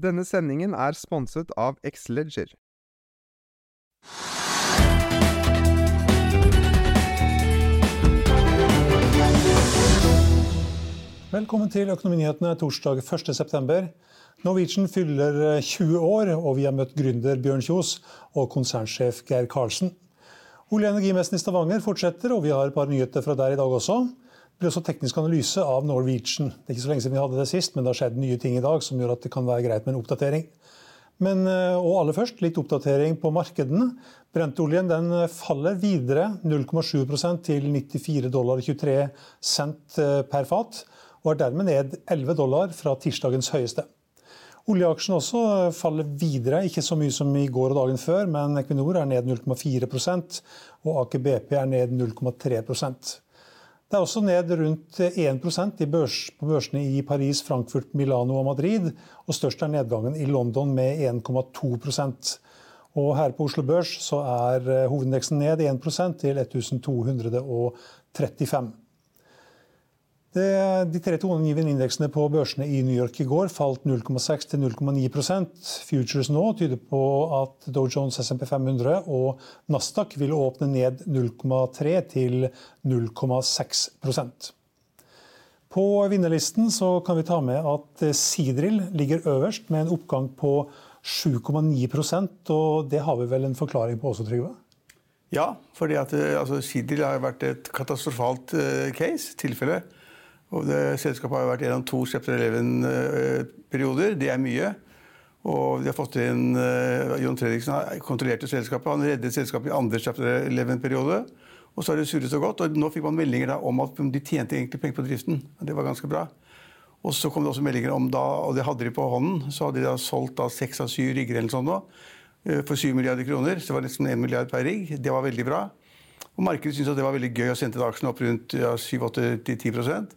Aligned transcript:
Denne 0.00 0.22
sendingen 0.24 0.72
er 0.72 0.94
sponset 0.96 1.50
av 1.60 1.76
Xleger. 1.84 2.54
Velkommen 11.30 11.68
til 11.74 11.92
Økonominyhetene 11.92 12.54
torsdag 12.62 13.02
1.9. 13.02 13.90
Norwegian 14.46 14.88
fyller 14.88 15.60
20 15.60 16.00
år, 16.00 16.32
og 16.38 16.56
vi 16.56 16.64
har 16.64 16.72
møtt 16.72 16.96
gründer 16.96 17.36
Bjørn 17.42 17.60
Kjos 17.66 17.98
og 18.32 18.48
konsernsjef 18.54 19.20
Geir 19.28 19.50
Karlsen. 19.52 19.92
Olje- 20.70 20.88
og 20.88 20.96
energimessen 20.96 21.36
i 21.36 21.42
Stavanger 21.42 21.84
fortsetter, 21.84 22.32
og 22.32 22.46
vi 22.46 22.54
har 22.56 22.70
et 22.70 22.78
par 22.78 22.88
nyheter 22.88 23.26
fra 23.26 23.36
der 23.36 23.52
i 23.52 23.60
dag 23.60 23.68
også. 23.68 24.00
Det 24.60 24.66
blir 24.66 24.74
også 24.74 24.82
teknisk 24.84 25.16
analyse 25.16 25.62
av 25.64 25.86
Norwegian. 25.88 26.50
Det 26.52 26.68
er 26.68 26.74
ikke 26.74 26.82
så 26.82 26.88
lenge 26.90 27.00
siden 27.00 27.14
vi 27.14 27.20
hadde 27.22 27.36
det 27.38 27.46
sist, 27.48 27.72
men 27.72 27.86
det 27.86 27.94
har 27.94 27.96
skjedd 27.96 28.16
nye 28.20 28.36
ting 28.36 28.58
i 28.58 28.60
dag 28.60 28.82
som 28.84 28.98
gjør 29.00 29.14
at 29.14 29.22
det 29.24 29.30
kan 29.32 29.46
være 29.46 29.62
greit 29.64 29.86
med 29.86 29.94
en 29.94 30.00
oppdatering. 30.02 30.42
Men, 31.24 31.46
eh, 31.48 31.76
og 31.78 31.94
aller 32.02 32.12
først 32.12 32.42
litt 32.44 32.60
oppdatering 32.60 33.16
på 33.22 33.30
markedene. 33.32 33.86
Brentoljen 34.36 34.90
den 34.90 35.14
faller 35.32 35.78
videre 35.80 36.26
0,7 36.44 37.40
til 37.40 37.70
94 37.72 38.28
dollar 38.28 38.60
23 38.60 38.98
cent 39.40 39.96
eh, 39.96 40.20
per 40.28 40.44
fat 40.44 40.82
og 41.24 41.32
er 41.32 41.40
dermed 41.46 41.70
ned 41.70 41.96
11 42.04 42.36
dollar 42.36 42.76
fra 42.76 42.92
tirsdagens 43.00 43.48
høyeste. 43.56 43.86
Oljeaksjen 44.68 45.16
også 45.16 45.72
faller 45.72 46.04
videre, 46.04 46.66
ikke 46.68 46.84
så 46.84 47.00
mye 47.00 47.16
som 47.16 47.32
i 47.32 47.46
går 47.48 47.72
og 47.72 47.80
dagen 47.80 48.04
før, 48.04 48.28
men 48.28 48.60
Equinor 48.60 49.00
er 49.00 49.08
ned 49.08 49.24
0,4% 49.24 50.42
og 50.84 51.02
Aker 51.06 51.24
BP 51.24 51.56
er 51.56 51.72
ned 51.72 51.96
0,3 51.96 52.60
Det 53.90 53.98
er 53.98 54.04
også 54.06 54.20
ned 54.22 54.46
rundt 54.54 55.00
1 55.02 55.42
børs, 55.90 56.30
på 56.38 56.46
børsene 56.46 56.78
i 56.94 57.02
Paris, 57.02 57.42
Frankfurt, 57.42 57.90
Milano 57.90 58.38
og 58.38 58.46
Madrid. 58.46 58.94
Og 59.26 59.34
størst 59.34 59.58
er 59.66 59.72
nedgangen 59.72 60.14
i 60.14 60.30
London 60.30 60.70
med 60.76 61.02
1,2% 61.10 62.38
Og 62.94 63.18
her 63.18 63.34
på 63.34 63.48
Oslo 63.48 63.64
Børs 63.66 63.96
så 64.04 64.20
er 64.22 64.86
hovedindeksen 64.86 65.42
ned 65.42 65.58
1% 65.58 66.22
til 66.22 66.38
1235. 66.38 68.70
Det, 70.30 70.50
de 70.94 71.00
tre 71.02 71.16
toneangivende 71.18 71.72
indeksene 71.72 72.06
på 72.14 72.28
børsene 72.30 72.68
i 72.70 72.84
New 72.86 72.94
York 72.94 73.16
i 73.18 73.24
går 73.26 73.48
falt 73.50 73.82
0,6 73.88 74.44
til 74.52 74.60
0,9% 74.62 75.64
Futures 75.88 76.30
nå 76.30 76.44
tyder 76.60 76.78
på 76.78 77.00
at 77.34 77.66
Dow 77.74 77.88
Jones 77.90 78.20
SMP 78.22 78.44
500 78.46 79.10
og 79.10 79.42
Nasdaq 79.74 80.14
vil 80.22 80.36
åpne 80.36 80.70
ned 80.70 81.02
0,3 81.10 81.96
til 82.14 82.46
0,6% 82.86 84.52
På 85.74 85.88
vinnerlisten 86.14 86.70
kan 87.02 87.18
vi 87.18 87.26
ta 87.26 87.42
med 87.42 87.66
at 87.74 88.08
Sidril 88.14 88.84
ligger 88.94 89.26
øverst 89.26 89.66
med 89.66 89.88
en 89.88 89.94
oppgang 89.98 90.30
på 90.38 90.70
7,9% 91.02 92.54
og 92.54 92.86
det 92.86 93.02
har 93.02 93.18
vi 93.18 93.32
vel 93.34 93.50
en 93.50 93.58
forklaring 93.58 93.98
på 93.98 94.14
også, 94.14 94.30
Trygve? 94.30 94.54
Ja, 95.34 95.56
fordi 95.74 95.98
at 95.98 96.14
altså, 96.14 96.62
Sidril 96.62 97.02
har 97.02 97.18
vært 97.18 97.42
et 97.42 97.70
katastrofalt 97.74 98.54
uh, 98.54 98.90
case, 98.94 99.34
tilfelle. 99.38 99.82
Og 100.50 100.66
det, 100.66 100.78
selskapet 100.98 101.38
har 101.38 101.50
vært 101.52 101.64
gjennom 101.66 101.84
to 101.86 102.02
Chapter 102.10 102.40
11-perioder. 102.48 104.16
Det 104.18 104.32
er 104.32 104.40
mye. 104.42 104.72
Og 105.50 105.80
de 105.80 105.88
har 105.88 105.96
fått 105.96 106.18
inn 106.20 106.58
uh, 106.58 107.16
Jon 107.22 107.38
Fredriksen 107.38 107.72
har 107.72 108.02
kontrollert 108.04 108.44
selskapet. 108.50 108.90
Han 108.90 109.06
reddet 109.06 109.36
selskapet 109.36 109.70
i 109.70 109.76
andre 109.76 110.02
Chapter 110.02 110.50
11-periode. 110.50 111.22
Og 111.76 111.84
så 111.84 111.92
har 111.92 112.00
det 112.00 112.08
surret 112.10 112.32
så 112.32 112.42
godt. 112.42 112.64
Og 112.66 112.76
nå 112.76 112.90
fikk 112.92 113.06
man 113.06 113.16
meldinger 113.16 113.54
om 113.56 113.82
at 113.84 113.96
de 114.00 114.20
tjente 114.20 114.58
egentlig 114.58 114.82
penger 114.82 114.98
på 114.98 115.06
driften. 115.06 115.42
Det 115.62 115.76
var 115.76 115.86
ganske 115.86 116.10
bra. 116.10 116.26
Og 117.06 117.14
så 117.16 117.30
kom 117.32 117.46
det 117.46 117.54
også 117.54 117.64
meldinger 117.64 117.94
om 117.94 118.10
da, 118.12 118.20
og 118.44 118.56
det 118.58 118.66
hadde 118.66 118.84
de 118.84 118.92
på 118.92 119.06
hånden, 119.08 119.46
så 119.54 119.70
hadde 119.70 119.80
de 119.80 119.86
da 119.86 119.94
solgt 119.96 120.34
da 120.36 120.50
seks 120.52 120.82
av 120.84 120.90
syv 120.92 121.14
rigger 121.16 121.38
eller 121.40 121.48
sånn 121.48 121.64
nå, 121.64 121.78
eh, 122.44 122.60
for 122.68 122.76
7 122.76 122.92
milliarder 122.92 123.24
kroner. 123.24 123.56
Så 123.56 123.70
det 123.70 123.76
var 123.78 123.86
nesten 123.86 124.10
1 124.10 124.20
milliard 124.20 124.50
per 124.52 124.66
rigg. 124.66 124.92
Det 125.00 125.14
var 125.14 125.24
veldig 125.24 125.46
bra. 125.48 125.62
Og 126.36 126.44
markedet 126.44 126.76
syntes 126.76 126.92
at 126.92 127.00
det 127.00 127.06
var 127.06 127.16
veldig 127.16 127.32
gøy 127.32 127.54
å 127.54 127.56
sendte 127.56 127.80
aksjene 127.86 128.12
opp 128.12 128.20
rundt 128.20 128.56
ja, 128.58 128.74
7-8-10 128.76 130.10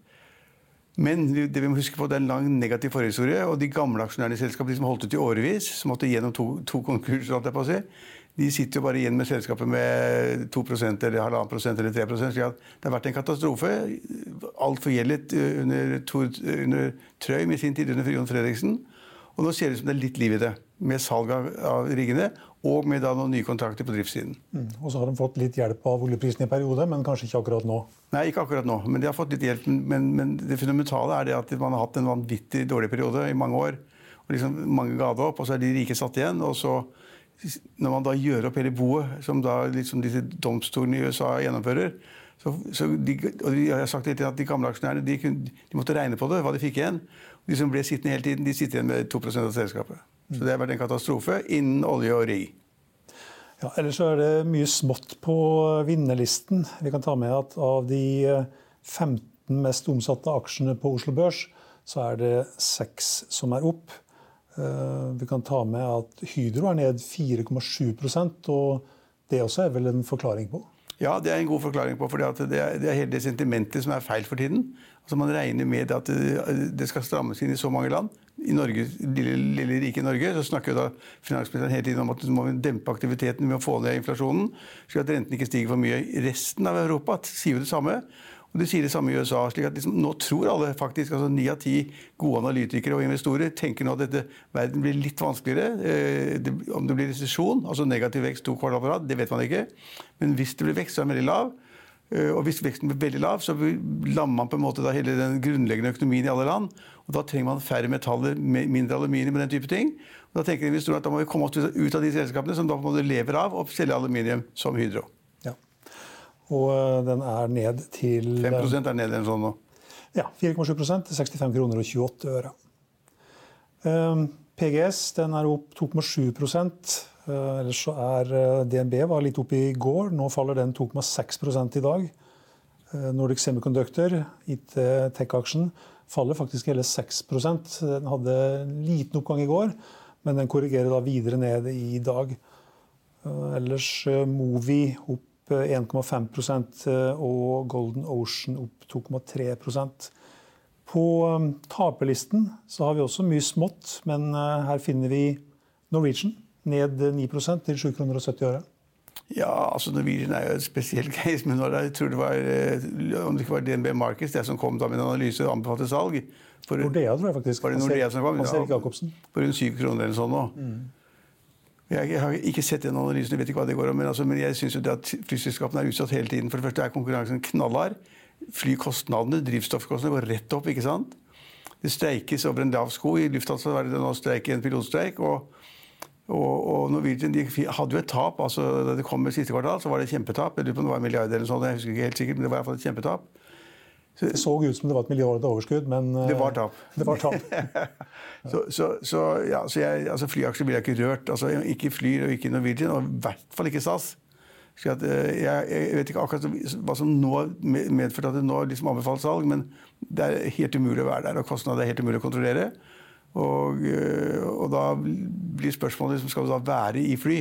men 1.01 1.25
det 1.33 1.57
vi 1.61 1.69
må 1.69 1.79
huske 1.79 1.97
på, 1.97 2.05
det 2.05 2.19
er 2.19 2.21
en 2.21 2.29
lang 2.29 2.49
negativ 2.59 2.93
forhistorie. 2.93 3.41
Og 3.49 3.57
de 3.57 3.71
gamle 3.73 4.05
aksjonærene 4.05 4.37
i 4.37 4.41
selskapet 4.41 4.75
de 4.75 4.77
som 4.77 4.85
holdt 4.85 5.07
ut 5.07 5.15
i 5.15 5.21
årevis, 5.21 5.69
som 5.79 5.89
måtte 5.89 6.09
gjennom 6.09 6.33
to, 6.35 6.45
to 6.69 6.83
konkurser, 6.85 7.87
de 8.33 8.49
sitter 8.49 8.79
jo 8.79 8.85
bare 8.87 8.97
igjen 8.97 9.17
med 9.17 9.29
selskapet 9.29 9.69
med 9.69 10.47
2% 10.53 11.03
eller 11.05 11.19
1,5% 11.21 11.81
eller 11.81 11.93
3 11.93 12.17
slik 12.17 12.45
at 12.47 12.61
Det 12.81 12.87
har 12.87 12.95
vært 12.95 13.09
en 13.09 13.17
katastrofe. 13.17 13.69
Alt 14.57 14.81
forgjeldet 14.81 15.35
under, 15.37 15.99
under 16.65 16.91
Trøim 17.21 17.53
i 17.53 17.59
sin 17.61 17.75
tid, 17.77 17.89
under 17.93 18.09
Jon 18.09 18.29
Fredriksen. 18.29 18.79
Og 19.37 19.45
nå 19.45 19.53
ser 19.53 19.69
det 19.69 19.77
ut 19.77 19.83
som 19.83 19.89
det 19.89 19.95
er 19.95 20.01
litt 20.01 20.17
liv 20.21 20.33
i 20.37 20.41
det, 20.41 20.53
med 20.77 21.01
salg 21.01 21.29
av, 21.33 21.49
av 21.65 21.89
riggene 21.93 22.31
og 22.63 22.87
med 22.87 23.03
da 23.03 23.11
noen 23.17 23.33
nye 23.33 23.43
kontrakter 23.43 23.83
på 23.83 23.91
driftssiden. 23.91 24.35
Mm. 24.55 24.67
Og 24.79 24.91
så 24.91 25.01
har 25.01 25.09
de 25.09 25.19
fått 25.19 25.39
litt 25.41 25.57
hjelp 25.59 25.83
av 25.89 26.05
oljeprisen 26.05 26.45
i 26.45 26.49
periode, 26.51 26.85
men 26.87 27.03
kanskje 27.03 27.27
ikke 27.27 27.41
akkurat 27.41 27.67
nå? 27.67 27.81
Nei, 28.15 28.27
ikke 28.29 28.45
akkurat 28.45 28.67
nå, 28.67 28.77
men 28.87 29.03
de 29.03 29.09
har 29.09 29.17
fått 29.17 29.35
litt 29.35 29.43
hjelp. 29.43 29.67
Men, 29.67 30.11
men 30.15 30.35
det 30.39 30.59
fundamentale 30.61 31.17
er 31.19 31.29
det 31.29 31.35
at 31.35 31.51
man 31.59 31.75
har 31.75 31.83
hatt 31.83 31.99
en 31.99 32.07
vanvittig 32.13 32.63
dårlig 32.71 32.91
periode 32.93 33.25
i 33.27 33.35
mange 33.37 33.59
år. 33.59 33.79
og 34.23 34.35
liksom 34.35 34.55
Mange 34.79 34.95
ga 34.99 35.11
det 35.11 35.27
opp, 35.27 35.43
og 35.43 35.49
så 35.49 35.57
er 35.57 35.63
de 35.63 35.73
rike 35.75 35.97
satt 35.97 36.21
igjen. 36.21 36.41
og 36.41 36.55
så 36.59 36.81
når 37.81 37.91
man 37.91 38.03
da 38.05 38.13
gjør 38.15 38.47
opp 38.47 38.57
hele 38.61 38.71
boet, 38.71 39.17
som 39.25 39.41
da 39.43 39.65
liksom 39.67 40.03
disse 40.03 40.21
domstolene 40.23 41.01
i 41.01 41.07
USA 41.09 41.33
gjennomfører 41.43 41.97
så, 42.43 42.53
så 42.75 42.87
de, 42.87 43.17
og 43.43 43.51
de 43.55 43.67
har 43.71 43.85
sagt 43.87 44.07
at 44.11 44.37
de 44.37 44.45
gamle 44.47 44.67
aksjonærene 44.67 45.05
de, 45.05 45.17
de, 45.21 45.77
måtte 45.77 45.95
regne 45.95 46.19
på 46.19 46.27
det, 46.31 46.41
hva 46.43 46.51
de 46.51 46.59
fikk 46.59 46.79
igjen. 46.81 46.99
De 47.47 47.55
som 47.59 47.71
ble 47.71 47.83
sittende 47.87 48.15
hele 48.15 48.25
tiden, 48.25 48.47
de 48.47 48.55
sitter 48.55 48.79
igjen 48.79 48.89
med 48.89 49.07
2% 49.11 49.47
av 49.47 49.53
selskapet. 49.55 50.01
Så 50.31 50.43
det 50.43 50.53
har 50.53 50.61
vært 50.61 50.75
en 50.75 50.83
katastrofe 50.83 51.41
innen 51.51 51.83
olje 51.87 52.13
og 52.15 52.27
ri. 52.29 52.41
Ja, 53.63 53.69
ellers 53.79 53.99
er 54.03 54.17
det 54.19 54.31
mye 54.49 54.67
smått 54.67 55.17
på 55.23 55.35
vinnerlisten. 55.87 56.65
Vi 56.83 56.91
kan 56.91 57.03
ta 57.03 57.15
med 57.19 57.31
at 57.31 57.53
av 57.55 57.85
de 57.87 58.03
15 58.83 59.61
mest 59.63 59.87
omsatte 59.91 60.31
aksjene 60.31 60.75
på 60.79 60.91
Oslo 60.97 61.13
Børs, 61.15 61.45
så 61.87 62.09
er 62.09 62.19
det 62.19 62.33
seks 62.59 63.13
som 63.31 63.55
er 63.55 63.63
opp. 63.67 63.91
Eh, 64.57 65.07
vi 65.19 65.27
kan 65.29 65.43
ta 65.45 65.63
med 65.67 65.83
at 65.83 66.25
Hydro 66.33 66.69
er 66.71 66.79
ned 66.81 66.99
4,7% 67.03 68.51
og 68.51 68.83
det 69.31 69.41
også 69.43 69.65
er 69.65 69.73
vel 69.77 69.89
en 69.89 70.03
forklaring 70.05 70.49
på? 70.51 70.61
Ja, 71.01 71.17
det 71.23 71.31
er 71.33 71.41
en 71.41 71.49
god 71.49 71.63
forklaring 71.63 71.97
på. 71.99 72.07
For 72.11 72.21
det 72.21 72.59
er, 72.59 72.77
det 72.79 72.89
er 72.89 72.99
hele 72.99 73.11
det 73.11 73.23
sentimentet 73.23 73.83
som 73.83 73.95
er 73.95 74.03
feil 74.03 74.27
for 74.27 74.39
tiden. 74.39 74.73
Altså 75.03 75.17
Man 75.19 75.31
regner 75.33 75.65
med 75.65 75.91
at 75.91 76.07
det 76.07 76.87
skal 76.91 77.03
strammes 77.03 77.41
inn 77.41 77.51
i 77.55 77.59
så 77.59 77.71
mange 77.73 77.91
land. 77.91 78.11
I 78.43 78.55
Norge, 78.57 78.85
lille, 78.99 79.37
lille 79.57 79.79
rike 79.85 80.03
Norge 80.03 80.33
så 80.37 80.43
snakker 80.49 80.73
jo 80.73 80.79
da 80.81 80.85
finansministeren 81.23 81.73
hele 81.73 81.85
tiden 81.87 82.03
om 82.03 82.13
at 82.13 82.25
må 82.31 82.47
vi 82.49 82.57
dempe 82.63 82.93
aktiviteten 82.93 83.47
med 83.47 83.59
å 83.59 83.63
få 83.63 83.79
ned 83.83 84.01
inflasjonen, 84.01 84.51
slik 84.87 85.03
at 85.03 85.11
renten 85.15 85.37
ikke 85.37 85.49
stiger 85.49 85.73
for 85.73 85.81
mye. 85.81 86.01
Resten 86.25 86.69
av 86.69 86.79
Europa 86.81 87.19
sier 87.29 87.57
jo 87.57 87.63
det 87.63 87.71
samme. 87.71 88.01
Og 88.53 88.61
De 88.61 88.67
sier 88.69 88.85
det 88.85 88.91
samme 88.93 89.09
i 89.09 89.17
USA. 89.17 89.47
slik 89.49 89.65
at 89.65 89.73
liksom, 89.73 89.95
Nå 89.97 90.13
tror 90.21 90.51
alle, 90.51 90.73
faktisk, 90.77 91.11
altså 91.11 91.29
ni 91.31 91.47
av 91.49 91.57
ti 91.61 91.89
gode 92.21 92.43
analytikere 92.43 92.95
og 92.95 93.01
investorer 93.01 93.49
tenker 93.57 93.85
nå 93.85 93.95
at 93.97 94.03
dette 94.05 94.27
verden 94.53 94.83
blir 94.83 94.93
litt 94.93 95.19
vanskeligere. 95.19 95.73
Eh, 95.81 96.37
det, 96.37 96.53
om 96.69 96.85
det 96.85 96.97
blir 96.99 97.09
resesjon, 97.09 97.65
altså 97.65 97.87
negativ 97.89 98.27
vekst 98.27 98.45
to 98.45 98.53
kvartal 98.53 98.83
på 98.83 98.91
rad, 98.93 99.07
det 99.09 99.17
vet 99.17 99.33
man 99.33 99.41
ikke. 99.41 99.65
Men 100.21 100.37
hvis 100.37 100.53
det 100.53 100.67
blir 100.67 100.77
vekst, 100.77 100.95
så 100.95 101.01
er 101.01 101.09
den 101.09 101.15
veldig 101.15 101.29
lav. 101.31 101.53
Eh, 102.13 102.29
og 102.29 102.43
hvis 102.45 102.61
veksten 102.61 102.91
blir 102.91 102.99
veldig 103.01 103.21
lav, 103.23 103.41
så 103.41 103.55
lammer 103.57 104.35
man 104.35 104.49
på 104.51 104.59
en 104.59 104.65
måte 104.65 104.85
hele 104.93 105.15
den 105.17 105.39
grunnleggende 105.43 105.93
økonomien 105.95 106.27
i 106.27 106.31
alle 106.31 106.45
land. 106.49 106.69
Og 107.07 107.17
da 107.17 107.23
trenger 107.27 107.49
man 107.49 107.63
færre 107.63 107.89
metaller, 107.91 108.37
mindre 108.37 108.99
aluminium 108.99 109.39
og 109.39 109.43
den 109.43 109.53
type 109.55 109.69
ting. 109.71 109.95
Og 110.31 110.41
da 110.41 110.45
tenker 110.47 110.69
investorene 110.69 111.01
at 111.01 111.07
da 111.07 111.13
må 111.13 111.23
vi 111.23 111.29
komme 111.29 111.49
oss 111.49 111.57
ut 111.57 111.97
av 111.97 112.05
de 112.05 112.13
selskapene 112.13 112.55
som 112.57 112.69
da 112.69 112.77
på 112.77 112.85
en 112.85 112.91
måte 112.91 113.05
lever 113.07 113.37
av 113.39 113.57
å 113.57 113.65
selge 113.71 113.97
aluminium 113.97 114.45
som 114.57 114.77
Hydro. 114.77 115.07
Ja. 115.45 115.55
Og 116.53 116.69
eh, 116.75 117.01
den 117.09 117.25
er 117.33 117.53
ned 117.57 117.83
til 117.95 118.29
5% 118.45 118.91
er 118.91 118.99
ned 119.01 119.17
en 119.17 119.27
sånn 119.27 119.47
nå. 119.47 119.55
Ja. 120.13 120.29
4,7 120.37 121.09
til 121.09 121.17
65 121.17 121.57
kroner 121.57 121.81
og 121.81 121.89
28 121.89 122.33
øre. 122.37 122.53
Um, 123.83 124.27
PGS 124.59 124.99
den 125.17 125.33
er 125.37 125.47
opp 125.49 125.73
2,7 125.79 126.29
uh, 126.29 127.59
Ellers 127.59 127.79
så 127.85 127.95
er 128.19 128.33
DNB 128.69 128.99
var 129.09 129.23
litt 129.25 129.39
opp 129.41 129.53
i 129.55 129.71
går. 129.73 130.11
Nå 130.13 130.29
faller 130.33 130.59
den 130.59 130.75
2,6 130.77 131.77
i 131.79 131.83
dag. 131.83 132.05
Uh, 132.93 133.09
Nordic 133.17 133.41
Semiconductor, 133.41 134.19
IT-tech-aksjen, 134.45 135.71
faller 136.13 136.37
faktisk 136.37 136.69
hele 136.69 136.85
6% 136.85 137.77
Den 137.81 138.09
hadde 138.11 138.39
en 138.61 138.79
liten 138.85 139.21
oppgang 139.21 139.41
i 139.41 139.49
går, 139.49 139.73
men 140.23 140.37
den 140.37 140.51
korrigerer 140.51 140.91
da 140.93 141.01
videre 141.03 141.39
ned 141.41 141.69
i 141.73 141.99
dag. 142.03 142.35
Ellers 143.57 143.87
Movi 144.27 144.93
opp 145.07 145.53
1,5% 145.53 146.85
og 147.17 147.67
Golden 147.71 148.05
Ocean 148.05 148.59
opp 148.61 148.85
2,3 148.91 149.49
på 150.93 151.05
um, 151.25 151.49
taperlisten 151.71 152.51
så 152.69 152.85
har 152.85 152.97
vi 152.97 153.01
også 153.01 153.25
mye 153.25 153.41
smått, 153.41 153.99
men 154.09 154.29
uh, 154.35 154.61
her 154.67 154.81
finner 154.83 155.09
vi 155.09 155.23
Norwegian 155.93 156.35
ned 156.69 157.01
9 157.17 157.27
til 157.65 157.79
7 157.79 157.91
kroner 157.97 158.19
og 158.19 158.21
70 158.21 158.47
øre. 158.51 158.61
Ja, 159.33 159.73
altså 159.73 159.91
Norwegian 159.91 160.31
er 160.31 160.47
jo 160.47 160.55
et 160.59 160.63
spesielt 160.63 161.13
case. 161.19 161.49
Men 161.49 161.59
jeg 161.59 161.93
tror 161.97 162.07
det 162.13 162.17
var, 162.17 162.33
eh, 162.33 163.25
om 163.25 163.37
det 163.37 163.45
ikke 163.45 163.55
var 163.57 163.65
DNB 163.65 163.93
Markets 163.95 164.33
det 164.33 164.45
som 164.45 164.57
kom 164.57 164.79
da 164.79 164.87
med 164.87 164.99
en 164.99 165.07
analyse 165.07 165.45
og 165.45 165.57
anbefalte 165.57 165.87
salg 165.89 166.19
for, 166.67 166.79
Nordea, 166.79 167.15
tror 167.17 167.27
jeg 167.27 167.35
faktisk. 167.35 167.63
Var 167.63 167.73
det 167.73 167.79
Nordea 167.79 168.09
som 168.09 168.23
kom? 168.23 168.37
Hans 168.37 168.53
Erik 168.53 168.69
Jacobsen. 168.69 169.13
På 169.33 169.41
rundt 169.41 169.55
7 169.55 169.73
kroner 169.79 170.05
eller 170.05 170.15
sånn 170.15 170.31
nå. 170.31 170.43
Mm. 170.55 170.77
Jeg, 171.89 172.09
jeg, 172.09 172.19
har 172.21 172.37
ikke 172.49 172.63
sett 172.63 172.85
den 172.87 172.97
analysen, 172.97 173.35
jeg 173.35 173.41
vet 173.41 173.49
ikke 173.51 173.59
hva 173.59 173.67
det 173.69 173.75
går 173.77 173.91
om, 173.91 173.97
men, 173.99 174.07
altså, 174.07 174.25
men 174.25 174.39
jeg 174.39 174.55
syns 174.57 174.77
at 174.79 175.11
flyselskapene 175.27 175.83
er 175.83 175.91
utsatt 175.91 176.13
hele 176.15 176.31
tiden. 176.31 176.49
For 176.49 176.57
det 176.57 176.69
første 176.69 176.85
er 176.85 176.93
konkurransen 176.93 177.41
knallhard 177.43 177.97
flykostnadene, 178.51 179.43
drivstoffkostnadene, 179.45 180.19
går 180.19 180.29
rett 180.31 180.55
opp. 180.57 180.67
ikke 180.67 180.85
sant? 180.85 181.15
Det 181.83 181.91
streikes 181.91 182.45
over 182.47 182.63
en 182.63 182.71
lav 182.71 182.91
sko. 182.95 183.17
I 183.19 183.29
Lufthansa 183.31 183.73
var 183.73 183.87
det 183.87 183.99
nå 183.99 184.13
streik, 184.17 184.49
en 184.49 184.63
pilotstreik. 184.63 185.19
og 185.19 185.49
og, 186.31 186.67
og 186.71 186.91
Norwegian 186.93 187.33
de 187.35 187.43
hadde 187.43 187.97
jo 187.97 187.99
et 187.99 188.07
tap. 188.07 188.39
altså 188.39 188.63
Da 188.87 188.95
det 188.95 189.03
kom 189.03 189.19
med 189.25 189.35
siste 189.35 189.51
kvartal, 189.51 189.81
så 189.83 189.91
var 189.91 189.99
det 189.99 190.07
et 190.07 190.15
kjempetap. 190.15 190.55
Jeg 190.57 190.69
lurer 190.69 190.77
på 190.77 190.83
om 190.83 190.87
det 190.87 190.93
var 190.93 191.01
en 191.01 191.03
milliard 191.03 191.33
eller 191.35 191.49
sånn, 191.49 191.65
jeg 191.67 191.79
husker 191.79 191.91
ikke 191.91 192.07
helt 192.07 192.21
sikkert, 192.21 192.39
men 192.39 192.47
det 192.47 192.51
var 192.51 192.55
i 192.55 192.61
hvert 192.61 192.69
fall 192.69 192.79
et 192.79 192.87
kjempetap. 192.87 193.25
Så, 194.13 194.27
det 194.29 194.39
så 194.39 194.51
ut 194.61 194.77
som 194.77 194.89
det 194.89 194.95
var 194.95 195.07
et 195.07 195.09
milliardoverskudd, 195.09 195.87
men 195.89 196.11
Det 196.29 196.35
var 196.37 196.53
tap. 196.53 196.75
Det 196.95 197.05
var 197.07 197.17
tap. 197.19 197.55
så, 198.51 198.63
så, 198.69 198.89
så, 199.01 199.23
ja, 199.49 199.63
så 199.67 199.81
jeg, 199.81 200.07
altså 200.13 200.29
Flyaksjer 200.29 200.69
ville 200.69 200.79
jeg 200.79 200.85
ikke 200.87 200.99
rørt. 201.01 201.31
altså 201.33 201.49
Ikke 201.65 201.91
Flyr 201.91 202.27
og 202.27 202.35
ikke 202.37 202.53
Norwegian, 202.53 202.93
og 202.93 203.09
i 203.09 203.23
hvert 203.25 203.47
fall 203.57 203.71
ikke 203.71 203.81
SAS. 203.83 204.13
Eh, 204.81 205.43
jeg, 205.43 205.65
jeg, 205.69 205.95
vet 205.97 206.11
ikke 206.11 206.23
akkurat 206.23 206.47
hva 206.83 206.95
som 206.97 207.11
nå 207.21 207.43
medførte 207.63 208.31
at 208.31 208.37
det 208.39 208.45
nå 208.45 208.63
liksom 208.67 208.89
anbefalt 208.91 209.23
salg, 209.23 209.47
men 209.47 209.67
det 210.09 210.25
er 210.25 210.55
helt 210.57 210.75
umulig 210.75 211.05
å 211.05 211.09
være 211.11 211.29
der, 211.29 211.39
og 211.39 211.47
kostnadene 211.47 211.85
er 211.85 211.93
helt 211.93 212.03
umulig 212.03 212.21
å 212.21 212.25
kontrollere. 212.25 212.71
Og, 213.39 213.85
eh, 213.89 214.41
og 214.43 214.71
da 214.73 214.85
blir 214.97 215.73
spørsmålet 215.73 216.19
liksom, 216.19 216.33
skal 216.33 216.65
være 216.65 217.01
i 217.01 217.15
fly. 217.17 217.39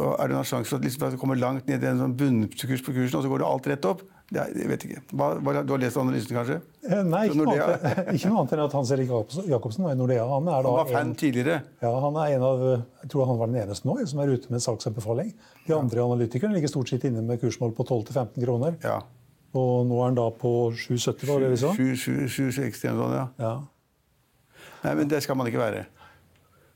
Og 0.00 0.14
er 0.14 0.30
det 0.30 0.36
noen 0.36 0.48
sjanse 0.48 0.70
for 0.70 0.78
at, 0.80 0.86
liksom, 0.86 1.12
du 1.14 1.20
kommer 1.20 1.38
langt 1.38 1.68
ned 1.70 1.84
i 1.84 1.88
en 1.90 2.00
sånn 2.00 2.16
bunnkurs 2.18 2.82
på 2.86 2.94
kursen, 2.94 3.18
og 3.18 3.24
så 3.24 3.30
går 3.32 3.42
det 3.42 3.46
alt 3.50 3.68
rett 3.72 3.86
opp? 3.90 4.02
Det, 4.30 4.44
jeg 4.54 4.68
vet 4.70 4.84
ikke. 4.86 5.00
Hva, 5.18 5.28
du 5.66 5.72
har 5.72 5.80
lest 5.82 5.98
analysen, 5.98 6.36
kanskje? 6.36 6.60
Eh, 6.86 7.00
nei, 7.02 7.24
ikke 7.26 7.40
noe, 7.40 7.54
annet, 7.56 8.10
ikke 8.14 8.30
noe, 8.30 8.44
annet, 8.44 8.52
enn 8.54 8.62
at 8.62 8.76
Hans 8.78 8.92
Erik 8.94 9.10
Jacobsen 9.50 9.86
var 9.88 9.96
i 9.96 9.98
Nordea. 9.98 10.26
Han, 10.30 10.46
er 10.46 10.60
han 10.60 10.76
var 10.76 10.90
fan 10.90 11.08
en, 11.08 11.16
tidligere? 11.18 11.56
Ja, 11.82 11.90
han 12.04 12.18
er 12.22 12.36
en 12.36 12.44
av, 12.46 12.62
jeg 13.02 13.10
tror 13.10 13.26
han 13.26 13.40
var 13.40 13.50
den 13.50 13.58
eneste 13.64 13.90
nå 13.90 13.96
som 14.06 14.22
er 14.22 14.30
ute 14.30 14.52
med 14.54 14.62
salgsanbefaling. 14.62 15.32
De 15.66 15.74
andre 15.74 15.98
ja. 15.98 16.06
analytikerne 16.06 16.54
ligger 16.54 16.70
stort 16.70 16.92
sett 16.92 17.08
inne 17.10 17.24
med 17.26 17.42
kursmål 17.42 17.74
på 17.74 17.88
12-15 17.88 18.38
kroner. 18.44 18.78
Ja. 18.86 19.00
Og 19.58 19.88
nå 19.90 19.98
er 19.98 20.12
han 20.12 20.20
da 20.20 20.28
på 20.30 20.54
7,70, 20.78 21.26
var 21.26 21.42
det 21.42 21.50
vi 21.56 21.62
så? 21.64 21.74
7,60 21.74 22.86
eller 22.92 23.00
noe, 23.02 23.16
ja. 23.16 23.26
ja. 23.42 23.54
Nei, 24.84 24.94
men 24.94 25.10
det 25.10 25.24
skal 25.26 25.36
man 25.36 25.50
ikke 25.50 25.60
være. 25.60 25.88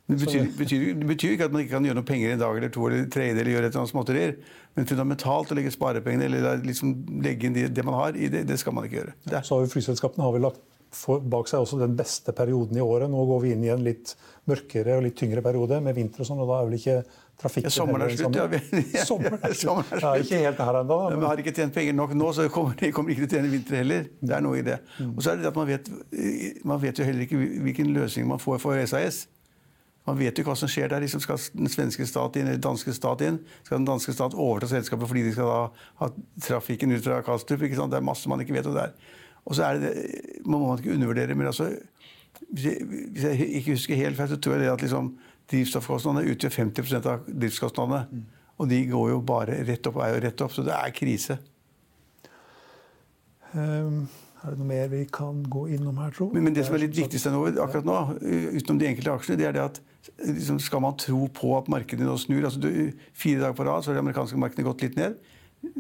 Det 0.05 0.19
betyr, 0.21 0.51
betyr, 0.59 0.83
det 1.01 1.07
betyr, 1.09 1.31
ikke 1.33 1.47
at 1.49 1.53
man 1.55 1.63
ikke 1.65 1.79
kan 1.79 1.87
gjøre 1.89 1.97
noe 1.97 2.05
penger 2.05 2.35
en 2.35 2.43
dag 2.43 2.59
eller 2.59 2.73
to 2.73 2.83
eller 2.91 3.07
tredje 3.09 3.41
eller 3.41 3.55
gjøre 3.55 3.71
et 3.71 3.73
eller 3.73 3.81
annet 3.81 3.93
småtterier. 3.95 4.35
Men 4.77 4.89
fundamentalt 4.91 5.55
å 5.55 5.57
legge 5.57 5.73
sparepengene 5.73 6.29
eller 6.29 6.61
liksom 6.67 6.93
legge 7.25 7.49
inn 7.49 7.57
det, 7.57 7.71
det 7.73 7.87
man 7.89 7.97
har 7.97 8.19
i 8.19 8.29
det, 8.29 8.43
det 8.51 8.59
skal 8.61 8.77
man 8.77 8.85
ikke 8.85 8.99
gjøre. 9.01 9.17
Det. 9.25 9.41
Så 9.49 9.57
har 9.57 9.65
vi 9.65 9.73
Flyselskapene 9.73 10.27
har 10.27 10.37
vi 10.37 10.43
lagt 10.45 10.61
for, 10.95 11.25
bak 11.25 11.49
seg 11.51 11.65
også 11.65 11.81
den 11.81 11.97
beste 11.99 12.35
perioden 12.37 12.79
i 12.79 12.85
året. 12.85 13.11
Nå 13.11 13.25
går 13.29 13.43
vi 13.47 13.53
inn 13.55 13.65
i 13.65 13.73
en 13.73 13.83
litt 13.85 14.15
mørkere 14.51 14.99
og 14.99 15.07
litt 15.07 15.17
tyngre 15.19 15.43
periode 15.45 15.81
med 15.83 15.97
vinter 15.97 16.23
og 16.23 16.29
sånn, 16.29 16.43
og 16.45 16.51
da 16.53 16.61
er 16.61 16.69
vel 16.69 16.77
ikke 16.79 16.97
trafikken 17.41 17.71
ja, 17.71 17.75
Sommeren 17.75 18.05
er 18.05 18.15
slutt, 18.15 18.37
ja. 18.39 18.47
ja. 18.99 19.05
Sommeren 19.09 19.41
er 19.41 19.57
slutt. 19.59 19.95
Ja, 20.05 20.15
ikke 20.21 20.41
helt 20.45 20.65
her 20.69 20.81
ennå. 20.81 20.99
Men... 21.09 21.23
Vi 21.25 21.31
har 21.31 21.45
ikke 21.45 21.55
tjent 21.57 21.77
penger 21.77 21.97
nok 21.97 22.13
nå, 22.19 22.33
så 22.37 22.49
kommer 22.53 22.77
de 22.79 22.93
kommer 22.95 23.15
ikke 23.15 23.25
til 23.25 23.31
å 23.31 23.39
tjene 23.39 23.53
vinter 23.57 23.81
heller. 23.81 24.11
Det 24.21 24.37
er 24.37 24.45
noe 24.45 24.61
i 24.61 24.67
det. 24.67 24.81
Mm. 24.99 25.15
Og 25.15 25.25
så 25.25 25.33
er 25.33 25.41
det 25.41 25.51
at 25.51 25.59
man 25.59 25.71
vet, 25.71 25.89
man 26.69 26.83
vet 26.85 27.01
jo 27.01 27.09
heller 27.09 27.27
ikke 27.27 27.41
hvilken 27.41 27.95
løsning 27.97 28.29
man 28.31 28.43
får 28.43 28.61
for 28.63 28.85
SAS. 28.93 29.25
Man 30.05 30.19
vet 30.21 30.37
jo 30.37 30.45
hva 30.45 30.55
som 30.59 30.69
skjer 30.69 30.91
der. 30.93 31.01
Liksom 31.05 31.23
skal 31.25 31.41
den 31.57 31.71
svenske 31.73 32.05
stat 32.09 32.37
inn, 32.37 32.49
eller 32.51 32.61
danske 32.63 32.93
stat 32.97 33.25
inn? 33.25 33.39
Skal 33.65 33.81
den 33.81 33.89
danske 33.89 34.13
stat 34.13 34.37
overta 34.37 34.69
selskapet 34.69 35.09
fordi 35.09 35.25
de 35.25 35.33
skal 35.37 35.49
da 35.49 35.61
ha 36.03 36.11
trafikken 36.45 36.93
ut 36.93 37.05
fra 37.07 37.23
Kastrup? 37.25 37.65
Det 37.65 38.01
er 38.01 38.05
masse 38.05 38.29
man 38.29 38.43
ikke 38.45 38.57
vet 38.59 38.69
om 38.69 38.77
det 38.77 38.89
er. 38.89 39.15
Og 39.45 39.57
så 39.57 39.69
er 39.69 39.81
det, 39.81 39.93
må 40.45 40.61
man 40.61 40.81
ikke 40.81 40.95
undervurdere, 40.97 41.37
men 41.37 41.51
altså 41.53 41.73
Hvis 42.51 42.65
jeg, 42.65 42.87
hvis 43.15 43.25
jeg 43.25 43.47
ikke 43.59 43.73
husker 43.73 43.97
helt 43.97 44.17
feil, 44.17 44.29
så 44.29 44.37
tror 44.37 44.57
jeg 44.57 44.65
det 44.65 44.73
at 44.73 44.83
liksom, 44.83 45.13
drivstoffkostnadene 45.51 46.33
utgjør 46.33 46.51
50% 46.51 47.07
av 47.09 47.29
driftskostnadene. 47.29 48.01
Mm. 48.11 48.25
Og 48.59 48.69
de 48.69 48.81
går 48.91 49.11
jo 49.11 49.21
bare 49.27 49.61
rett 49.69 49.87
opp, 49.87 50.01
er 50.03 50.13
jo 50.13 50.21
rett 50.25 50.43
opp, 50.45 50.53
så 50.53 50.65
det 50.67 50.75
er 50.75 50.95
krise. 50.95 51.39
Um. 53.55 54.05
Er 54.45 54.53
det 54.53 54.61
noe 54.61 54.69
mer 54.69 54.89
vi 54.93 55.05
kan 55.09 55.39
gå 55.49 55.63
innom 55.73 55.97
her, 56.03 56.11
tro? 56.13 56.27
Men, 56.35 56.45
men, 56.45 56.55
det 56.57 56.67
som 56.67 56.75
er 56.77 56.83
litt 56.83 56.97
viktigst 56.97 57.31
akkurat 57.33 57.87
nå, 57.89 57.95
utenom 58.59 58.81
de 58.81 58.89
enkelte 58.91 59.15
aksjene, 59.15 59.39
det 59.41 59.47
er 59.49 59.55
det 59.57 59.63
at 59.63 59.79
liksom, 60.21 60.59
skal 60.61 60.83
man 60.85 60.99
tro 61.01 61.23
på 61.33 61.55
at 61.57 61.71
markedet 61.73 62.05
nå 62.05 62.17
snur 62.21 62.45
altså, 62.45 62.61
du, 62.61 62.93
Fire 63.17 63.41
dager 63.41 63.57
på 63.57 63.65
rad 63.65 63.85
så 63.85 63.91
har 63.91 63.97
det 63.97 64.03
amerikanske 64.05 64.41
markedet 64.43 64.67
gått 64.67 64.85
litt 64.85 64.99
ned. 65.01 65.17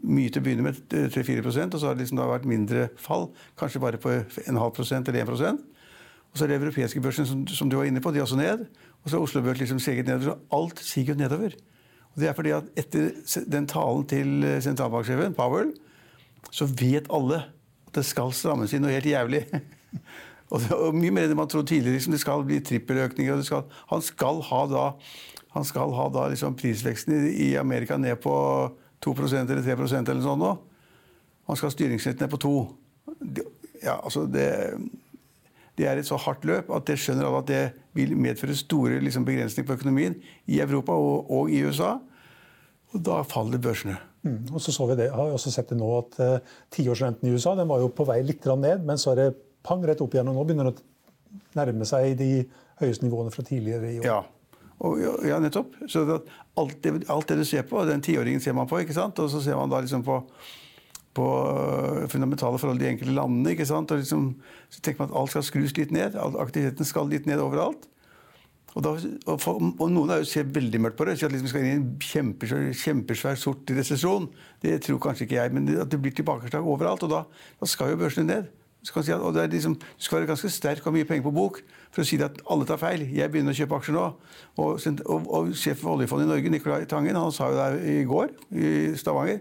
Mye 0.00 0.32
til 0.32 0.40
å 0.40 0.46
begynne 0.46 0.64
med, 0.64 0.80
3-4% 0.88 1.76
og 1.76 1.82
så 1.82 1.90
har 1.90 1.98
det 1.98 2.06
liksom 2.06 2.22
vært 2.22 2.48
mindre 2.48 2.86
fall. 2.96 3.28
Kanskje 3.60 3.82
bare 3.84 4.00
på 4.00 4.14
en 4.16 4.60
halv 4.62 4.72
prosent 4.78 5.10
eller 5.12 5.26
1% 5.26 5.60
Og 5.60 6.40
så 6.40 6.46
er 6.46 6.54
det 6.54 6.56
europeiske 6.62 7.02
børsen, 7.04 7.28
som, 7.28 7.42
som, 7.46 7.68
du 7.68 7.76
var 7.76 7.90
inne 7.90 8.00
på, 8.00 8.14
de 8.14 8.22
er 8.22 8.24
også 8.24 8.40
ned. 8.40 8.64
Og 9.02 9.10
så 9.10 9.18
har 9.18 9.26
Oslo 9.26 9.42
Børs 9.44 9.60
liksom 9.60 9.82
seget 9.82 10.08
nedover. 10.08 10.32
Så 10.32 10.56
alt 10.56 10.80
siger 10.80 11.20
nedover. 11.20 11.52
Og 12.14 12.22
det 12.22 12.30
er 12.30 12.38
fordi 12.38 12.54
at 12.56 12.72
etter 12.80 13.12
den 13.52 13.68
talen 13.68 14.08
til 14.08 14.48
sentralbanksjefen, 14.64 15.36
Powell, 15.36 15.74
så 16.54 16.66
vet 16.70 17.12
alle 17.12 17.42
det 17.94 18.04
skal 18.06 18.32
strammes 18.36 18.74
inn 18.74 18.84
noe 18.84 18.94
helt 18.94 19.10
jævlig. 19.10 19.44
Og, 20.52 20.60
det, 20.60 20.76
og 20.76 20.94
mye 20.94 21.10
mer 21.10 21.24
enn 21.26 21.38
man 21.38 21.48
trodde 21.50 21.70
tidligere. 21.72 21.96
Liksom, 21.96 22.12
det 22.14 22.20
skal 22.22 22.42
bli 22.46 22.60
trippeløkninger. 22.62 23.40
Skal, 23.42 23.64
han 23.90 24.02
skal 24.04 24.42
ha 24.44 24.60
da, 24.70 24.82
skal 25.66 25.94
ha 25.96 26.04
da 26.14 26.26
liksom 26.30 26.54
prisveksten 26.60 27.16
i, 27.16 27.32
i, 27.46 27.48
Amerika 27.58 27.96
ned 27.98 28.20
på 28.22 28.34
2% 29.02 29.40
eller 29.40 29.64
3% 29.64 30.12
eller 30.12 30.22
sånn 30.22 30.44
nå. 30.44 30.52
Han 31.48 31.58
skal 31.58 31.72
ha 31.72 31.74
styringsrenten 31.74 32.26
ned 32.26 32.34
på 32.36 32.42
2 32.44 32.54
ja, 33.84 33.98
altså 33.98 34.24
det, 34.30 34.46
det, 35.76 35.88
er 35.88 35.98
et 36.00 36.08
så 36.08 36.16
hardt 36.20 36.46
løp 36.48 36.70
at 36.72 36.86
det 36.88 36.96
skjønner 37.00 37.28
alle 37.28 37.42
at 37.42 37.50
det 37.50 37.64
vil 37.96 38.14
medføre 38.16 38.56
store 38.56 39.00
liksom, 39.04 39.26
begrensninger 39.28 39.68
på 39.68 39.76
økonomien 39.76 40.16
i 40.46 40.60
Europa 40.64 40.96
og, 40.96 41.30
og, 41.30 41.52
i 41.52 41.60
USA. 41.66 41.96
Og 42.94 43.02
da 43.04 43.20
faller 43.28 43.60
børsene. 43.60 43.98
Mm, 44.24 44.54
og 44.56 44.60
så 44.64 44.72
så 44.72 44.86
vi 44.88 44.96
det, 44.96 45.10
har 45.12 45.28
vi 45.28 45.36
også 45.36 45.52
sett 45.52 45.68
det 45.68 45.76
nå 45.76 45.88
at 45.98 46.14
uh, 46.24 46.54
tiårsrenten 46.72 47.28
i 47.28 47.34
USA 47.34 47.52
den 47.58 47.68
var 47.68 47.82
jo 47.82 47.90
på 47.92 48.06
vei 48.08 48.22
litt 48.24 48.46
ned, 48.48 48.84
men 48.88 49.00
så 49.00 49.12
er 49.12 49.20
det 49.20 49.30
pang 49.64 49.84
rett 49.84 50.00
opp 50.00 50.16
igjen. 50.16 50.30
Og 50.32 50.38
nå 50.38 50.44
begynner 50.48 50.70
den 50.70 50.80
å 50.80 51.50
nærme 51.58 51.88
seg 51.88 52.16
de 52.18 52.30
høyeste 52.80 53.04
nivåene 53.06 53.32
fra 53.34 53.44
tidligere 53.46 53.92
i 53.92 54.00
år. 54.00 54.08
Ja. 54.08 54.22
Og, 54.84 54.98
ja, 55.24 55.38
nettopp. 55.40 55.76
Så 55.88 56.02
alt 56.04 56.76
det, 56.82 56.92
alt, 57.08 57.28
det, 57.28 57.38
du 57.38 57.46
ser 57.48 57.64
på, 57.68 57.84
den 57.88 58.02
tiåringen 58.04 58.42
ser 58.42 58.56
man 58.56 58.68
på. 58.70 58.80
ikke 58.82 58.96
sant? 58.96 59.18
Og 59.22 59.30
så 59.32 59.42
ser 59.44 59.58
man 59.58 59.70
da 59.72 59.80
liksom 59.80 60.02
på, 60.04 60.18
på 61.16 61.28
øh, 61.52 62.04
fundamentale 62.10 62.58
forhold 62.60 62.82
i 62.82 62.84
de 62.84 62.90
enkelte 62.92 63.14
landene. 63.14 63.54
ikke 63.54 63.68
sant? 63.68 63.92
Og 63.94 64.02
liksom, 64.02 64.32
så 64.68 64.82
tenker 64.82 65.04
man 65.04 65.12
at 65.12 65.18
alt 65.20 65.34
skal 65.34 65.46
skrus 65.46 65.76
litt 65.78 65.94
ned. 65.94 66.18
Aktiviteten 66.18 66.88
skal 66.88 67.08
litt 67.12 67.28
ned 67.30 67.42
overalt. 67.44 67.88
Og, 68.74 68.82
da, 68.82 68.94
og, 69.30 69.38
for, 69.38 69.60
og 69.62 69.90
Noen 69.94 70.10
er 70.10 70.22
jo 70.22 70.26
ser 70.26 70.48
veldig 70.50 70.80
mørkt 70.82 70.98
på 70.98 71.06
det. 71.06 71.14
Sier 71.18 71.30
at 71.30 71.34
liksom 71.36 71.52
skal 71.52 71.62
inn 71.62 71.70
i 71.70 71.76
en 71.78 71.86
kjempesvær, 72.02 72.66
kjempesvær 72.80 73.38
sort 73.38 73.70
resesjon. 73.70 74.26
Det 74.62 74.80
tror 74.82 74.98
kanskje 75.02 75.28
ikke 75.28 75.38
jeg, 75.38 75.54
men 75.54 75.70
at 75.78 75.92
det 75.92 76.00
blir 76.02 76.14
tilbakeslag 76.16 76.66
overalt. 76.66 77.06
Og 77.06 77.12
da, 77.12 77.22
da 77.60 77.70
skal 77.70 77.92
jo 77.92 78.00
børsene 78.02 78.26
ned. 78.32 78.52
Si 78.84 79.12
at, 79.12 79.20
og 79.20 79.36
liksom, 79.48 79.78
du 79.78 80.02
skal 80.02 80.18
være 80.18 80.26
ganske 80.28 80.50
sterk 80.52 80.82
og 80.82 80.90
ha 80.90 80.98
mye 80.98 81.06
penger 81.08 81.24
på 81.24 81.32
bok 81.32 81.62
for 81.94 82.02
å 82.02 82.08
si 82.08 82.18
at 82.20 82.42
alle 82.52 82.66
tar 82.68 82.80
feil. 82.82 83.06
Jeg 83.16 83.32
begynner 83.32 83.54
å 83.54 83.56
kjøpe 83.56 83.78
aksjer 83.78 83.96
nå. 83.96 84.08
Og, 84.60 84.82
og, 85.06 85.30
og 85.38 85.54
sjef 85.56 85.80
for 85.80 85.94
oljefondet 85.94 86.26
i 86.26 86.32
Norge, 86.34 86.52
Nicolai 86.52 86.84
Tangen, 86.90 87.16
han 87.16 87.32
sa 87.32 87.48
jo 87.48 87.56
det 87.56 87.94
i 87.94 88.02
går 88.08 88.34
i 88.52 88.74
Stavanger 89.00 89.40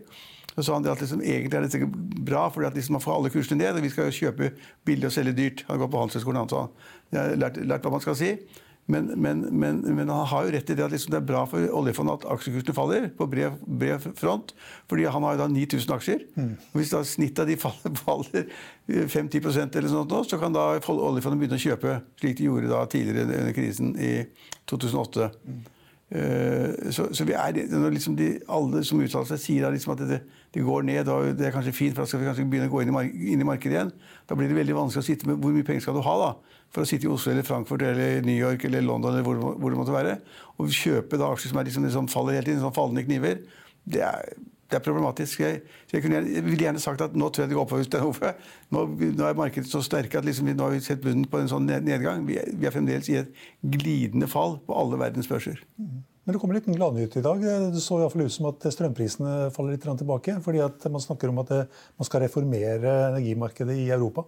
Så 0.54 0.64
sa 0.64 0.78
han 0.78 0.88
at 0.88 1.04
liksom, 1.04 1.26
egentlig 1.26 1.60
er 1.60 1.68
dette 1.68 1.90
bra, 2.24 2.46
for 2.54 2.64
liksom, 2.64 2.96
man 2.96 3.04
får 3.04 3.18
alle 3.18 3.34
kursene 3.34 3.66
ned. 3.66 3.76
og 3.76 3.84
Vi 3.84 3.92
skal 3.92 4.08
jo 4.08 4.20
kjøpe 4.22 4.54
billig 4.86 5.10
og 5.10 5.16
selge 5.18 5.36
dyrt. 5.42 5.66
Han 5.68 5.82
går 5.82 5.92
på 5.92 6.06
Handelshøyskolen, 6.06 6.46
han 6.46 6.54
sa. 6.54 6.68
Jeg 7.12 7.20
har 7.20 7.42
lært, 7.44 7.60
lært 7.68 7.84
hva 7.84 7.98
man 7.98 8.06
skal 8.06 8.20
si. 8.22 8.36
Men, 8.86 9.06
men, 9.16 9.40
men, 9.56 9.80
men, 9.96 10.10
han 10.10 10.26
har 10.28 10.44
jo 10.44 10.52
rett 10.52 10.70
i 10.70 10.76
det 10.76 10.84
at 10.84 10.92
liksom 10.92 11.14
det 11.14 11.22
er 11.22 11.28
bra 11.28 11.46
for 11.48 11.64
oljefondet 11.72 12.20
at 12.20 12.34
aksjekursene 12.36 12.76
faller 12.76 13.06
på 13.16 13.28
bred, 13.32 13.62
bred, 13.64 14.08
front. 14.20 14.52
fordi 14.92 15.06
han 15.08 15.24
har 15.24 15.38
jo 15.38 15.42
da 15.44 15.48
9000 15.54 15.94
aksjer. 15.96 16.26
Mm. 16.36 16.50
Hvis 16.76 16.92
da 16.92 17.04
snittet 17.08 17.46
av 17.46 17.52
de 17.52 17.58
faller, 17.64 17.96
faller 18.04 18.50
5-10 18.88 19.78
eller 19.80 19.92
sånt 19.92 20.12
nå, 20.12 20.24
så 20.28 20.40
kan 20.42 20.56
da 20.56 20.66
oljefondet 20.76 21.40
begynne 21.40 21.62
å 21.62 21.64
kjøpe, 21.64 22.02
slik 22.20 22.42
de 22.42 22.50
gjorde 22.50 22.74
da 22.74 22.84
tidligere 22.92 23.40
under 23.46 23.56
krisen 23.56 23.96
i 23.96 24.14
2008. 24.72 25.32
Mm. 25.48 25.64
Uh, 26.14 26.92
så, 26.94 27.08
så, 27.10 27.26
vi 27.26 27.34
er, 27.34 27.56
liksom 27.90 28.14
de, 28.14 28.36
Alle 28.46 28.84
som 28.86 29.00
uttaler 29.02 29.32
seg, 29.32 29.40
sier 29.42 29.72
liksom 29.74 29.96
at 29.96 30.04
det, 30.06 30.20
det, 30.54 30.62
går 30.62 30.86
ned. 30.86 31.10
og 31.10 31.32
Det 31.40 31.48
er 31.48 31.56
kanskje 31.56 31.74
fint, 31.74 31.96
for 31.96 32.04
da 32.04 32.12
skal 32.12 32.22
vi 32.22 32.28
kanskje 32.30 32.46
begynne 32.50 32.70
å 32.70 32.74
gå 32.74 32.84
inn 32.84 32.94
i, 32.94 33.32
inn 33.34 33.42
i 33.42 33.48
markedet 33.48 33.80
igjen. 33.80 33.94
Da 34.30 34.38
blir 34.38 34.52
det 34.52 34.60
veldig 34.60 34.78
vanskelig 34.78 35.02
å 35.02 35.10
sitte 35.10 35.30
med 35.30 35.42
hvor 35.42 35.56
mye 35.56 35.66
penger 35.66 35.88
skal 35.88 35.98
du 35.98 36.06
ha. 36.06 36.18
da? 36.28 36.60
for 36.74 36.84
å 36.84 36.90
sitte 36.90 37.06
i 37.06 37.12
Oslo 37.14 37.32
eller 37.34 37.46
Frankfurt 37.46 37.84
eller 37.86 38.24
New 38.26 38.38
York 38.38 38.66
eller 38.66 38.82
London 38.82 39.14
eller 39.14 39.26
hvor, 39.26 39.38
hvor 39.62 39.74
det 39.74 39.78
måtte 39.78 39.94
være, 39.94 40.16
og 40.58 40.74
kjøpe 40.74 41.20
da 41.22 41.30
aksjer 41.30 41.54
som 41.54 41.62
liksom, 41.62 41.86
som 41.94 42.10
faller 42.10 42.40
helt 42.40 42.50
inn, 42.50 42.62
som 42.64 42.74
fallende 42.74 43.06
kniver, 43.06 43.44
det 43.86 44.02
er, 44.08 44.34
det 44.74 44.80
er 44.80 44.86
problematisk. 44.86 45.44
Jeg, 45.44 45.62
jeg, 45.92 46.04
kunne, 46.04 46.22
jeg, 46.26 46.44
ville 46.46 46.66
gjerne 46.66 46.82
sagt 46.82 47.04
at 47.06 47.14
nå 47.18 47.30
tror 47.30 47.46
jeg 47.46 47.52
det 47.52 47.58
går 47.58 47.68
oppover. 47.68 47.86
Stenhofe. 47.88 48.34
Nå, 48.74 48.86
nå 49.14 49.28
er 49.28 49.38
markedet 49.38 49.70
så 49.70 49.84
sterke 49.86 50.20
at 50.20 50.28
liksom, 50.28 50.50
nå 50.50 50.66
har 50.66 50.74
vi 50.74 50.82
sett 50.84 51.04
bunnen 51.04 51.30
på 51.30 51.42
en 51.42 51.52
sånn 51.52 51.70
nedgang. 51.70 52.26
Vi 52.28 52.40
er, 52.42 52.50
vi 52.58 52.70
er, 52.70 52.76
fremdeles 52.76 53.12
i 53.14 53.20
et 53.22 53.46
glidende 53.62 54.30
fall 54.32 54.58
på 54.66 54.76
alle 54.78 55.00
verdens 55.02 55.30
børser. 55.30 55.62
Mm. 55.78 56.02
Men 56.24 56.36
det 56.36 56.40
kommer 56.40 56.56
litt 56.56 56.68
gladnyhet 56.72 57.18
i 57.20 57.26
dag. 57.26 57.42
Det 57.44 57.82
så 57.84 57.98
i 58.00 58.06
fall 58.08 58.24
ut 58.24 58.34
som 58.34 58.48
at 58.48 58.66
strømprisene 58.72 59.34
faller 59.56 59.76
litt 59.76 59.84
tilbake. 59.84 60.38
fordi 60.42 60.62
at 60.64 60.86
Man 60.90 61.04
snakker 61.04 61.30
om 61.30 61.42
at 61.44 61.52
man 62.00 62.08
skal 62.08 62.24
reformere 62.24 62.94
energimarkedet 63.12 63.76
i 63.76 63.90
Europa 63.92 64.24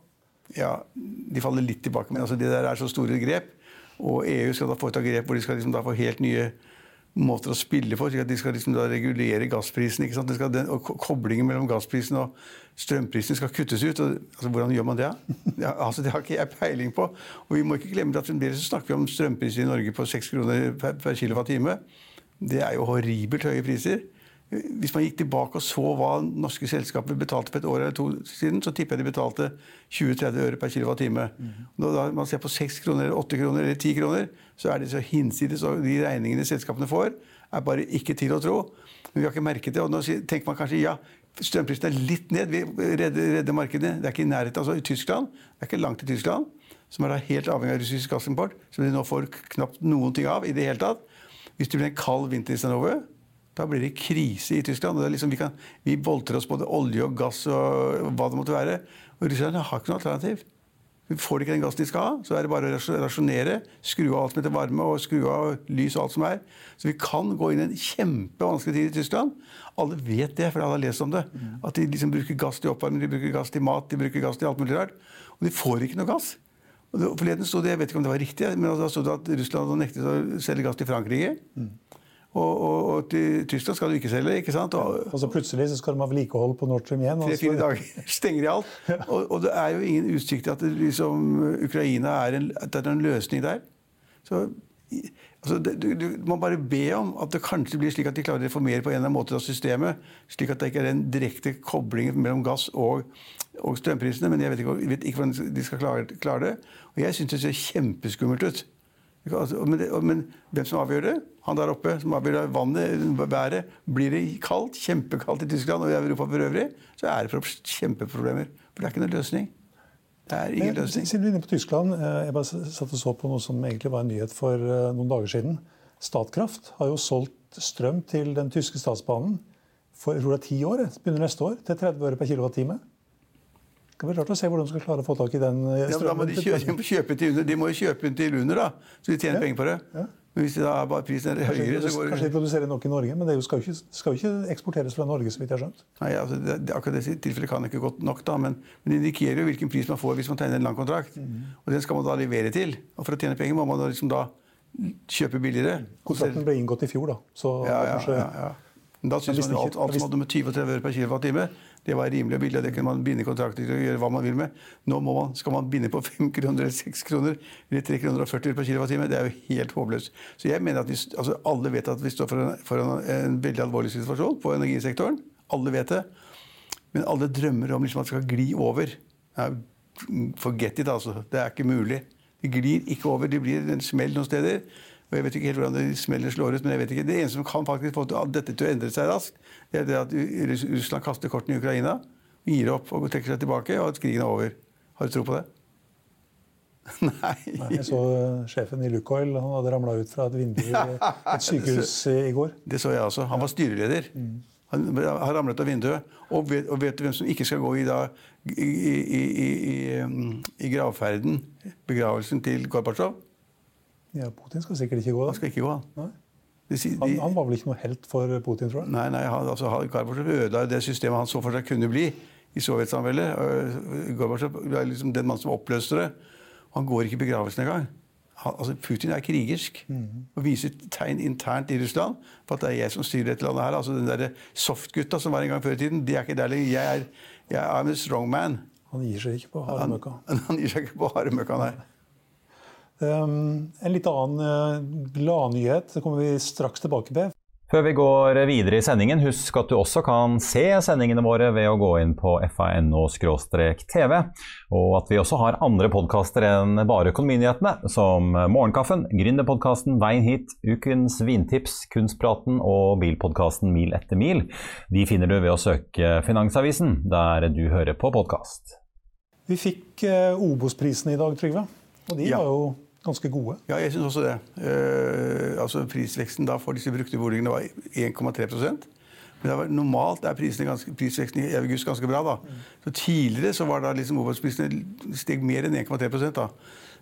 ja, 0.54 0.78
de 0.96 1.42
faller 1.42 1.66
litt 1.66 1.82
tilbake. 1.86 2.14
Men 2.14 2.26
altså, 2.26 2.38
det 2.38 2.52
der 2.52 2.68
er 2.70 2.78
så 2.78 2.90
store 2.92 3.18
grep. 3.22 3.52
Og 3.96 4.28
EU 4.28 4.54
skal 4.54 4.70
da 4.70 4.78
foreta 4.80 5.02
grep 5.04 5.28
hvor 5.28 5.38
de 5.38 5.44
skal 5.44 5.58
liksom 5.58 5.74
da 5.74 5.84
få 5.86 5.96
helt 5.96 6.20
nye 6.24 6.50
måter 7.16 7.54
å 7.54 7.56
spille 7.56 7.96
for, 7.98 8.10
De 8.10 8.38
skal 8.38 8.54
liksom 8.54 8.76
regulere 8.76 9.48
gassprisen. 9.48 10.04
den, 10.52 10.70
og 10.70 10.84
Koblingen 11.00 11.48
mellom 11.48 11.68
gassprisen 11.68 12.18
og 12.18 12.36
strømprisen 12.76 13.36
skal 13.36 13.50
kuttes 13.50 13.84
ut. 13.84 14.00
Og, 14.00 14.18
altså, 14.36 14.50
Hvordan 14.50 14.72
gjør 14.72 14.84
man 14.84 14.98
det? 14.98 15.12
Ja, 15.58 15.72
altså, 15.86 16.02
det 16.02 16.12
har 16.12 16.20
ikke 16.20 16.36
jeg 16.36 16.50
peiling 16.60 16.92
på. 16.94 17.04
Og 17.50 17.56
vi 17.56 17.64
må 17.64 17.76
ikke 17.76 17.94
glemme 17.94 18.18
at 18.18 18.28
fremdeles 18.28 18.68
snakker 18.68 18.88
vi 18.88 18.94
om 18.94 19.08
strømpriser 19.08 19.64
i 19.64 19.70
Norge 19.70 19.92
på 19.92 20.06
6 20.06 20.30
kroner 20.30 20.74
per, 20.80 20.94
per 21.00 21.16
kWt. 21.16 21.80
Det 22.40 22.62
er 22.62 22.74
jo 22.76 22.86
horribelt 22.86 23.48
høye 23.48 23.64
priser. 23.64 24.04
Hvis 24.54 24.94
man 24.94 25.02
gikk 25.02 25.18
tilbake 25.24 25.58
og 25.58 25.64
så 25.66 25.82
hva 25.98 26.10
norske 26.22 26.68
selskaper 26.70 27.18
betalte 27.18 27.50
for 27.52 27.60
et 27.60 27.66
år 27.66 27.80
eller 27.80 27.96
to 27.98 28.06
siden, 28.30 28.62
så 28.62 28.72
tipper 28.76 28.96
jeg 28.96 29.02
de 29.02 29.08
betalte 29.10 29.48
20-30 29.90 30.44
øre 30.46 30.60
per 30.62 30.72
kilowattime. 30.72 31.26
Mm. 31.34 31.64
Når 31.82 32.14
man 32.16 32.30
ser 32.30 32.44
på 32.44 32.52
6 32.54 32.78
kroner, 32.86 33.08
eller 33.08 33.18
8 33.18 33.40
kroner 33.42 33.66
eller 33.66 33.80
10 33.80 33.96
kroner, 33.98 34.28
så 34.56 34.70
er 34.72 34.84
det 34.84 34.92
så 34.94 35.02
hinsides. 35.02 35.66
Og 35.66 35.82
de 35.84 35.98
regningene 36.06 36.46
selskapene 36.46 36.88
får, 36.88 37.16
er 37.52 37.66
bare 37.66 37.88
ikke 37.98 38.14
til 38.18 38.36
å 38.36 38.40
tro. 38.44 38.60
Men 39.12 39.24
vi 39.24 39.26
har 39.26 39.34
ikke 39.34 39.48
merket 39.50 39.76
det. 39.76 39.82
Og 39.82 39.90
nå 39.92 40.04
tenker 40.06 40.46
man 40.46 40.60
kanskje 40.60 40.84
ja, 40.84 40.94
strømprisen 41.42 41.90
er 41.90 41.98
litt 42.12 42.32
ned, 42.36 42.54
vi 42.54 42.62
redder, 43.02 43.40
redder 43.40 43.58
markedet. 43.58 43.96
Det 43.98 44.12
er 44.12 44.14
ikke 44.14 44.28
i 44.28 44.30
nærheten. 44.30 44.62
Altså 44.62 44.78
i 44.78 44.86
Tyskland, 44.86 45.34
det 45.34 45.66
er 45.66 45.72
ikke 45.72 45.82
langt 45.82 46.04
til 46.04 46.14
Tyskland, 46.14 46.48
som 46.94 47.08
er 47.08 47.16
da 47.16 47.20
helt 47.32 47.50
avhengig 47.52 47.80
av 47.80 47.82
russisk 47.82 48.14
gassimport, 48.14 48.56
som 48.76 48.86
de 48.86 48.94
nå 48.94 49.04
får 49.08 49.28
knapt 49.58 49.82
noen 49.84 50.14
ting 50.16 50.30
av 50.30 50.46
i 50.46 50.54
det 50.56 50.70
hele 50.70 50.82
tatt. 50.86 51.02
Hvis 51.58 51.72
det 51.72 51.80
blir 51.80 51.90
en 51.90 51.98
kald 51.98 52.30
vinter 52.32 52.56
i 52.56 52.60
Stanover, 52.60 53.02
da 53.56 53.68
blir 53.70 53.84
det 53.86 53.94
krise 53.98 54.58
i 54.60 54.66
Tyskland. 54.66 55.00
Liksom, 55.12 55.32
vi, 55.32 55.40
kan, 55.40 55.56
vi 55.88 55.96
boltrer 55.96 56.40
oss 56.40 56.50
både 56.50 56.68
olje 56.68 57.06
og 57.06 57.16
gass 57.18 57.46
og 57.48 58.12
hva 58.18 58.28
det 58.32 58.40
måtte 58.40 58.56
være. 58.56 58.82
Og 59.20 59.32
Russland 59.32 59.62
har 59.62 59.82
ikke 59.82 59.94
noe 59.94 60.02
alternativ. 60.02 60.44
Vi 61.06 61.16
får 61.22 61.44
ikke 61.44 61.54
den 61.54 61.62
gassen 61.62 61.84
de 61.84 61.86
skal 61.86 62.02
ha, 62.02 62.14
så 62.26 62.34
er 62.34 62.46
det 62.46 62.50
bare 62.50 62.72
å 62.74 62.96
rasjonere. 63.04 63.60
Skru 63.86 64.08
av 64.10 64.24
alt 64.24 64.34
som 64.34 64.40
heter 64.42 64.54
varme, 64.56 64.88
og 64.90 65.02
skru 65.04 65.28
av 65.30 65.68
lys 65.70 65.94
og 66.00 66.08
alt 66.08 66.16
som 66.16 66.26
er. 66.26 66.40
Så 66.82 66.90
vi 66.90 66.96
kan 66.98 67.30
gå 67.38 67.52
inn 67.54 67.62
i 67.62 67.68
en 67.68 67.76
kjempevanskelig 67.78 68.74
tid 68.74 68.88
i 68.90 68.96
Tyskland. 68.96 69.36
Alle 69.78 70.00
vet 70.02 70.34
det, 70.40 70.50
for 70.50 70.66
alle 70.66 70.80
har 70.80 70.82
lest 70.88 71.06
om 71.06 71.14
det. 71.14 71.22
At 71.62 71.78
de 71.78 71.86
liksom 71.94 72.14
bruker 72.16 72.40
gass 72.42 72.58
til 72.64 72.74
oppvarming, 72.74 73.04
de 73.06 73.12
bruker 73.12 73.36
gass 73.38 73.54
til 73.54 73.62
mat, 73.62 73.86
de 73.92 74.02
bruker 74.02 74.24
gass 74.24 74.42
til 74.42 74.50
alt 74.50 74.64
mulig 74.64 74.74
rart. 74.80 74.98
Og 75.38 75.46
de 75.46 75.54
får 75.54 75.86
ikke 75.86 76.00
noe 76.02 76.10
gass. 76.10 76.34
Og 76.96 77.06
forleden 77.20 77.46
sto 77.46 77.62
det, 77.62 77.76
Jeg 77.76 77.80
vet 77.80 77.92
ikke 77.92 78.02
om 78.02 78.08
det 78.08 78.14
var 78.16 78.24
riktig, 78.24 78.50
men 78.58 78.80
da 78.80 78.90
sto 78.90 79.06
det 79.06 79.14
at 79.14 79.30
Russland 79.30 79.70
hadde 79.70 79.82
nektet 79.84 80.10
å 80.10 80.42
selge 80.42 80.66
gass 80.66 80.80
til 80.80 80.90
Frankrike. 80.90 81.36
Mm. 81.54 81.70
Og, 82.36 82.62
og, 82.62 82.86
og, 82.86 83.10
til 83.10 83.48
Tyskland 83.48 83.76
skal 83.76 83.90
du 83.90 83.96
ikke 83.96 84.10
selge. 84.12 84.36
ikke 84.42 84.52
sant? 84.52 84.74
Og, 84.74 85.14
og 85.14 85.20
så 85.20 85.28
plutselig 85.32 85.70
så 85.72 85.78
skal 85.80 85.96
de 85.96 86.04
ha 86.04 86.08
vedlikehold 86.12 86.58
på 86.60 86.68
Nord 86.68 86.84
Stream 86.84 87.06
igjen. 87.06 87.24
Tre-fire 87.24 87.60
dager 87.62 87.84
stenger 88.18 88.42
de 88.44 88.50
alt. 88.52 88.74
Og, 89.08 89.32
og, 89.32 89.42
det 89.46 89.54
er 89.56 89.68
jo 89.76 89.80
ingen 89.80 90.10
utsikt 90.16 90.44
til 90.44 90.52
at 90.52 90.66
det, 90.66 90.74
liksom, 90.82 91.40
Ukraina 91.64 92.18
er 92.26 92.40
en, 92.42 92.50
det 92.52 92.82
er 92.82 92.92
en 92.92 93.06
løsning 93.06 93.44
der. 93.44 93.64
Så 94.28 94.50
altså, 95.44 95.62
det, 95.64 95.78
du, 95.80 95.94
du, 96.02 96.10
må 96.28 96.36
bare 96.42 96.58
be 96.58 96.84
om 96.98 97.16
at 97.24 97.32
det 97.32 97.44
kanskje 97.46 97.80
blir 97.80 97.96
slik 97.96 98.12
at 98.12 98.20
de 98.20 98.28
klarer 98.28 98.44
å 98.44 98.50
reformere 98.50 98.84
på 98.84 98.92
en 98.92 98.98
eller 98.98 99.08
annen 99.08 99.16
måte 99.16 99.38
av 99.38 99.44
systemet, 99.46 100.04
slik 100.28 100.52
at 100.52 100.60
det 100.60 100.74
ikke 100.74 100.84
er 100.84 100.92
den 100.92 101.08
direkte 101.14 101.56
koblingen 101.64 102.20
mellom 102.20 102.44
gass 102.44 102.68
og 102.74 103.08
strømprisene. 103.80 104.34
Men 104.34 104.44
jeg 104.44 104.52
vet 104.52 104.66
ikke, 104.66 104.80
vet 104.92 105.08
ikke 105.08 105.24
hvordan 105.24 105.56
de 105.56 105.68
skal 105.72 105.86
klare, 105.88 106.08
klare 106.20 106.50
det. 106.50 106.56
Og 106.98 107.06
jeg 107.06 107.16
syns 107.16 107.38
det 107.38 107.46
ser 107.48 107.62
kjempeskummelt 107.64 108.44
ut. 108.44 108.66
Altså, 109.26 109.66
men, 109.66 109.80
det, 109.80 109.90
men, 110.06 110.24
hvem 110.54 110.68
som 110.70 110.84
avgjør 110.84 111.08
det? 111.08 111.16
Han 111.48 111.58
der 111.58 111.72
oppe 111.74 111.96
som 112.02 112.14
avgjør 112.18 112.50
vannet, 112.54 113.06
været. 113.18 113.72
Blir 113.90 114.14
det 114.14 114.24
kaldt, 114.44 114.78
kjempekaldt 114.78 115.46
i 115.46 115.50
Tyskland 115.50 115.86
og 115.86 115.94
i 115.94 115.98
Europa 115.98 116.28
for 116.30 116.46
øvrig, 116.46 116.68
så 117.00 117.10
er 117.10 117.30
det 117.30 117.42
kjempeproblemer. 117.66 118.52
For 118.74 118.84
det 118.84 118.90
er 118.90 118.94
ikke 118.94 119.06
noen 119.06 119.16
løsning. 119.16 119.48
Det 120.30 120.38
er 120.38 120.54
ingen 120.58 120.78
løsning. 120.78 121.08
Siden 121.08 121.24
vi 121.24 121.30
er 121.30 121.36
inne 121.36 121.42
på 121.42 121.52
Tyskland, 121.54 121.94
eh, 121.94 122.22
jeg 122.28 122.38
bare 122.38 122.70
satt 122.78 122.94
og 122.94 123.02
så 123.02 123.14
på 123.18 123.30
noe 123.30 123.42
som 123.42 123.66
egentlig 123.66 123.92
var 123.94 124.06
en 124.06 124.14
nyhet 124.14 124.34
for 124.34 124.62
eh, 124.62 124.94
noen 124.98 125.10
dager 125.10 125.34
siden. 125.36 125.60
Statkraft 126.02 126.74
har 126.80 126.90
jo 126.90 127.02
solgt 127.02 127.60
strøm 127.62 128.02
til 128.10 128.34
den 128.38 128.50
tyske 128.54 128.82
statsbanen 128.82 129.38
for 129.96 130.16
jeg 130.16 130.24
tror 130.24 130.36
det 130.36 130.42
er 130.42 130.48
ti 130.50 130.58
år, 130.68 130.84
begynner 131.04 131.24
neste 131.24 131.46
år, 131.46 131.56
til 131.64 131.80
30 131.80 132.06
øre 132.10 132.20
per 132.20 132.30
kilowattime. 132.30 132.78
Det 133.96 134.04
kan 134.04 134.10
bli 134.12 134.18
rart 134.18 134.32
å 134.34 134.36
se 134.36 134.48
hvordan 134.52 134.68
de 134.68 134.74
skal 134.74 134.82
klare 134.84 135.04
å 135.06 135.08
få 135.08 135.16
tak 135.16 135.38
i 135.38 135.40
den 135.40 135.62
strømmen. 135.64 135.88
Ja, 135.88 136.00
da 136.04 136.14
må 136.20 136.26
de, 136.28 136.36
kjøpe, 136.36 136.84
kjøpe 136.84 137.16
til 137.16 137.32
under, 137.32 137.46
de 137.48 137.56
må 137.56 137.70
jo 137.72 137.76
kjøpe 137.80 138.10
den 138.10 138.18
til 138.20 138.36
under, 138.42 138.60
da, 138.60 138.96
så 139.00 139.14
de 139.14 139.18
tjener 139.22 139.40
ja. 139.40 139.44
penger 139.46 139.60
på 139.62 139.68
det. 139.70 139.76
Ja. 139.96 140.04
Men 140.36 140.44
hvis 140.44 140.58
da 140.60 140.74
bare 140.92 141.06
prisen 141.08 141.32
er 141.32 141.48
høyere, 141.48 141.80
så 141.80 141.94
går 141.96 142.10
Kanskje 142.12 142.28
de 142.28 142.34
produserer 142.34 142.68
nok 142.68 142.84
i 142.84 142.90
Norge, 142.92 143.16
men 143.16 143.30
det 143.30 143.38
skal 143.46 143.62
jo 143.62 143.72
ikke, 143.72 143.94
skal 143.96 144.18
jo 144.18 144.20
ikke 144.20 144.52
eksporteres 144.52 144.98
fra 144.98 145.06
Norge, 145.08 145.32
så 145.32 145.40
vidt 145.40 145.54
jeg 145.54 145.56
har 145.56 145.62
skjønt. 145.64 145.86
Nei, 146.02 146.10
altså, 146.20 146.40
det, 146.44 146.58
akkurat 146.76 146.98
det 147.00 147.14
tilfellet 147.24 147.54
kan 147.54 147.70
ikke 147.70 147.80
godt 147.86 148.04
nok, 148.04 148.20
da, 148.28 148.36
men, 148.44 148.58
men, 148.84 148.92
det 148.92 148.98
indikerer 149.00 149.40
jo 149.40 149.48
hvilken 149.48 149.72
pris 149.72 149.88
man 149.88 150.02
får 150.02 150.20
hvis 150.20 150.32
man 150.34 150.42
tegner 150.44 150.60
en 150.60 150.68
lang 150.68 150.76
kontrakt. 150.76 151.16
Mm. 151.16 151.56
Og 151.64 151.72
den 151.72 151.86
skal 151.88 152.02
man 152.02 152.10
da 152.10 152.18
levere 152.20 152.52
til. 152.52 152.76
Og 153.00 153.08
for 153.08 153.16
å 153.16 153.22
tjene 153.22 153.40
penger 153.40 153.56
må 153.56 153.64
man 153.70 153.80
da 153.80 153.88
liksom 153.94 154.12
da 154.12 154.26
kjøpe 155.08 155.40
billigere. 155.40 155.86
Kontrakten 156.04 156.44
ble 156.44 156.58
inngått 156.60 156.84
i 156.84 156.92
fjor, 156.92 157.14
da. 157.14 157.18
Så 157.32 157.56
ja, 157.70 157.80
ja, 157.80 157.96
kanskje... 157.96 158.20
ja, 158.20 158.30
ja. 158.44 158.52
Men 159.06 159.12
da 159.14 159.20
syns 159.22 159.38
man 159.44 159.52
jo 159.54 159.60
alt, 159.62 159.76
alt 159.78 159.94
som 159.94 160.08
hadde 160.08 160.18
med 160.18 160.32
20 160.34 160.54
30 160.56 160.76
øre 160.76 160.82
per 160.82 160.94
kilowattime, 160.96 161.44
det 161.86 161.94
var 161.98 162.10
rimelig 162.10 162.40
og 162.40 162.42
billig. 162.42 162.62
Det 162.66 162.72
kunne 162.74 162.90
man 162.90 163.04
binde 163.06 163.26
kontrakter 163.28 163.70
å 163.70 163.78
gjøre 163.78 164.00
hva 164.02 164.10
man 164.14 164.26
vil 164.26 164.38
med. 164.40 164.56
Nå 164.90 164.98
man, 165.06 165.36
skal 165.38 165.54
man 165.54 165.68
binde 165.70 165.92
på 165.94 166.02
5 166.08 166.32
kroner 166.34 166.66
eller 166.66 166.74
6 166.74 167.06
kroner 167.06 167.38
eller 167.38 167.86
3 167.86 168.00
kroner 168.02 168.26
og 168.26 168.32
40 168.32 168.58
per 168.58 168.68
kWt. 168.68 169.10
Det 169.12 169.20
er 169.20 169.30
jo 169.30 169.36
helt 169.52 169.76
håpløst. 169.78 170.12
Så 170.42 170.50
jeg 170.50 170.64
mener 170.66 170.82
at 170.82 170.90
vi, 170.90 170.98
altså 171.14 171.38
Alle 171.46 171.74
vet 171.76 171.92
at 171.94 172.02
vi 172.02 172.14
står 172.14 172.32
foran, 172.32 172.58
foran 172.66 173.06
en 173.06 173.38
veldig 173.44 173.68
alvorlig 173.68 173.94
situasjon 173.94 174.40
på 174.42 174.56
energisektoren. 174.58 175.22
Alle 175.54 175.76
vet 175.76 175.94
det. 175.94 176.02
Men 176.96 177.06
alle 177.12 177.30
drømmer 177.30 177.76
om 177.76 177.86
liksom 177.86 178.02
at 178.02 178.10
det 178.10 178.16
skal 178.16 178.28
gli 178.34 178.50
over. 178.56 178.98
Forget 180.42 180.82
it, 180.82 180.90
altså. 180.90 181.22
Det 181.30 181.42
er 181.42 181.54
ikke 181.54 181.68
mulig. 181.68 182.02
Det 182.42 182.52
glir 182.54 182.82
ikke 182.92 183.10
over. 183.12 183.30
Det 183.30 183.42
blir 183.44 183.70
en 183.74 183.84
smell 183.84 184.16
noen 184.16 184.28
steder. 184.28 184.64
Og 185.12 185.18
Jeg 185.18 185.26
vet 185.26 185.36
ikke 185.38 185.52
helt 185.52 185.60
hvordan 185.62 185.76
det 185.78 185.98
smeller 186.02 186.34
slår 186.34 186.58
ut, 186.58 186.64
men 186.66 186.74
jeg 186.74 186.82
vet 186.82 186.94
ikke. 186.96 187.08
det 187.08 187.18
eneste 187.20 187.38
som 187.38 187.46
kan 187.48 187.66
faktisk 187.68 187.94
få 187.94 188.06
dette 188.34 188.54
til 188.54 188.68
å 188.68 188.72
endre 188.72 188.90
seg 188.94 189.10
raskt, 189.12 189.38
det 189.72 189.84
er 189.84 189.90
det 189.90 190.00
at 190.00 190.16
Russland 190.74 191.06
kaster 191.06 191.30
kortene 191.30 191.58
i 191.58 191.62
Ukraina, 191.62 192.00
gir 192.46 192.72
opp 192.74 192.90
og 192.94 193.06
trekker 193.12 193.36
seg 193.36 193.44
tilbake, 193.44 193.78
og 193.82 193.94
at 193.94 194.02
krigen 194.02 194.26
er 194.26 194.32
over. 194.32 194.56
Har 194.98 195.08
du 195.08 195.14
tro 195.14 195.24
på 195.28 195.38
det? 195.38 195.46
Nei. 197.02 197.38
Nei. 197.58 197.70
Jeg 197.80 197.86
så 197.88 198.00
eh, 198.14 198.42
sjefen 198.50 198.84
i 198.86 198.90
Lukoil. 198.94 199.34
Han 199.34 199.56
hadde 199.58 199.72
ramla 199.74 199.96
ut 199.98 200.12
fra 200.12 200.28
et 200.30 200.38
vindu 200.38 200.62
i 200.62 200.74
et 201.34 201.46
sykehus 201.46 201.94
i 202.12 202.34
går. 202.36 202.54
Det 202.66 202.82
så 202.82 202.94
jeg 202.94 203.02
også. 203.06 203.26
Han 203.32 203.42
var 203.42 203.52
styreleder. 203.52 204.12
Mm. 204.14 204.36
Han 204.74 204.98
har 205.02 205.34
ramlet 205.38 205.62
av 205.62 205.70
vinduet. 205.70 206.14
Og 206.34 206.50
vet, 206.50 206.70
og 206.70 206.82
vet, 206.82 206.98
du 206.98 207.06
hvem 207.06 207.14
som 207.14 207.30
ikke 207.30 207.46
skal 207.46 207.62
gå 207.62 207.72
i, 207.82 207.86
da, 207.86 208.00
i, 208.50 208.66
i, 208.66 209.22
i, 209.46 209.80
i 210.66 210.72
gravferden, 210.74 211.38
begravelsen 211.90 212.42
til 212.46 212.66
Gorbatsjov? 212.70 213.14
Ja, 214.16 214.30
Putin 214.32 214.64
skal 214.64 214.78
sikkert 214.80 215.04
ikke 215.04 215.16
gå. 215.16 215.26
Han 215.26 215.36
skal 215.36 215.52
ikke 215.52 215.66
gå, 215.66 215.74
han. 215.74 216.14
De, 216.70 216.78
de, 216.78 216.90
han, 217.02 217.20
han, 217.22 217.36
var 217.36 217.46
vel 217.46 217.60
ikke 217.60 217.70
noe 217.70 217.82
helt 217.82 218.08
for 218.10 218.32
Putin, 218.46 218.72
tror 218.72 218.86
jeg? 218.86 218.92
Nei, 218.96 219.10
nei 219.14 219.26
han, 219.30 219.50
altså, 219.52 219.70
Gorbatsjov 219.92 220.32
ødela 220.34 220.64
det 220.70 220.82
systemet 220.84 221.22
han 221.22 221.30
så 221.30 221.42
for 221.46 221.54
seg 221.54 221.68
kunne 221.68 221.90
bli 221.92 222.08
i 222.56 222.64
sovjetsamveldet. 222.64 224.16
Gorbatsjov 224.18 224.58
er 224.72 224.88
liksom 224.90 225.14
den 225.14 225.28
mannen 225.28 225.44
som 225.44 225.54
oppløste 225.54 226.00
det. 226.00 226.08
Han 226.76 226.88
går 226.90 227.06
ikke 227.06 227.20
i 227.20 227.24
begravelsen 227.26 227.66
engang. 227.66 227.86
altså 228.46 228.76
Putin 228.84 229.12
er 229.16 229.20
krigersk 229.24 229.86
og 230.36 230.44
viser 230.44 230.74
tegn 230.92 231.20
internt 231.20 231.72
i 231.72 231.78
Russland 231.80 232.16
på 232.48 232.58
at 232.58 232.62
det 232.62 232.70
er 232.70 232.80
jeg 232.82 232.92
som 232.92 233.04
styrer 233.04 233.30
dette 233.34 233.46
landet. 233.46 233.64
her. 233.64 233.78
Altså 233.78 233.94
Den 233.94 234.08
der 234.08 234.30
softgutta 234.54 235.20
som 235.20 235.32
var 235.32 235.42
en 235.42 235.50
gang 235.50 235.64
før 235.64 235.72
i 235.72 235.76
tiden, 235.76 236.08
de 236.08 236.16
er 236.16 236.22
ikke 236.22 236.36
der 236.36 236.48
lenger. 236.48 236.72
Jeg 236.72 236.98
er, 236.98 237.04
jeg 237.50 237.60
er 237.64 237.84
I'm 237.84 237.92
a 237.92 237.96
strong 237.96 238.30
man. 238.30 238.60
Han 238.92 239.06
gir 239.06 239.20
seg 239.20 239.34
ikke 239.34 239.52
på 239.54 239.64
haremøkka. 239.70 240.10
Han, 240.28 240.42
han 240.48 240.58
gir 240.58 240.72
seg 240.72 240.88
ikke 240.88 240.98
på 241.00 241.12
haremøkka, 241.16 241.58
nei. 241.62 241.95
Um, 243.04 243.72
en 243.82 243.92
litt 243.92 244.08
annen 244.08 244.40
uh, 244.40 245.10
gladnyhet 245.16 245.98
kommer 246.04 246.22
vi 246.24 246.40
straks 246.40 246.80
tilbake 246.86 247.16
med. 247.16 247.34
Før 247.72 247.82
vi 247.82 247.96
går 247.98 248.38
videre 248.46 248.78
i 248.78 248.84
sendingen, 248.86 249.20
husk 249.26 249.56
at 249.58 249.72
du 249.72 249.76
også 249.80 250.04
kan 250.06 250.36
se 250.40 250.68
sendingene 250.86 251.24
våre 251.26 251.48
ved 251.52 251.66
å 251.66 251.80
gå 251.82 251.90
inn 252.04 252.12
på 252.16 252.36
fa.no-tv, 252.54 254.14
og 254.70 254.92
at 255.00 255.10
vi 255.10 255.18
også 255.18 255.40
har 255.42 255.58
andre 255.66 255.90
podkaster 255.92 256.46
enn 256.46 256.78
bare 256.88 257.10
Økonominyhetene, 257.10 257.90
som 257.90 258.30
Morgenkaffen, 258.54 259.08
Gründerpodkasten 259.10 259.98
Veien 260.00 260.24
hit, 260.30 260.54
Ukens 260.62 261.18
vintips, 261.26 261.82
Kunstpraten 261.92 262.62
og 262.62 263.02
bilpodkasten 263.02 263.74
Mil 263.74 263.98
etter 263.98 264.22
mil. 264.22 264.46
De 264.94 265.08
finner 265.10 265.28
du 265.34 265.40
ved 265.40 265.56
å 265.56 265.60
søke 265.60 266.22
Finansavisen, 266.30 267.00
der 267.10 267.50
du 267.50 267.66
hører 267.74 267.98
på 267.98 268.14
podkast. 268.14 268.78
Vi 269.50 269.58
fikk 269.58 270.06
uh, 270.06 270.38
Obos-prisen 270.38 271.18
i 271.18 271.20
dag, 271.20 271.34
Trygve. 271.42 271.66
Og 272.12 272.18
de 272.22 272.30
Ja. 272.30 272.38
var 272.38 272.46
jo 272.46 272.76
ganske 273.06 273.30
gode. 273.30 273.58
Ja, 273.70 273.78
jeg 273.82 273.94
syns 273.94 274.10
også 274.10 274.26
det. 274.26 274.36
Eh, 274.58 275.62
altså 275.62 275.86
Prisveksten 275.90 276.48
da 276.50 276.58
for 276.62 276.78
disse 276.78 276.92
brukte 276.94 277.20
boligene 277.22 277.54
var 277.54 277.68
1,3% 277.94 278.88
Men 279.44 279.58
var, 279.58 279.68
normalt 279.70 280.26
er 280.26 280.66
ganske, 280.66 280.94
prisveksten 280.98 281.44
i 281.44 281.54
august 281.56 281.86
ganske 281.86 282.08
bra. 282.08 282.24
da. 282.24 282.38
Så 282.84 282.92
Tidligere 282.92 283.54
så 283.54 283.66
var 283.66 283.80
da 283.80 283.94
liksom 283.94 284.18
Obos-prisene 284.18 285.14
steg 285.14 285.44
mer 285.44 285.68
enn 285.68 285.76
1,3% 285.76 286.34
da. 286.34 286.48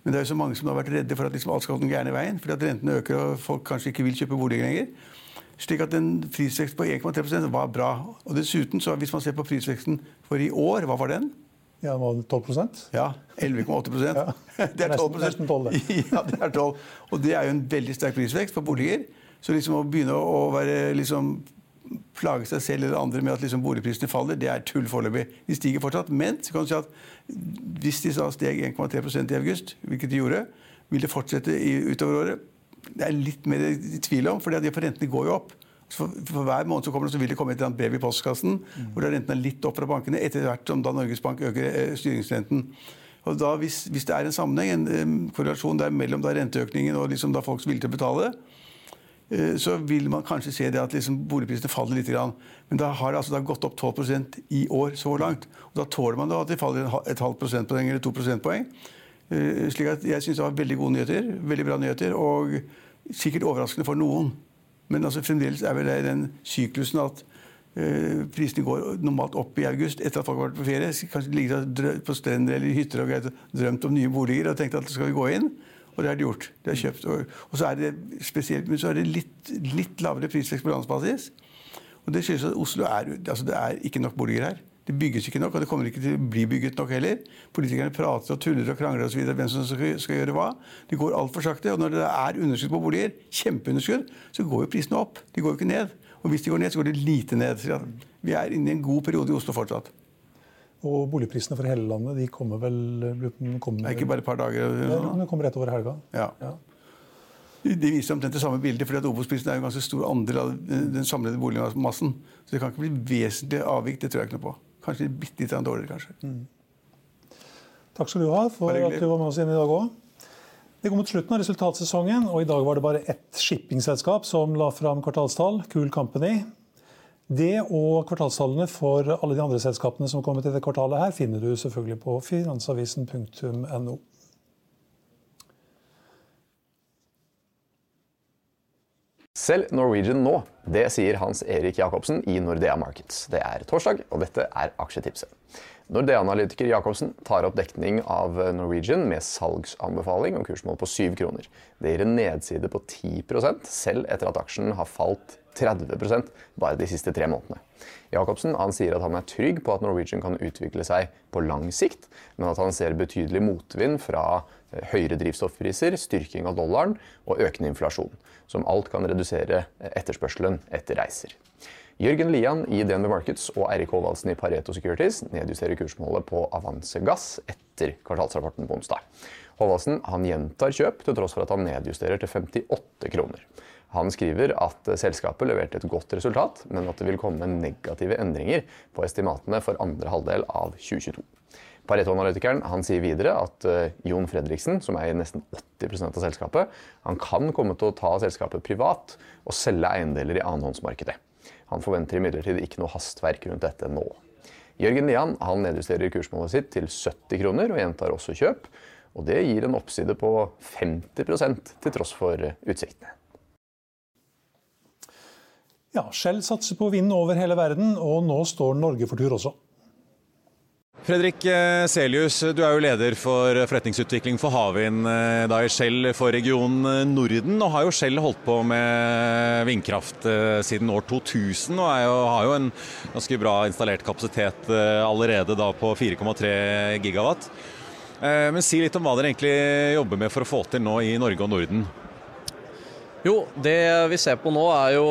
Men 0.03 0.13
det 0.13 0.19
er 0.19 0.25
jo 0.25 0.33
så 0.33 0.36
mange 0.36 0.55
som 0.60 0.67
har 0.67 0.75
vært 0.81 0.91
redde 0.91 1.15
for 1.15 1.25
at 1.25 1.31
liksom 1.31 1.53
alt 1.53 1.63
skal 1.63 1.77
gå 1.77 1.86
den 1.86 1.93
gærne 1.93 2.12
veien. 2.12 2.39
fordi 2.39 2.53
at 2.53 2.63
rentene 2.63 2.98
øker 3.00 3.15
og 3.15 3.39
folk 3.39 3.63
kanskje 3.63 3.93
ikke 3.93 4.03
vil 4.03 4.17
kjøpe 4.17 4.38
boliger 4.38 4.65
lenger. 4.65 4.88
Slik 5.57 5.79
at 5.86 5.93
en 5.93 6.24
prisvekst 6.33 6.75
på 6.75 6.83
1,3% 6.83 7.48
var 7.53 7.67
bra. 7.72 7.93
Og 8.25 8.36
dessuten, 8.36 8.81
så 8.81 8.95
hvis 8.95 9.13
man 9.13 9.22
ser 9.22 9.31
på 9.31 9.43
prisveksten 9.43 10.01
for 10.27 10.36
i 10.36 10.50
år, 10.50 10.83
hva 10.89 10.98
var 11.00 11.07
den? 11.13 11.31
Ja, 11.84 11.94
det 11.98 12.04
var 12.04 12.22
12 12.32 12.70
Ja, 12.96 13.10
11,8 13.38 14.04
Ja. 14.08 14.25
Det 14.78 14.86
er 14.86 14.96
12 14.96 15.18
Nesten- 15.18 15.25
nesten 15.25 15.48
12, 15.50 15.66
det. 15.70 15.82
Ja, 16.12 16.22
det 16.30 16.40
er 16.42 16.50
12. 16.56 16.78
Og 17.12 17.22
det 17.24 17.34
er 17.36 17.44
jo 17.50 17.56
en 17.58 17.66
veldig 17.70 17.96
sterk 17.98 18.16
prisvekst 18.16 18.56
på 18.56 18.63
boliger. 18.66 19.04
Så 19.44 19.52
liksom 19.52 19.75
å 19.75 19.84
begynne 19.84 20.16
å 20.16 20.46
være, 20.54 20.94
liksom, 20.96 21.34
plage 22.16 22.48
seg 22.50 22.62
selv 22.63 22.86
eller 22.88 22.98
andre 23.02 23.22
med 23.22 23.34
at 23.36 23.42
liksom 23.44 23.62
boligprisene 23.66 24.08
faller, 24.10 24.38
det 24.40 24.48
er 24.50 24.63
tull 24.66 24.86
foreløpig. 24.90 25.25
De 25.50 25.58
stiger 25.58 25.84
fortsatt. 25.84 26.10
Men 26.10 26.40
så 26.42 26.56
kan 26.56 26.63
du 26.63 26.72
si 26.72 26.78
at 26.78 26.88
hvis 27.84 28.00
de 28.06 28.13
da 28.16 28.30
steg 28.34 28.62
1,3 28.70 29.28
i 29.34 29.38
august, 29.42 29.75
hvilket 29.84 30.13
de 30.13 30.22
gjorde, 30.22 30.46
vil 30.94 31.04
det 31.04 31.12
fortsette 31.12 31.54
i, 31.58 31.75
utover 31.92 32.22
året? 32.22 32.48
Det 32.94 33.06
er 33.08 33.16
litt 33.16 33.46
mer 33.50 33.62
i 33.74 34.00
tvil 34.04 34.28
om, 34.32 34.40
for 34.44 34.56
rentene 34.56 35.10
går 35.12 35.28
jo 35.30 35.36
opp. 35.36 35.54
For, 35.93 36.09
for 36.29 36.47
hver 36.47 36.67
måned 36.69 36.89
kommer 36.93 37.12
vil 37.12 37.29
det 37.29 37.38
komme 37.38 37.53
et 37.53 37.63
brev 37.77 37.95
i 37.97 38.01
postkassen 38.01 38.59
hvor 38.93 39.05
da 39.05 39.12
rentene 39.13 39.38
er 39.38 39.43
litt 39.43 39.65
opp 39.67 39.77
fra 39.77 39.89
bankene, 39.89 40.21
etter 40.21 40.45
hvert 40.47 40.67
som 40.67 40.81
da 40.81 40.93
Norges 40.95 41.21
Bank 41.21 41.41
øker 41.41 41.69
eh, 41.69 41.95
styringsrenten. 42.00 42.67
Og 43.23 43.38
da, 43.39 43.53
hvis, 43.59 43.85
hvis 43.93 44.05
det 44.07 44.15
er 44.15 44.27
en 44.27 44.35
sammenheng, 44.35 44.73
en, 44.73 44.88
em, 45.00 45.13
korrelasjon 45.35 45.79
der 45.79 45.93
mellom 45.95 46.23
da 46.23 46.33
renteøkningen 46.35 46.97
og 47.00 47.07
liksom 47.13 47.31
da 47.35 47.43
folks 47.45 47.67
vilje 47.69 47.85
til 47.85 47.91
å 47.91 47.93
betale, 47.93 48.31
eh, 49.31 49.53
så 49.62 49.77
vil 49.79 50.09
man 50.12 50.25
kanskje 50.27 50.51
se 50.55 50.69
det 50.73 50.81
at 50.81 50.95
liksom 50.95 51.21
boligprisene 51.31 51.71
faller 51.71 52.01
litt. 52.01 52.12
Men 52.69 52.81
da 52.81 52.91
har 52.91 53.13
det 53.13 53.21
altså 53.21 53.38
da 53.38 53.43
gått 53.45 53.63
opp 53.63 53.77
12% 53.79 54.41
i 54.51 54.65
år 54.67 54.97
så 55.00 55.15
langt. 55.21 55.47
Og 55.71 55.83
da 55.83 55.88
tåler 55.88 56.19
man 56.19 56.33
da 56.33 56.41
at 56.43 56.51
det 56.51 56.59
faller 56.59 56.89
et 57.07 57.23
halvt 57.23 57.39
prosentpoeng 57.39 57.93
eller 57.93 58.03
to 58.03 58.12
prosentpoeng. 58.15 58.67
Eh, 59.31 59.69
Slik 59.71 59.93
at 59.93 60.03
jeg 60.03 60.25
syns 60.25 60.41
det 60.41 60.47
var 60.50 60.57
veldig 60.59 60.79
gode 60.81 60.97
nyheter. 60.97 61.29
Veldig 61.53 61.69
bra 61.69 61.79
nyheter. 61.79 62.17
Og 62.17 62.59
sikkert 63.12 63.47
overraskende 63.47 63.88
for 63.88 64.00
noen. 64.00 64.33
Men 64.93 65.09
altså 65.09 65.23
fremdeles 65.25 65.63
er 65.65 65.75
vel 65.77 65.89
det 65.89 66.00
den 66.05 66.25
syklusen 66.47 67.01
at 67.03 67.23
eh, 67.75 68.23
prisene 68.33 68.65
går 68.65 69.01
normalt 69.03 69.38
opp 69.39 69.57
i 69.59 69.67
august 69.69 70.01
etter 70.01 70.21
at 70.21 70.27
folk 70.27 70.39
har 70.39 70.50
vært 70.51 70.59
på 70.59 70.67
ferie. 70.69 70.91
Kanskje 71.13 71.35
ligget 71.35 71.83
og 71.83 72.01
på 72.07 72.17
strender 72.17 72.59
eller 72.59 72.77
hytter 72.77 73.05
og 73.05 73.31
drømt 73.53 73.88
om 73.89 73.95
nye 73.97 74.12
boliger 74.13 74.51
og 74.51 74.59
tenkt 74.59 74.77
at 74.79 74.91
skal 74.93 75.09
vi 75.09 75.17
gå 75.17 75.29
inn. 75.38 75.50
Og 75.93 76.01
det 76.01 76.09
har 76.09 76.17
de 76.17 76.25
gjort. 76.25 76.50
De 76.65 76.71
har 76.73 76.79
kjøpt. 76.79 77.05
Og, 77.05 77.25
og 77.51 77.59
så 77.59 77.69
er 77.69 77.79
det 77.79 77.93
spesielt, 78.25 78.69
men 78.69 78.81
så 78.81 78.89
er 78.89 78.97
det 78.97 79.07
litt, 79.09 79.53
litt 79.75 80.01
lavere 80.01 80.29
prisvekst 80.31 80.65
på 80.65 80.73
landsbasis. 80.73 81.29
Og 82.03 82.15
det 82.15 82.23
skyldes 82.25 82.47
at 82.49 82.58
Oslo 82.60 82.88
er, 82.89 83.12
altså 83.21 83.45
det 83.47 83.58
er 83.60 83.82
ikke 83.86 84.01
nok 84.01 84.15
boliger 84.17 84.49
her. 84.49 84.63
Det 84.84 84.93
bygges 85.00 85.30
ikke 85.30 85.39
nok, 85.39 85.54
og 85.56 85.63
det 85.63 85.67
kommer 85.72 85.88
ikke 85.88 86.02
til 86.04 86.17
å 86.17 86.24
bli 86.34 86.43
bygget 86.52 86.76
nok 86.76 86.89
heller. 86.91 87.22
Politikerne 87.56 87.93
prater 87.96 88.36
og 88.36 88.41
tuller 88.43 88.67
og 88.67 88.80
krangler 88.80 89.08
videre, 89.15 89.36
hvem 89.38 89.48
som 89.52 89.63
skal, 89.67 89.93
skal 90.04 90.17
gjøre 90.19 90.36
hva. 90.36 90.50
Det 90.89 91.00
går 91.00 91.15
altfor 91.15 91.46
sakte. 91.46 91.72
Og 91.72 91.80
når 91.80 91.96
det 91.96 92.04
er 92.10 92.39
underskudd 92.43 92.74
på 92.74 92.82
boliger, 92.84 93.13
kjempeunderskudd, 93.32 94.10
så 94.36 94.43
går 94.43 94.65
jo 94.65 94.72
prisene 94.74 95.00
opp. 95.00 95.22
De 95.32 95.43
går 95.43 95.56
jo 95.56 95.60
ikke 95.62 95.69
ned. 95.72 95.93
Og 96.24 96.34
hvis 96.34 96.43
de 96.43 96.52
går 96.52 96.63
ned, 96.65 96.74
så 96.76 96.82
går 96.82 96.89
de 96.91 97.00
lite 97.00 97.39
ned. 97.39 97.63
Så 97.63 97.80
vi 98.28 98.36
er 98.36 98.52
inne 98.56 98.74
i 98.74 98.76
en 98.76 98.84
god 98.84 99.06
periode 99.08 99.32
i 99.32 99.38
Oslo 99.38 99.56
fortsatt. 99.56 99.88
Og 100.84 101.08
boligprisene 101.13 101.56
for 101.56 101.67
hele 101.67 101.88
landet 101.88 102.19
de 102.19 102.28
kommer 102.28 102.60
vel 102.60 102.76
kommer, 103.63 103.88
er 103.88 103.96
ikke 103.96 104.10
bare 104.10 104.19
et 104.19 104.28
par 104.28 104.39
dager. 104.39 104.82
Ja, 104.84 105.00
De 105.15 105.28
kommer 105.32 105.48
rett 105.48 105.56
over 105.60 105.72
helga. 105.72 105.96
Ja. 106.12 106.28
Ja. 106.43 106.52
De 107.63 107.88
viser 107.88 108.17
omtrent 108.17 108.36
det 108.36 108.41
samme 108.43 108.60
bildet, 108.60 108.84
fordi 108.89 109.00
at 109.00 109.08
Obos-prisen 109.08 109.48
er 109.48 109.62
en 109.62 109.63
ganske 109.63 109.80
stor 109.86 110.04
andel 110.10 110.41
av 110.41 110.52
den 110.67 111.08
samlede 111.08 111.39
boligmassen. 111.39 112.12
Så 112.43 112.52
det 112.52 112.60
kan 112.60 112.74
ikke 112.74 112.84
bli 112.84 112.91
vesentlig 113.15 113.62
avvik. 113.63 114.02
Det 114.02 114.12
tror 114.12 114.26
jeg 114.26 114.32
ikke 114.34 114.41
noe 114.41 114.48
på. 114.50 114.56
Kanskje 114.84 115.10
bitte 115.10 115.46
litt 115.46 115.54
dårligere, 115.65 115.96
kanskje. 115.96 116.13
Takk 117.93 118.10
skal 118.10 118.26
du 118.26 118.32
ha 118.34 118.48
for 118.52 118.74
at 118.74 118.98
du 118.98 119.06
var 119.06 119.22
med 119.22 119.30
oss 119.30 119.39
inn 119.41 119.52
i 119.52 119.58
dag 119.58 119.69
òg. 119.69 119.91
Vi 120.84 120.91
går 120.91 121.00
mot 121.00 121.08
slutten 121.08 121.32
av 121.32 121.39
resultatsesongen, 121.39 122.26
og 122.28 122.41
i 122.43 122.48
dag 122.50 122.65
var 122.65 122.76
det 122.76 122.84
bare 122.84 123.04
ett 123.08 123.39
shippingselskap 123.39 124.26
som 124.28 124.58
la 124.60 124.67
fram 124.76 125.00
kvartalstall, 125.06 125.62
Cool 125.72 125.88
Company. 125.93 126.41
Det 127.32 127.62
og 127.63 128.04
kvartalstallene 128.10 128.67
for 128.67 129.08
alle 129.15 129.38
de 129.38 129.43
andre 129.46 129.62
selskapene 129.63 130.10
som 130.12 130.24
kommer 130.26 130.43
til 130.43 130.52
det 130.52 130.63
kvartalet, 130.65 131.00
her 131.00 131.15
finner 131.15 131.39
du 131.39 131.54
selvfølgelig 131.56 132.02
på 132.04 132.17
finansavisen.no. 132.26 133.96
Selg 139.43 139.73
Norwegian 139.75 140.21
nå. 140.23 140.38
Det 140.71 140.86
sier 140.93 141.17
Hans 141.19 141.41
Erik 141.43 141.75
Jacobsen 141.82 142.21
i 142.32 142.38
Nordea 142.39 142.77
Markets. 142.79 143.25
Det 143.27 143.41
er 143.43 143.65
torsdag, 143.67 144.06
og 144.08 144.21
dette 144.23 144.45
er 144.47 144.71
aksjetipset. 144.79 145.27
Nordea-analytiker 145.91 146.69
Jacobsen 146.69 147.12
tar 147.27 147.43
opp 147.43 147.58
dekning 147.60 147.99
av 148.08 148.39
Norwegian 148.56 149.03
med 149.10 149.19
salgsanbefaling 149.25 150.39
og 150.39 150.47
kursmål 150.47 150.79
på 150.79 150.88
7 150.88 151.17
kroner. 151.19 151.49
Det 151.84 151.91
gir 151.91 152.06
en 152.06 152.15
nedside 152.15 152.71
på 152.71 152.79
10% 152.88 153.67
selv 153.67 154.08
etter 154.08 154.32
at 154.32 154.39
aksjen 154.39 154.71
har 154.79 154.88
falt 154.88 155.36
30% 155.60 156.32
bare 156.56 156.79
de 156.79 156.88
siste 156.89 157.12
tre 157.13 157.27
månedene. 157.27 157.60
Jacobsen 158.15 158.56
han 158.56 158.71
sier 158.71 158.95
at 158.95 159.03
han 159.03 159.19
er 159.19 159.27
trygg 159.27 159.60
på 159.65 159.75
at 159.75 159.84
Norwegian 159.84 160.23
kan 160.23 160.39
utvikle 160.39 160.88
seg 160.88 161.12
på 161.36 161.43
lang 161.43 161.67
sikt, 161.75 162.08
men 162.39 162.47
at 162.47 162.63
han 162.63 162.71
ser 162.71 162.95
betydelig 162.95 163.43
motvind 163.43 163.99
fra 164.01 164.45
høyere 164.91 165.17
drivstoffpriser, 165.21 165.97
styrking 165.99 166.49
av 166.49 166.57
dollaren 166.57 166.97
og 167.27 167.41
økende 167.43 167.71
inflasjon, 167.71 168.12
som 168.49 168.65
alt 168.69 168.89
kan 168.93 169.05
redusere 169.09 169.65
eh, 169.65 169.93
etterspørselen 169.99 170.62
etter 170.73 170.99
reiser. 170.99 171.36
Jørgen 172.01 172.31
Lian 172.33 172.63
i 172.73 172.81
DNB 172.81 173.05
Markets 173.12 173.51
og 173.53 173.67
Eirik 173.69 173.91
Håvaldsen 173.93 174.31
i 174.33 174.38
Pareto 174.38 174.73
Securities 174.73 175.21
nedjusterer 175.29 175.77
kursmålet 175.77 176.25
på 176.25 176.47
Avance 176.57 176.99
Gass 177.05 177.38
etter 177.45 177.93
kvartalsrapporten 178.07 178.65
på 178.67 178.79
onsdag. 178.79 179.03
Håvaldsen 179.62 180.01
han 180.09 180.25
gjentar 180.25 180.73
kjøp, 180.73 181.03
til 181.05 181.15
tross 181.17 181.38
for 181.38 181.45
at 181.45 181.53
han 181.53 181.63
nedjusterer 181.67 182.17
til 182.17 182.31
58 182.31 183.13
kroner. 183.13 183.45
Han 183.93 184.09
skriver 184.09 184.55
at 184.57 184.89
selskapet 184.97 185.45
leverte 185.45 185.77
et 185.77 185.86
godt 185.89 186.15
resultat, 186.17 186.63
men 186.73 186.89
at 186.89 186.97
det 186.97 187.12
vil 187.12 187.19
komme 187.21 187.45
negative 187.45 188.17
endringer 188.17 188.65
på 188.97 189.05
estimatene 189.05 189.62
for 189.62 189.77
andre 189.83 190.09
halvdel 190.09 190.47
av 190.49 190.73
2022. 190.79 191.21
Pareto-analytikeren 191.89 192.62
han 192.72 192.84
sier 192.86 193.02
videre 193.04 193.34
at 193.41 193.65
eh, 193.67 193.96
Jon 194.08 194.28
Fredriksen, 194.32 194.80
som 194.84 194.96
eier 195.00 195.17
nesten 195.19 195.43
80% 195.82 196.15
av 196.15 196.24
selskapet, 196.24 196.76
han 197.04 197.19
kan 197.19 197.52
komme 197.56 197.76
til 197.80 197.91
å 197.91 197.96
ta 197.98 198.13
selskapet 198.24 198.63
privat 198.63 199.17
og 199.43 199.56
selge 199.58 199.91
eiendeler 199.91 200.39
i 200.39 200.46
annenhåndsmarkedet. 200.46 201.17
Han 201.74 201.84
forventer 201.84 202.22
imidlertid 202.22 202.62
ikke 202.63 202.80
noe 202.80 202.93
hastverk 202.93 203.50
rundt 203.50 203.65
dette 203.65 203.89
nå. 203.91 204.06
Jørgen 204.82 205.10
Lian 205.10 205.36
han 205.43 205.65
nedjusterer 205.65 206.12
kursmålet 206.13 206.54
sitt 206.54 206.72
til 206.74 206.88
70 206.88 207.41
kroner 207.41 207.74
og 207.74 207.82
gjentar 207.82 208.13
også 208.15 208.36
kjøp. 208.38 208.69
og 209.13 209.28
Det 209.28 209.41
gir 209.43 209.67
en 209.67 209.76
oppside 209.78 210.15
på 210.17 210.32
50% 210.80 211.76
til 211.84 211.93
tross 211.93 212.15
for 212.15 212.39
utsiktene. 212.63 213.12
Ja, 215.93 216.08
Shell 216.10 216.39
satser 216.41 216.80
på 216.80 216.88
vind 216.89 217.13
over 217.13 217.38
hele 217.38 217.54
verden, 217.54 217.93
og 218.02 218.24
nå 218.26 218.39
står 218.50 218.74
Norge 218.80 219.06
for 219.06 219.19
tur 219.19 219.36
også. 219.36 219.52
Fredrik 221.04 221.44
eh, 221.52 221.84
Selius, 221.92 222.38
du 222.56 222.62
er 222.63 222.78
jo 222.78 222.84
leder 222.86 223.16
for 223.20 223.58
forretningsutvikling 223.68 224.38
for 224.39 224.54
havvind 224.56 225.04
eh, 225.12 225.52
i 225.52 225.72
Shell 225.72 226.13
for 226.16 226.32
region 226.32 226.78
eh, 226.88 227.02
Norden. 227.04 227.58
og 227.58 227.74
har 227.74 227.84
jo 227.84 227.92
Shell 227.92 228.22
holdt 228.24 228.39
på 228.46 228.56
med 228.63 229.68
vindkraft 229.68 230.24
siden 230.63 230.94
år 230.96 231.04
2000 231.10 231.76
og 231.76 231.89
jo, 232.06 232.13
har 232.32 232.48
jo 232.48 232.56
en 232.56 232.70
ganske 233.18 233.39
bra 233.42 233.56
installert 233.68 234.06
kapasitet 234.08 234.72
allerede 234.72 235.60
da 235.60 235.74
på 235.76 235.92
4,3 235.92 236.54
gigawatt. 237.04 237.50
Men 238.24 238.63
si 238.63 238.80
litt 238.80 238.96
om 238.96 239.04
hva 239.04 239.18
dere 239.20 239.34
egentlig 239.34 239.52
jobber 239.98 240.24
med 240.24 240.32
for 240.32 240.46
å 240.46 240.48
få 240.48 240.63
til 240.72 240.86
nå 240.86 241.02
i 241.04 241.18
Norge 241.20 241.44
og 241.44 241.52
Norden. 241.52 241.84
Jo, 243.23 243.45
det 243.55 243.79
vi 244.12 244.17
ser 244.19 244.36
på 244.41 244.51
nå 244.51 244.65
er 244.75 244.97
jo 244.97 245.05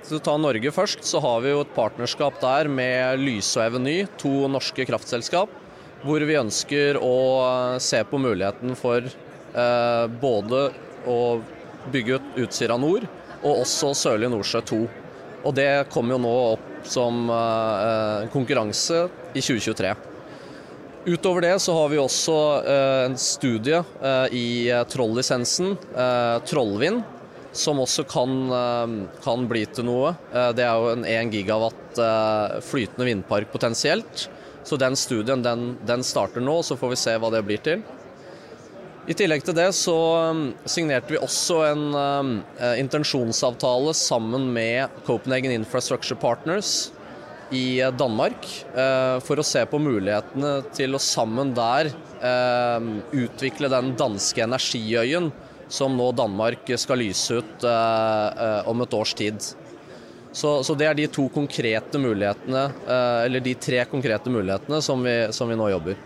hvis 0.00 0.10
du 0.10 0.18
tar 0.18 0.40
Norge 0.42 0.72
først, 0.74 1.04
så 1.06 1.20
har 1.22 1.44
vi 1.44 1.52
jo 1.52 1.62
et 1.62 1.76
partnerskap 1.76 2.40
der 2.42 2.70
med 2.72 3.22
Lyse 3.22 3.60
og 3.60 3.68
Eveny, 3.68 4.00
to 4.18 4.48
norske 4.50 4.86
kraftselskap. 4.88 5.52
Hvor 6.02 6.22
vi 6.26 6.38
ønsker 6.38 6.98
å 7.02 7.14
se 7.82 8.02
på 8.06 8.18
muligheten 8.22 8.74
for 8.78 9.06
både 10.22 10.64
å 11.06 11.20
bygge 11.94 12.18
ut 12.18 12.42
Utsira 12.44 12.76
nord 12.78 13.06
og 13.42 13.62
også 13.62 13.92
Sørlige 13.94 14.32
Nordsjø 14.32 14.62
2. 14.70 14.80
Og 15.46 15.54
det 15.54 15.70
kommer 15.92 16.16
jo 16.16 16.22
nå 16.24 16.34
opp 16.54 16.66
som 16.88 17.28
eh, 17.30 18.28
konkurranse 18.34 19.06
i 19.34 19.42
2023. 19.42 19.94
Utover 21.06 21.40
det 21.46 21.54
så 21.62 21.74
har 21.76 21.92
vi 21.92 22.00
også 22.00 22.34
uh, 22.64 23.04
en 23.06 23.14
studie 23.20 23.78
uh, 24.02 24.26
i 24.34 24.68
trollisensen, 24.90 25.76
Trollvind, 26.48 27.04
som 27.52 27.80
også 27.80 28.04
kan, 28.06 28.32
kan, 29.24 29.46
bli 29.50 29.64
til 29.72 29.86
noe. 29.88 30.12
det 30.54 30.62
er 30.62 30.76
jo 30.78 30.90
en 30.92 31.06
1 31.08 31.32
gigawatt 31.32 31.98
flytende 32.62 33.06
vindpark 33.08 33.48
potensielt. 33.50 34.28
Så 34.68 34.76
den 34.76 34.94
studien 35.00 35.42
den, 35.42 35.72
den 35.88 36.04
starter 36.04 36.44
nå, 36.44 36.60
så 36.62 36.76
får 36.76 36.92
vi 36.92 37.00
se 37.00 37.16
hva 37.18 37.32
det 37.34 37.40
blir 37.48 37.62
til. 37.64 37.82
I 39.08 39.14
tillegg 39.16 39.40
til 39.40 39.56
det 39.56 39.70
så 39.72 39.96
signerte 40.68 41.14
vi 41.14 41.20
også 41.20 41.62
en 41.70 41.84
eh, 41.96 42.74
intensjonsavtale 42.82 43.94
sammen 43.96 44.50
med 44.52 45.00
Copenhagen 45.06 45.54
Infrastructure 45.54 46.18
Partners 46.20 46.90
i 47.50 47.80
eh, 47.80 47.90
Danmark 47.90 48.46
eh, 48.74 49.18
for 49.24 49.40
å 49.40 49.46
se 49.46 49.64
på 49.68 49.80
mulighetene 49.80 50.58
til 50.76 50.96
å 50.96 51.02
sammen 51.02 51.54
der 51.56 51.90
eh, 51.90 52.88
utvikle 53.24 53.70
den 53.72 53.94
danske 53.98 54.44
energiøyen 54.44 55.30
som 55.68 55.96
nå 55.98 56.10
Danmark 56.16 56.70
skal 56.80 57.02
lyse 57.02 57.42
ut 57.42 57.64
om 58.72 58.80
et 58.80 58.94
års 58.96 59.10
tid. 59.12 59.36
Så, 60.32 60.62
så, 60.64 60.72
det 60.72 60.86
er 60.88 60.96
de 60.96 61.04
to 61.12 61.26
konkrete 61.28 62.00
mulighetene, 62.00 62.62
eller 62.88 63.44
de 63.44 63.52
tre 63.60 63.82
konkrete 63.90 64.32
mulighetene 64.32 64.80
som 64.80 65.04
vi, 65.04 65.12
som 65.36 65.52
vi 65.52 65.58
nå 65.60 65.68
jobber. 65.68 66.00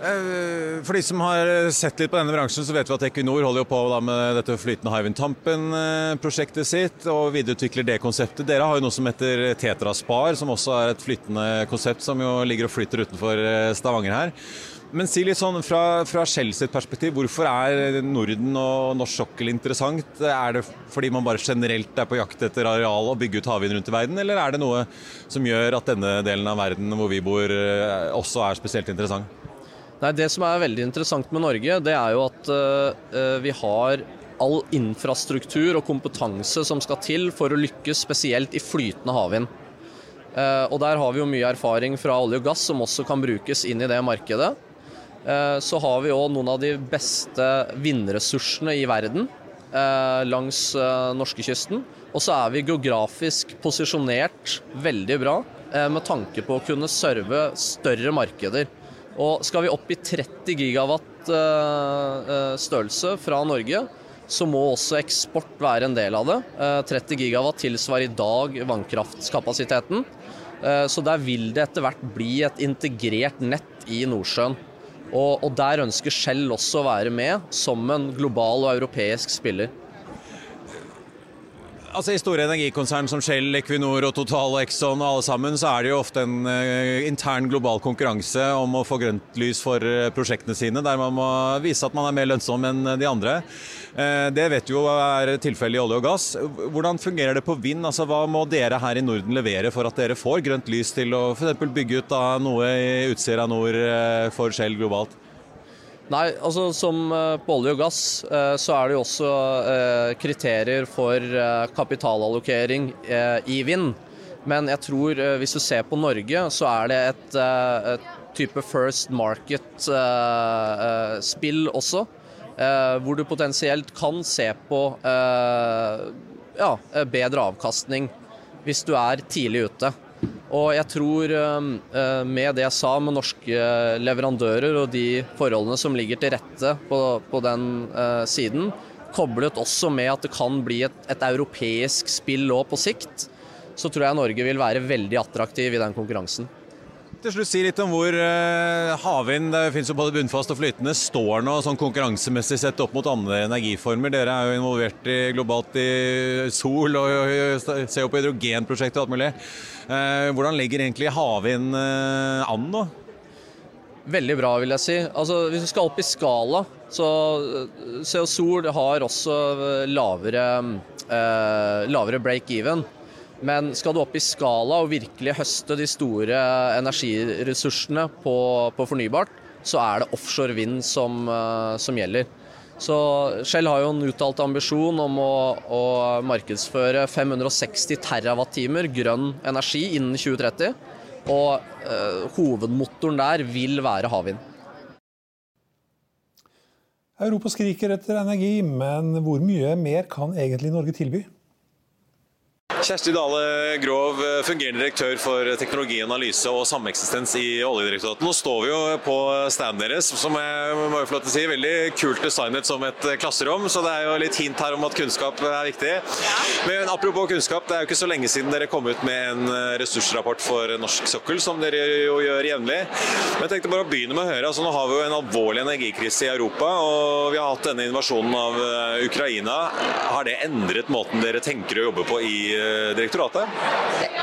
Eh, 0.00 0.80
for 0.80 0.96
de 0.96 1.02
som 1.04 1.20
har 1.20 1.70
sett 1.76 1.98
litt 2.00 2.08
på 2.08 2.16
denne 2.16 2.32
bransjen, 2.32 2.64
så 2.64 2.72
vet 2.72 2.88
vi 2.88 2.94
at 2.94 3.02
Equinor 3.10 3.44
holder 3.44 3.66
på 3.68 3.80
med 4.00 4.38
dette 4.38 4.56
flytende 4.56 4.94
Hywind 4.94 5.18
Tampen-prosjektet 5.18 6.64
sitt 6.64 7.04
og 7.12 7.34
videreutvikler 7.34 7.84
det 7.84 7.98
konseptet. 8.00 8.46
Dere 8.48 8.64
har 8.64 8.78
jo 8.78 8.86
noe 8.86 8.96
som 8.96 9.04
heter 9.10 9.50
Tetra 9.60 9.92
Spar, 9.92 10.32
som 10.40 10.54
også 10.54 10.72
er 10.78 10.94
et 10.94 11.04
flytende 11.04 11.46
konsept 11.68 12.00
som 12.06 12.20
jo 12.24 12.38
ligger 12.48 12.70
og 12.70 12.72
flyter 12.72 13.04
utenfor 13.04 13.42
eh, 13.44 13.72
Stavanger 13.76 14.16
her. 14.16 14.32
Men 14.96 15.06
si 15.06 15.20
litt 15.22 15.38
sånn 15.38 15.60
fra, 15.62 16.00
fra 16.08 16.24
Shell 16.26 16.48
sitt 16.56 16.72
perspektiv, 16.72 17.12
hvorfor 17.14 17.46
er 17.46 18.00
Norden 18.02 18.56
og 18.58 18.96
norsk 18.98 19.20
sokkel 19.20 19.52
interessant? 19.52 20.16
Er 20.24 20.56
det 20.56 20.64
fordi 20.90 21.12
man 21.12 21.28
bare 21.28 21.38
generelt 21.44 22.00
er 22.00 22.08
på 22.10 22.18
jakt 22.18 22.40
etter 22.48 22.66
areal 22.66 23.12
og 23.12 23.20
bygge 23.20 23.44
ut 23.44 23.50
havvind 23.52 23.76
rundt 23.76 23.92
i 23.92 23.94
verden, 23.94 24.18
eller 24.24 24.40
er 24.40 24.56
det 24.56 24.62
noe 24.64 24.86
som 25.28 25.44
gjør 25.46 25.76
at 25.78 25.92
denne 25.92 26.16
delen 26.26 26.48
av 26.48 26.58
verden 26.64 26.96
hvor 26.96 27.12
vi 27.12 27.20
bor 27.22 27.44
eh, 27.52 28.08
også 28.16 28.48
er 28.48 28.58
spesielt 28.58 28.90
interessant? 28.90 29.36
Nei, 30.00 30.14
Det 30.16 30.30
som 30.32 30.46
er 30.48 30.62
veldig 30.62 30.86
interessant 30.86 31.28
med 31.34 31.42
Norge, 31.44 31.76
det 31.84 31.92
er 31.92 32.14
jo 32.14 32.24
at 32.24 32.48
uh, 32.48 33.36
vi 33.44 33.52
har 33.52 34.04
all 34.40 34.62
infrastruktur 34.72 35.76
og 35.76 35.84
kompetanse 35.84 36.62
som 36.64 36.80
skal 36.80 36.96
til 37.04 37.28
for 37.36 37.52
å 37.52 37.58
lykkes 37.60 38.06
spesielt 38.06 38.56
i 38.56 38.62
flytende 38.64 39.12
havvind. 39.12 39.50
Uh, 40.32 40.64
og 40.72 40.78
Der 40.80 40.96
har 40.96 41.12
vi 41.12 41.20
jo 41.20 41.28
mye 41.28 41.50
erfaring 41.52 41.98
fra 42.00 42.16
olje 42.16 42.40
og 42.40 42.48
gass 42.48 42.64
som 42.70 42.80
også 42.80 43.04
kan 43.04 43.20
brukes 43.20 43.66
inn 43.68 43.84
i 43.84 43.90
det 43.90 44.00
markedet. 44.06 44.54
Uh, 45.20 45.60
så 45.60 45.76
har 45.84 46.00
vi 46.00 46.16
òg 46.16 46.32
noen 46.32 46.48
av 46.54 46.64
de 46.64 46.72
beste 46.80 47.52
vindressursene 47.76 48.78
i 48.80 48.88
verden 48.88 49.28
langs 50.26 50.72
norskekysten. 51.14 51.84
Og 52.10 52.22
så 52.24 52.32
er 52.34 52.48
vi 52.50 52.64
geografisk 52.66 53.52
posisjonert 53.62 54.56
veldig 54.82 55.18
bra 55.22 55.34
med 55.94 56.02
tanke 56.02 56.42
på 56.42 56.56
å 56.56 56.64
kunne 56.66 56.88
serve 56.90 57.44
større 57.54 58.10
markeder. 58.10 58.66
Og 59.18 59.42
skal 59.46 59.66
vi 59.66 59.72
opp 59.72 59.90
i 59.90 59.98
30 59.98 60.54
gigawatt 60.58 61.30
eh, 61.32 62.30
eh, 62.34 62.54
størrelse 62.60 63.16
fra 63.20 63.40
Norge, 63.48 63.82
så 64.30 64.46
må 64.46 64.60
også 64.70 65.00
eksport 65.00 65.56
være 65.58 65.88
en 65.88 65.96
del 65.96 66.14
av 66.14 66.28
det. 66.28 66.38
30 66.92 67.16
eh, 67.16 67.22
gigawatt 67.24 67.58
tilsvarer 67.64 68.06
i 68.06 68.14
dag 68.14 68.60
vannkraftkapasiteten. 68.70 70.06
Så 70.92 71.00
der 71.00 71.16
vil 71.24 71.54
det 71.56 71.62
etter 71.62 71.80
hvert 71.80 72.00
bli 72.12 72.42
et 72.44 72.58
integrert 72.60 73.38
nett 73.40 73.86
i 73.88 74.02
Nordsjøen. 74.04 74.58
Og, 75.16 75.46
der 75.56 75.80
ønsker 75.86 76.12
Shell 76.12 76.52
også 76.52 76.82
å 76.82 76.84
være 76.84 77.08
med, 77.10 77.46
som 77.48 77.88
en 77.90 78.10
global 78.12 78.66
og 78.66 78.74
europeisk 78.74 79.32
spiller. 79.32 79.72
Altså 81.90 82.12
I 82.14 82.20
store 82.22 82.44
energikonsern 82.46 83.08
som 83.10 83.18
Shell, 83.24 83.48
Equinor 83.58 84.04
og 84.06 84.12
Total 84.14 84.52
og 84.54 84.60
Exxon 84.60 85.00
og 85.02 85.08
alle 85.08 85.24
sammen, 85.26 85.56
så 85.58 85.72
er 85.72 85.82
det 85.82 85.90
jo 85.90 85.96
ofte 85.98 86.22
en 86.22 86.46
uh, 86.46 87.02
intern 87.02 87.48
global 87.50 87.80
konkurranse 87.82 88.44
om 88.54 88.76
å 88.78 88.84
få 88.86 89.00
grønt 89.02 89.40
lys 89.40 89.58
for 89.64 89.82
uh, 89.82 90.06
prosjektene 90.14 90.54
sine, 90.54 90.84
der 90.86 91.00
man 91.00 91.16
må 91.16 91.26
vise 91.64 91.82
at 91.82 91.96
man 91.96 92.06
er 92.06 92.14
mer 92.14 92.28
lønnsom 92.30 92.68
enn 92.68 92.92
de 93.00 93.08
andre. 93.10 93.40
Uh, 93.96 94.30
det 94.30 94.44
vet 94.52 94.70
jo 94.70 94.84
er 94.92 95.32
tilfellet 95.42 95.80
i 95.80 95.82
olje 95.82 95.98
og 95.98 96.06
gass. 96.06 96.28
Hvordan 96.70 97.02
fungerer 97.02 97.34
det 97.34 97.42
på 97.48 97.58
vind? 97.58 97.82
Altså, 97.82 98.06
hva 98.06 98.22
må 98.30 98.44
dere 98.46 98.78
her 98.78 99.00
i 99.00 99.02
Norden 99.02 99.34
levere 99.34 99.74
for 99.74 99.90
at 99.90 99.98
dere 99.98 100.18
får 100.18 100.44
grønt 100.46 100.70
lys 100.70 100.94
til 100.94 101.16
å 101.18 101.24
f.eks. 101.34 101.58
bygge 101.74 102.04
ut 102.04 102.14
da, 102.14 102.22
noe 102.38 102.70
i 102.70 103.10
Utsira 103.10 103.50
nord 103.50 103.80
for 104.36 104.54
Shell 104.54 104.78
globalt? 104.78 105.18
Nei, 106.10 106.32
altså 106.42 106.72
Som 106.74 107.12
eh, 107.14 107.36
på 107.44 107.54
olje 107.60 107.72
og 107.76 107.80
gass, 107.84 108.24
eh, 108.26 108.56
så 108.58 108.74
er 108.74 108.88
det 108.88 108.94
jo 108.96 109.04
også 109.04 109.28
eh, 109.70 110.10
kriterier 110.18 110.84
for 110.90 111.20
kapitalallokering 111.76 112.92
i 113.46 113.62
vind. 113.66 113.94
Men 114.48 114.68
jeg 114.72 114.80
tror 114.86 115.14
hvis 115.38 115.52
du 115.54 115.60
ser 115.62 115.82
på 115.86 115.96
Norge, 116.00 116.50
så 116.50 116.64
er 116.70 116.88
det 116.88 117.00
et, 117.10 117.34
et 117.36 118.00
type 118.38 118.62
first 118.64 119.10
market-spill 119.12 119.90
også. 121.68 122.06
Hvor 123.04 123.14
du 123.16 123.24
potensielt 123.28 123.94
kan 123.96 124.24
se 124.24 124.54
på 124.68 124.96
ja, 125.04 126.72
bedre 127.12 127.40
avkastning 127.52 128.08
hvis 128.64 128.84
du 128.88 128.94
er 128.96 129.20
tidlig 129.28 129.60
ute. 129.68 129.92
Og 130.50 130.72
jeg 130.74 130.86
tror 130.90 131.32
uh, 131.32 132.24
med 132.26 132.56
det 132.58 132.64
jeg 132.64 132.74
sa 132.74 132.92
med 132.98 133.14
norske 133.14 133.66
leverandører 134.02 134.80
og 134.82 134.90
de 134.92 135.22
forholdene 135.38 135.78
som 135.78 135.96
ligger 135.96 136.18
til 136.20 136.34
rette 136.34 136.74
på, 136.90 137.00
på 137.30 137.42
den 137.44 137.66
uh, 137.94 138.26
siden, 138.28 138.72
koblet 139.14 139.58
også 139.58 139.90
med 139.94 140.10
at 140.12 140.26
det 140.26 140.32
kan 140.34 140.60
bli 140.66 140.82
et, 140.86 140.96
et 141.10 141.28
europeisk 141.30 142.10
spill 142.10 142.50
òg 142.54 142.66
på 142.70 142.78
sikt, 142.78 143.28
så 143.78 143.88
tror 143.88 144.08
jeg 144.08 144.18
Norge 144.18 144.46
vil 144.46 144.58
være 144.60 144.82
veldig 144.82 145.22
attraktiv 145.22 145.74
i 145.74 145.82
den 145.82 145.94
konkurransen. 145.96 146.50
Til 147.20 147.34
slutt 147.34 147.50
Si 147.50 147.60
litt 147.60 147.80
om 147.82 147.90
hvor 147.92 148.14
uh, 148.16 148.94
havvind 149.02 149.52
det 149.52 149.66
finnes 149.74 149.90
jo 149.92 149.96
både 149.98 150.14
bunnfast 150.14 150.54
og 150.54 150.56
flytende, 150.56 150.94
står 150.96 151.44
nå 151.44 151.58
sånn 151.62 151.76
konkurransemessig 151.78 152.56
sett 152.62 152.80
opp 152.80 152.94
mot 152.96 153.06
andre 153.10 153.42
energiformer. 153.44 154.12
Dere 154.14 154.32
er 154.32 154.48
jo 154.48 154.60
involvert 154.62 155.10
i, 155.10 155.18
globalt 155.36 155.76
i 155.76 155.90
sol 156.54 156.96
og 156.96 157.60
ser 157.60 158.06
jo 158.06 158.08
på 158.08 158.22
hydrogenprosjektet 158.22 158.96
og 158.96 159.04
alt 159.04 159.14
mulig. 159.14 159.34
Uh, 159.90 160.30
hvordan 160.36 160.54
ligger 160.54 160.84
egentlig 160.84 161.10
havvind 161.10 161.74
uh, 161.74 162.46
an 162.46 162.68
nå? 162.70 162.84
Veldig 164.10 164.36
bra, 164.38 164.54
vil 164.62 164.74
jeg 164.76 164.84
si. 164.84 164.96
Altså, 165.10 165.42
hvis 165.50 165.66
vi 165.66 165.72
skal 165.72 165.90
opp 165.90 165.98
i 166.00 166.06
skala, 166.06 166.62
så 166.90 167.08
CO 168.06 168.24
Sol 168.26 168.70
har 168.74 169.04
også 169.04 169.34
lavere, 169.86 170.46
lavere 171.86 172.18
break-even. 172.24 172.82
Men 173.46 173.70
skal 173.76 173.94
du 173.96 174.02
opp 174.02 174.16
i 174.16 174.22
skala 174.22 174.82
og 174.82 174.90
virkelig 174.92 175.36
høste 175.38 175.76
de 175.78 175.86
store 175.88 176.40
energiressursene 176.76 178.08
på, 178.24 178.34
på 178.76 178.88
fornybart, 178.88 179.32
så 179.64 179.80
er 179.80 180.02
det 180.02 180.10
offshore 180.16 180.56
vind 180.56 180.80
som, 180.84 181.24
eh, 181.28 181.76
som, 181.80 181.96
gjelder. 181.96 182.28
Så 182.80 182.96
Shell 183.44 183.68
har 183.68 183.82
jo 183.82 183.90
en 183.92 184.04
uttalt 184.08 184.38
ambisjon 184.40 185.02
om 185.04 185.18
å, 185.20 185.32
å 185.68 185.82
markedsføre 186.24 187.04
560 187.12 188.00
TWh 188.00 188.88
grønn 188.96 189.34
energi 189.44 189.82
innen 189.98 190.16
2030. 190.16 190.72
Og 191.28 191.60
eh, 191.84 192.22
hovedmotoren 192.38 193.20
der 193.20 193.44
vil 193.44 193.82
være 193.84 194.08
havvind. 194.08 194.46
Europa 197.20 197.52
skriker 197.52 197.92
etter 197.92 198.16
energi, 198.16 198.62
men 198.64 199.12
hvor 199.20 199.44
mye 199.44 199.74
mer 199.76 200.08
kan 200.08 200.32
egentlig 200.32 200.72
Norge 200.72 200.96
tilby? 200.96 201.26
Kjersti 202.78 203.12
Dale 203.12 203.76
Grov, 203.82 204.20
fungerende 204.46 204.80
direktør 204.80 205.18
for 205.20 205.48
teknologianalyse 205.60 206.48
og 206.54 206.62
sameksistens 206.68 207.34
i 207.36 207.60
Oljedirektoratet. 207.66 208.22
Nå 208.24 208.32
står 208.34 208.60
vi 208.62 208.70
jo 208.70 208.78
på 209.04 209.16
standen 209.52 209.82
deres, 209.82 210.08
som 210.16 210.36
jeg 210.38 210.76
må 210.78 211.02
få 211.02 211.16
lov 211.16 211.24
til 211.26 211.30
å 211.30 211.34
si, 211.34 211.42
veldig 211.50 211.72
kult 211.98 212.22
designet 212.24 212.68
som 212.68 212.84
et 212.88 213.08
klasserom. 213.20 213.66
Så 213.68 213.82
det 213.84 213.92
er 213.92 214.06
jo 214.06 214.14
litt 214.22 214.38
hint 214.40 214.62
her 214.64 214.76
om 214.78 214.86
at 214.88 214.96
kunnskap 214.96 215.42
er 215.44 215.68
viktig. 215.68 215.92
Men 216.70 216.92
apropos 216.92 217.28
kunnskap, 217.34 217.66
det 217.68 217.76
er 217.76 217.84
jo 217.84 217.90
ikke 217.90 217.98
så 218.00 218.08
lenge 218.08 218.30
siden 218.32 218.54
dere 218.54 218.70
kom 218.70 218.88
ut 218.88 219.04
med 219.06 219.34
en 219.34 219.52
ressursrapport 219.82 220.40
for 220.44 220.72
norsk 220.80 221.10
sokkel, 221.10 221.42
som 221.42 221.60
dere 221.60 221.82
jo 222.06 222.16
gjør 222.24 222.48
jevnlig. 222.52 222.80
Men 222.86 223.44
jeg 223.44 223.54
tenkte 223.56 223.74
bare 223.74 223.84
å 223.84 223.90
begynne 223.90 224.16
med 224.16 224.24
å 224.24 224.30
høre. 224.30 224.46
altså 224.46 224.64
Nå 224.64 224.72
har 224.76 224.88
vi 224.88 224.96
jo 224.96 225.04
en 225.08 225.18
alvorlig 225.18 225.66
energikrise 225.66 226.30
i 226.30 226.32
Europa, 226.32 226.70
og 226.86 227.34
vi 227.34 227.42
har 227.42 227.52
hatt 227.52 227.70
denne 227.72 227.90
invasjonen 227.90 228.40
av 228.40 228.58
Ukraina. 229.04 229.58
Har 230.14 230.24
det 230.28 230.38
endret 230.48 230.88
måten 230.92 231.20
dere 231.20 231.44
tenker 231.44 231.82
å 231.82 231.88
jobbe 231.90 232.08
på 232.08 232.22
i 232.24 232.38
direktoratet? 232.96 233.48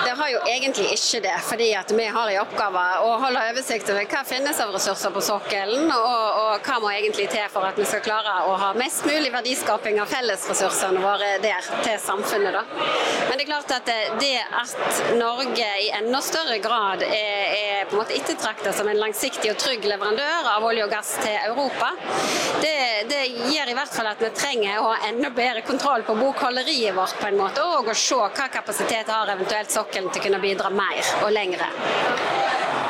Det, 0.06 0.14
har 0.18 0.30
jo 0.32 0.40
egentlig 0.48 0.88
ikke 0.96 1.20
det, 1.24 1.36
fordi 1.46 1.68
at 1.76 1.92
vi 1.92 2.06
har 2.16 2.30
i 2.32 2.38
oppgave 2.40 2.84
å 3.04 3.12
holde 3.22 3.42
oversikt 3.52 3.90
over 3.92 4.08
hva 4.10 4.24
finnes 4.28 4.60
av 4.64 4.72
ressurser 4.76 5.14
på 5.14 5.24
sokkelen, 5.26 5.92
og, 5.92 6.40
og, 6.42 6.68
hva 6.68 6.78
må 6.84 6.92
egentlig 6.94 7.28
til 7.34 7.46
for 7.52 7.68
at 7.68 7.80
vi 7.80 7.86
skal 7.88 8.04
klare 8.06 8.36
å 8.48 8.56
ha 8.62 8.72
mest 8.78 9.06
mulig 9.08 9.32
verdiskaping 9.34 10.00
av 10.02 10.12
fellesressursene 10.12 11.04
våre 11.04 11.34
der 11.44 11.70
til 11.84 12.00
samfunnet. 12.02 12.56
Da. 12.56 12.64
Men 13.28 13.36
det 13.36 13.46
er 13.46 13.52
klart 13.52 13.76
at 13.76 13.92
det 14.22 14.34
at 14.62 15.02
Norge 15.20 15.70
i 15.84 15.90
enda 16.00 16.22
større 16.24 16.58
grad 16.64 17.04
er, 17.08 17.44
er 17.58 17.90
på 17.90 17.98
en 17.98 18.02
måte 18.04 18.16
ettertrakta 18.18 18.74
som 18.76 18.88
en 18.90 19.02
langsiktig 19.02 19.52
og 19.52 19.60
trygg 19.62 19.86
leverandør 19.88 20.52
av 20.54 20.66
olje 20.68 20.86
og 20.88 20.94
gass 20.94 21.14
til 21.22 21.36
Europa, 21.50 21.92
det, 22.62 22.76
det 23.12 23.22
gjør 23.54 23.72
i 23.72 23.78
hvert 23.78 23.94
fall 23.94 24.10
at 24.12 24.22
vi 24.24 24.32
trenger 24.38 24.80
å 24.82 24.90
ha 24.92 24.98
enda 25.10 25.32
bedre 25.36 25.64
kontroll 25.68 26.06
på 26.08 26.16
bokholderiet 26.18 26.96
vårt 26.98 27.18
på 27.22 27.30
en 27.30 27.40
måte, 27.40 27.64
og 27.64 27.92
å 27.92 27.98
se 27.98 28.20
hva 28.36 28.48
kapasitet 28.52 29.10
har 29.12 29.30
eventuelt 29.34 29.72
sokkelen 29.74 30.12
til 30.12 30.22
å 30.22 30.28
kunne 30.28 30.44
bidra 30.44 30.72
mer 30.74 31.16
og 31.24 31.32
lengre. 31.34 31.70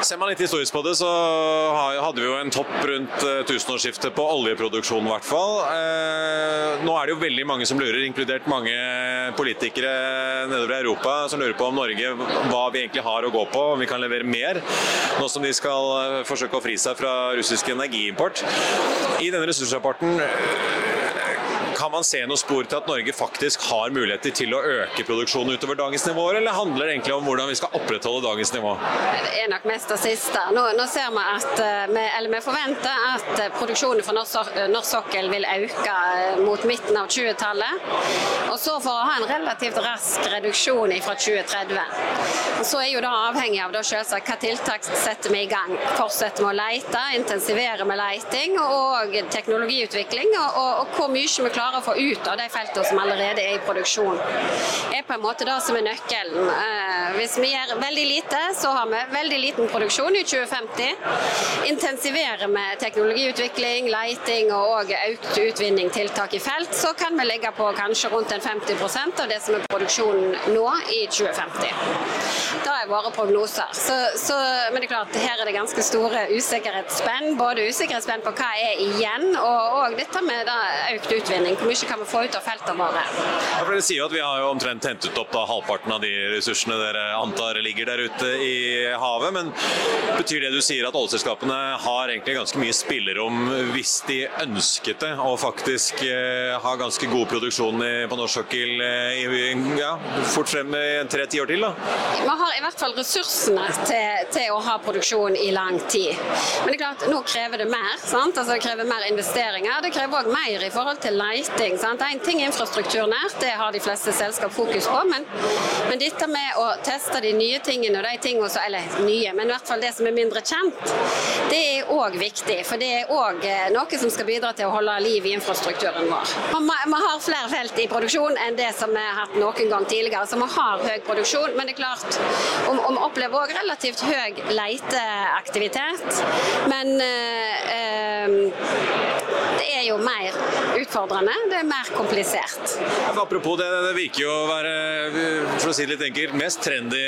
Ser 0.05 0.19
man 0.21 0.29
litt 0.29 0.41
historisk 0.41 0.75
på 0.75 0.83
det, 0.85 0.93
så 0.99 1.07
hadde 1.97 2.21
vi 2.21 2.27
jo 2.27 2.35
en 2.37 2.51
topp 2.53 2.69
rundt 2.85 3.23
eh, 3.25 3.39
tusenårsskiftet 3.49 4.13
på 4.15 4.25
oljeproduksjonen 4.35 5.09
i 5.09 5.13
hvert 5.15 5.25
fall. 5.25 5.55
Eh, 5.73 6.83
nå 6.85 6.93
er 6.93 7.07
det 7.07 7.15
jo 7.15 7.21
veldig 7.23 7.45
mange 7.49 7.65
som 7.69 7.81
lurer, 7.81 8.03
inkludert 8.05 8.45
mange 8.51 8.75
politikere 9.39 9.93
nedover 10.51 10.75
i 10.75 10.79
Europa, 10.83 11.15
som 11.31 11.41
lurer 11.41 11.57
på 11.57 11.69
om 11.71 11.79
Norge 11.81 12.13
hva 12.19 12.63
vi 12.73 12.83
egentlig 12.83 13.05
har 13.07 13.25
å 13.25 13.33
gå 13.33 13.45
på, 13.53 13.63
om 13.73 13.81
vi 13.81 13.89
kan 13.89 14.03
levere 14.03 14.27
mer, 14.27 14.61
nå 15.17 15.29
som 15.31 15.45
de 15.45 15.53
skal 15.57 15.93
eh, 16.03 16.19
forsøke 16.29 16.59
å 16.59 16.63
fri 16.63 16.77
seg 16.81 16.97
fra 16.99 17.15
russisk 17.37 17.73
energiimport. 17.73 18.45
I 19.17 19.31
denne 19.33 19.49
ressursrapporten 19.49 20.21
kan 21.77 21.91
man 21.91 22.03
se 22.03 22.23
noe 22.25 22.39
spor 22.39 22.65
til 22.65 22.79
at 22.79 22.87
Norge 22.89 23.13
faktisk 23.13 23.67
har 23.69 23.91
muligheter 23.93 24.33
til 24.35 24.53
å 24.57 24.61
øke 24.65 25.05
produksjonen 25.05 25.57
utover 25.57 25.77
dagens 25.77 26.07
nivåer, 26.09 26.39
eller 26.39 26.55
handler 26.57 26.87
det 26.87 26.95
egentlig 26.95 27.13
om 27.13 27.27
hvordan 27.27 27.51
vi 27.51 27.57
skal 27.59 27.75
opprettholde 27.77 28.23
dagens 28.25 28.53
nivå? 28.55 28.73
Det 29.27 29.43
er 29.43 29.51
nok 29.51 29.67
mest 29.69 29.93
det 29.93 29.99
siste. 30.01 30.41
Nå, 30.55 30.63
nå 30.77 30.87
ser 30.89 31.11
vi 31.13 31.25
at 31.35 31.61
eller 32.17 32.33
vi 32.33 32.41
forventer 32.41 33.05
at 33.11 33.43
produksjonen 33.59 34.05
for 34.05 34.17
norsk 34.17 34.89
sokkel 34.89 35.29
vil 35.29 35.45
øke 35.45 35.97
mot 36.41 36.65
midten 36.69 36.97
av 36.97 37.11
20-tallet. 37.13 37.85
Og 38.47 38.57
så 38.61 38.77
for 38.81 38.93
å 38.95 39.05
ha 39.11 39.19
en 39.19 39.27
relativt 39.29 39.77
rask 39.83 40.25
reduksjon 40.33 40.95
fra 41.05 41.13
2030. 41.13 42.65
Så 42.65 42.81
er 42.81 42.89
jo 42.89 43.03
det 43.03 43.11
avhengig 43.11 43.61
av 43.61 43.75
da 43.75 43.83
selvsagt 43.85 44.31
hva 44.31 44.39
tiltak 44.41 44.87
setter 44.87 45.33
vi 45.33 45.43
i 45.45 45.51
gang. 45.51 45.75
Fortsetter 45.99 46.41
vi 46.41 46.49
å 46.49 46.57
lete, 46.57 47.03
intensivere 47.19 47.85
med 47.85 48.01
leiting 48.01 48.57
og 48.63 49.13
teknologiutvikling, 49.33 50.33
og, 50.39 50.57
og, 50.63 50.71
og 50.81 50.97
hvor 50.97 51.13
mye 51.13 51.27
vi 51.27 51.53
klarer 51.53 51.66
klarer 51.67 51.81
å 51.81 51.85
få 51.85 51.95
ut 51.95 52.27
av 52.27 52.37
de 52.39 52.47
feltene 52.49 52.85
som 52.87 52.99
allerede 53.01 53.43
er 53.43 53.57
i 53.57 53.63
produksjon, 53.65 54.19
er 54.95 55.03
på 55.07 55.15
en 55.15 55.23
måte 55.23 55.45
det 55.47 55.55
som 55.65 55.75
er 55.75 55.83
nøkkelen. 55.87 56.49
Eh, 56.53 57.15
hvis 57.17 57.37
vi 57.41 57.49
gjør 57.51 57.73
veldig 57.81 58.05
lite, 58.07 58.41
så 58.55 58.71
har 58.75 58.87
vi 58.91 59.01
veldig 59.11 59.39
liten 59.41 59.67
produksjon 59.71 60.15
i 60.15 60.23
2050. 60.23 60.95
Intensiverer 61.71 62.47
med 62.51 62.79
teknologiutvikling, 62.83 63.89
leiting 63.91 64.51
og 64.55 64.93
økt 64.95 65.39
utvinning, 65.43 65.91
tiltak 65.91 66.37
i 66.37 66.41
felt, 66.43 66.73
så 66.75 66.93
kan 66.97 67.17
vi 67.19 67.27
legge 67.27 67.51
på 67.57 67.67
kanskje 67.77 68.11
rundt 68.13 68.31
en 68.35 68.43
50% 68.43 69.23
av 69.23 69.31
det 69.31 69.41
som 69.43 69.57
er 69.57 69.67
produksjonen 69.67 70.53
nå 70.55 70.67
i 70.95 71.03
2050. 71.11 71.75
Det 72.63 72.73
er 72.73 72.87
våre 72.89 73.11
prognoser. 73.15 73.67
Så, 73.75 73.95
så, 74.19 74.37
men 74.71 74.79
det 74.79 74.87
er 74.87 74.93
klart, 74.93 75.19
her 75.19 75.41
er 75.41 75.49
det 75.49 75.55
ganske 75.55 75.83
store 75.83 76.27
usikkerhetsspenn. 76.31 77.35
Både 77.39 77.67
usikkerhetsspenn 77.67 78.23
på 78.25 78.33
hva 78.37 78.49
er 78.61 78.83
igjen, 78.87 79.29
og, 79.35 79.77
og 79.81 79.99
dette 79.99 80.23
med 80.23 80.47
da, 80.47 80.57
økt 80.95 81.11
utvinning. 81.19 81.56
Hvor 81.57 81.69
mye 81.69 81.89
kan 81.89 81.99
vi 81.99 82.07
få 82.09 82.23
ut 82.27 82.37
av 82.37 82.45
feltene 82.45 82.77
våre? 82.77 83.03
Ja, 83.57 83.63
for 83.63 83.73
dere 83.73 83.85
sier 83.85 84.01
jo 84.01 84.07
at 84.07 84.15
Vi 84.15 84.23
har 84.23 84.41
jo 84.41 84.49
omtrent 84.51 84.85
hentet 84.87 85.17
opp 85.17 85.31
da, 85.33 85.43
halvparten 85.49 85.93
av 85.93 86.01
de 86.03 86.11
ressursene 86.35 86.77
dere 86.79 87.05
antar 87.17 87.59
ligger 87.63 87.89
der 87.89 88.03
ute 88.07 88.31
i 88.43 88.55
havet. 88.93 89.33
Men 89.33 89.51
betyr 90.17 90.45
det 90.45 90.53
du 90.53 90.61
sier 90.63 90.87
at 90.87 90.97
oljeselskapene 90.97 91.57
har 91.83 92.13
egentlig 92.13 92.37
ganske 92.37 92.61
mye 92.61 92.75
spillerom 92.75 93.47
hvis 93.73 93.97
de 94.07 94.21
ønsket 94.43 95.01
det, 95.03 95.13
og 95.21 95.37
faktisk 95.41 96.01
eh, 96.05 96.55
har 96.61 96.79
ganske 96.79 97.09
god 97.11 97.27
produksjon 97.31 97.81
i, 97.83 97.93
på 98.09 98.17
norsk 98.19 98.41
sokkel 98.41 98.81
eh, 98.83 99.77
ja, 99.79 99.95
fort 100.33 100.49
frem 100.51 100.73
i 100.77 100.85
tre 101.09 101.25
tiår 101.29 101.49
til? 101.51 101.65
da? 101.65 101.73
Vi 102.21 102.35
har 102.41 102.57
i 102.57 102.63
hvert 102.63 102.81
fall 102.81 102.95
ressursene 102.97 103.65
til, 103.87 104.27
til, 104.33 104.51
å 104.53 104.59
ha 104.67 104.77
produksjon 104.83 105.37
i 105.39 105.49
lang 105.55 105.79
tid. 105.89 106.13
Men 106.17 106.71
det 106.71 106.77
er 106.77 106.81
klart, 106.83 107.07
nå 107.11 107.21
krever 107.27 107.63
det 107.63 107.69
mer. 107.71 107.97
sant? 108.03 108.37
Altså, 108.37 108.53
det 108.53 108.63
krever 108.65 108.89
mer 108.89 109.07
investeringer. 109.09 109.81
Det 109.85 109.93
krever 109.95 110.21
òg 110.21 110.31
mer 110.33 110.67
i 110.67 110.71
forhold 110.73 111.01
til 111.03 111.17
leie 111.17 111.46
lighting. 111.47 111.77
Sant? 111.77 112.01
En 112.01 112.19
ting 112.19 112.41
er 112.41 112.49
infrastrukturnært, 112.51 113.37
det 113.39 113.51
har 113.59 113.71
de 113.71 113.79
fleste 113.79 114.11
selskap 114.15 114.51
fokus 114.53 114.87
på. 114.87 115.01
Men, 115.09 115.25
men 115.89 115.99
dette 115.99 116.27
med 116.27 116.59
å 116.59 116.67
teste 116.85 117.21
de 117.23 117.33
nye 117.37 117.59
tingene, 117.63 117.99
og 117.99 118.05
de 118.05 118.17
tingene 118.21 118.49
som, 118.49 118.63
eller 118.65 119.01
nye, 119.05 119.33
men 119.33 119.47
i 119.47 119.53
hvert 119.53 119.67
fall 119.67 119.81
det 119.81 119.93
som 119.95 120.07
er 120.07 120.15
mindre 120.15 120.43
kjent, 120.45 120.93
det 121.51 121.61
er 121.61 121.91
òg 121.93 122.17
viktig. 122.19 122.59
For 122.67 122.81
det 122.81 122.89
er 123.01 123.13
òg 123.13 123.45
eh, 123.47 123.67
noe 123.73 124.01
som 124.01 124.11
skal 124.13 124.27
bidra 124.27 124.53
til 124.57 124.69
å 124.69 124.75
holde 124.75 124.97
liv 125.05 125.27
i 125.27 125.35
infrastrukturen 125.37 126.09
vår. 126.11 126.35
Vi 126.57 127.01
har 127.03 127.23
flere 127.23 127.51
felt 127.51 127.81
i 127.81 127.87
produksjon 127.91 128.37
enn 128.45 128.57
det 128.57 128.71
som 128.77 128.93
vi 128.93 129.03
har 129.03 129.23
hatt 129.23 129.37
noen 129.37 129.71
gang 129.71 129.87
tidligere. 129.87 130.25
Så 130.27 130.39
vi 130.39 130.49
har 130.57 130.83
høy 130.83 130.97
produksjon, 131.07 131.55
men 131.57 131.69
det 131.69 131.77
er 131.77 131.81
klart, 131.81 132.19
vi 132.67 132.97
opplever 133.07 133.43
òg 133.43 133.55
relativt 133.61 134.03
høy 134.07 134.43
leiteaktivitet. 134.57 136.23
Men 136.71 136.95
øh, 137.01 137.55
øh, 137.77 138.37
det 139.57 139.69
er 139.77 139.85
jo 139.87 139.97
mer 140.01 140.35
utfordrende, 140.87 141.35
det 141.51 141.59
er 141.61 141.67
mer 141.67 141.91
komplisert. 141.95 142.77
Apropos 143.13 143.59
det, 143.59 143.67
det 143.87 143.93
virker 143.97 144.23
jo 144.23 144.31
å 144.31 144.47
være 144.49 144.73
for 145.59 145.71
å 145.71 145.75
si 145.75 145.85
det 145.85 145.95
litt 145.97 146.07
enkelt, 146.09 146.37
mest 146.39 146.63
trendy 146.63 147.03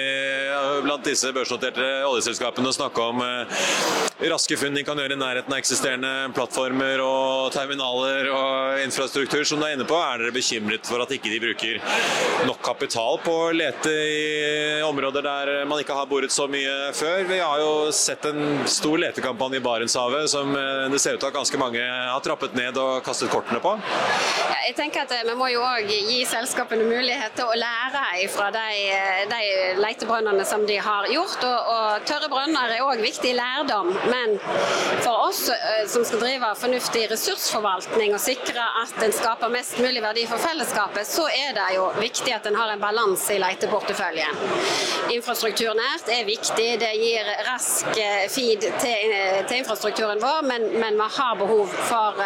blant 0.83 1.07
disse 1.07 1.31
børsnoterte 1.35 1.87
oljeselskapene 2.09 2.71
å 2.71 2.75
snakke 2.75 3.09
om 3.11 3.23
eh, 3.23 4.08
raske 4.27 4.57
funn 4.59 4.75
de 4.75 4.83
kan 4.83 4.99
gjøre 4.99 5.15
i 5.15 5.19
nærheten 5.19 5.53
av 5.53 5.61
eksisterende 5.61 6.09
plattformer 6.35 6.99
og 6.99 7.53
terminaler 7.55 8.27
og 8.33 8.81
infrastruktur. 8.83 9.45
Som 9.47 9.61
du 9.61 9.67
er 9.67 9.77
inne 9.77 9.87
på, 9.87 9.95
er 9.95 10.19
dere 10.19 10.35
bekymret 10.35 10.89
for 10.89 10.99
at 11.03 11.13
ikke 11.15 11.31
de 11.31 11.39
bruker 11.39 11.79
nok 12.49 12.59
kapital 12.65 13.19
på 13.23 13.35
å 13.45 13.53
lete 13.55 13.93
i 13.93 14.81
områder 14.83 15.23
der 15.23 15.51
man 15.69 15.79
ikke 15.79 15.95
har 15.95 16.09
boret 16.09 16.35
så 16.35 16.49
mye 16.51 16.91
før? 16.97 17.23
Vi 17.29 17.39
har 17.39 17.63
jo 17.63 17.71
sett 17.95 18.27
en 18.27 18.67
stor 18.67 18.99
letekampanje 18.99 19.61
i 19.61 19.63
Barentshavet 19.63 20.27
som 20.31 20.51
eh, 20.57 20.89
det 20.91 20.99
ser 20.99 21.15
ut 21.15 21.23
til 21.23 21.31
at 21.31 21.37
ganske 21.39 21.61
mange 21.61 21.79
har 21.79 22.19
trappet 22.25 22.57
ned 22.59 22.77
og 22.81 22.99
kastet 23.05 23.31
kortene 23.31 23.63
på? 23.63 23.77
Jeg 24.67 24.75
tenker 24.77 25.07
at 25.07 25.15
eh, 25.15 25.23
Vi 25.29 25.37
må 25.39 25.47
jo 25.53 25.63
òg 25.63 25.87
gi 25.87 26.19
selskapene 26.27 26.83
mulighet 26.89 27.39
til 27.39 27.47
å 27.47 27.55
lære 27.55 28.27
fra 28.33 28.49
de, 28.51 28.67
eh, 28.91 29.23
de 29.31 29.41
letebrønnene 29.79 30.43
som 30.47 30.65
de 30.67 30.75
har 30.83 31.07
gjort. 31.13 31.39
Og, 31.47 31.71
og 31.73 32.07
tørre 32.09 32.29
brønner 32.31 32.75
er 32.75 32.83
òg 32.83 33.01
viktig 33.03 33.31
lærdom. 33.37 33.93
Men 34.09 34.39
for 35.03 35.27
oss 35.27 35.49
eh, 35.49 35.87
som 35.87 36.05
skal 36.05 36.19
drive 36.23 36.49
fornuftig 36.59 37.05
ressursforvaltning 37.11 38.13
og 38.15 38.21
sikre 38.21 38.63
at 38.81 39.03
en 39.05 39.13
skaper 39.13 39.51
mest 39.53 39.77
mulig 39.81 40.01
verdi 40.03 40.25
for 40.29 40.41
fellesskapet, 40.41 41.07
så 41.07 41.27
er 41.29 41.53
det 41.57 41.67
jo 41.75 41.87
viktig 41.99 42.33
at 42.35 42.49
en 42.49 42.57
har 42.59 42.73
en 42.73 42.81
balanse 42.81 43.35
i 43.35 43.41
leteporteføljen. 43.41 44.41
Infrastrukturnært 45.13 46.09
er 46.13 46.27
viktig. 46.27 46.67
Det 46.81 46.91
gir 46.97 47.29
rask 47.47 47.99
feed 48.33 48.65
til, 48.81 49.15
til 49.49 49.61
infrastrukturen 49.61 50.21
vår, 50.23 50.41
men, 50.49 50.67
men 50.81 50.99
vi 50.99 51.09
har 51.19 51.37
behov 51.39 51.71
for, 51.89 52.19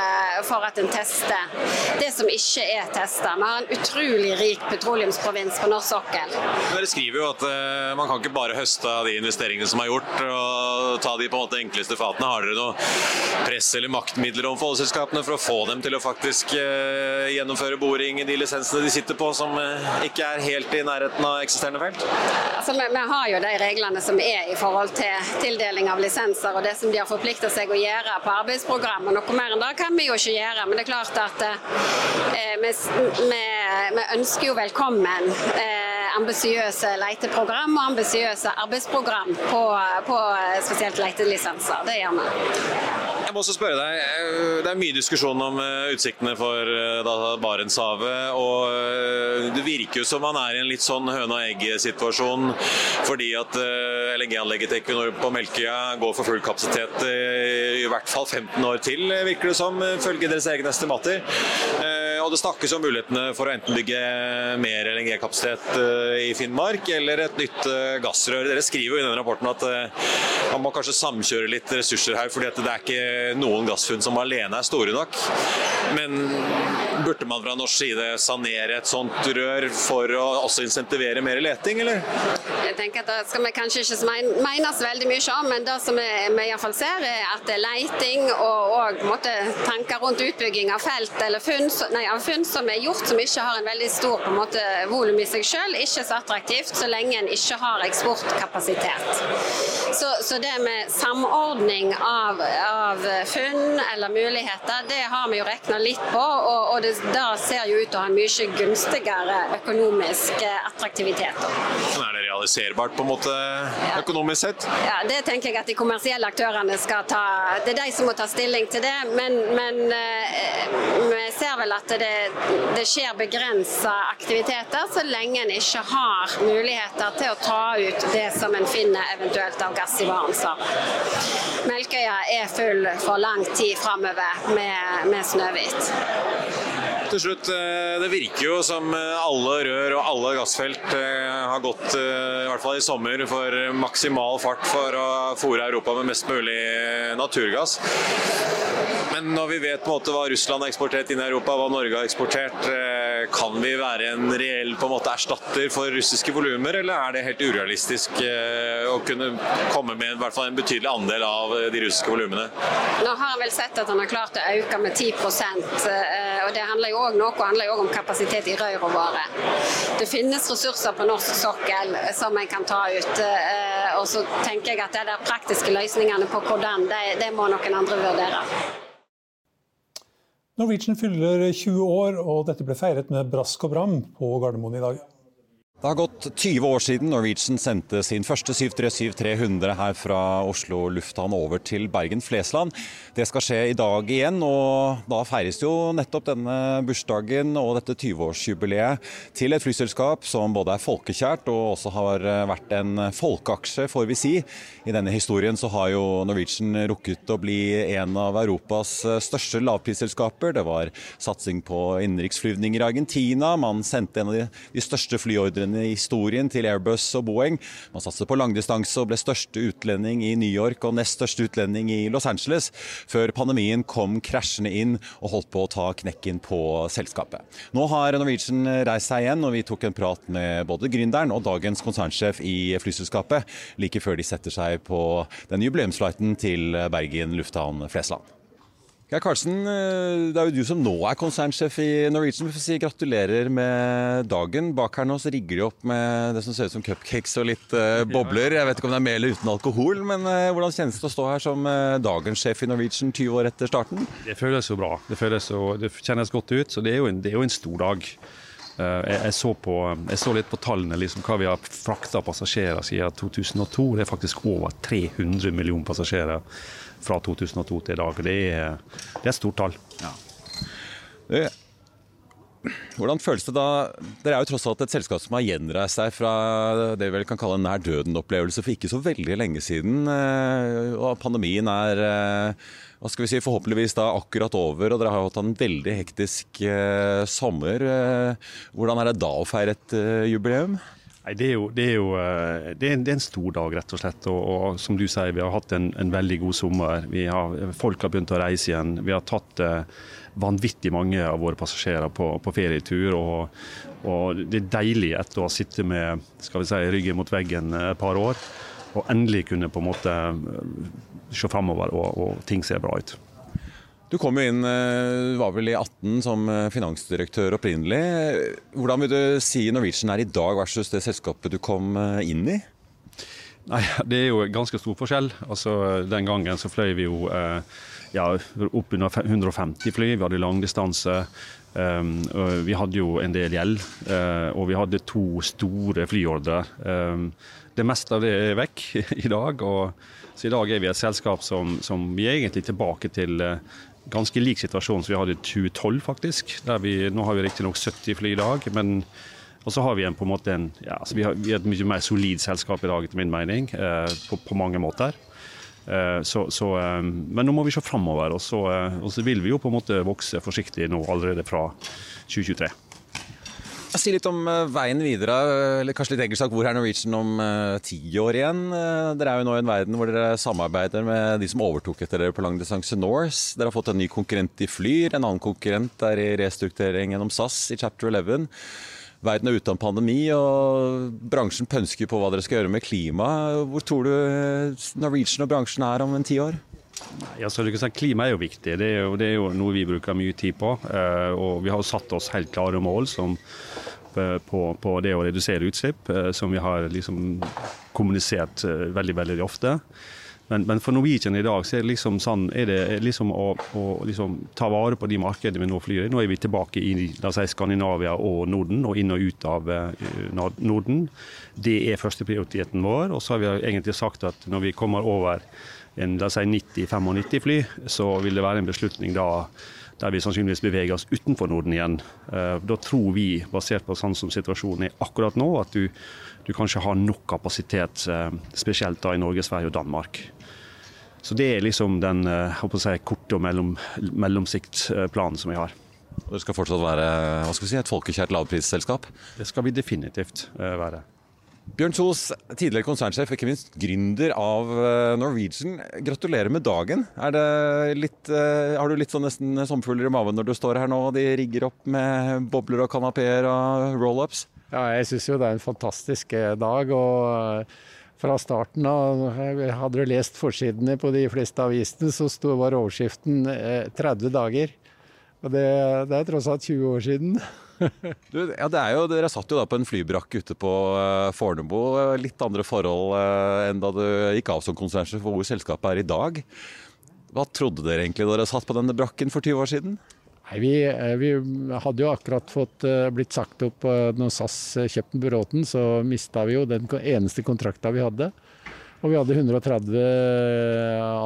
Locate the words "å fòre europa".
144.97-145.93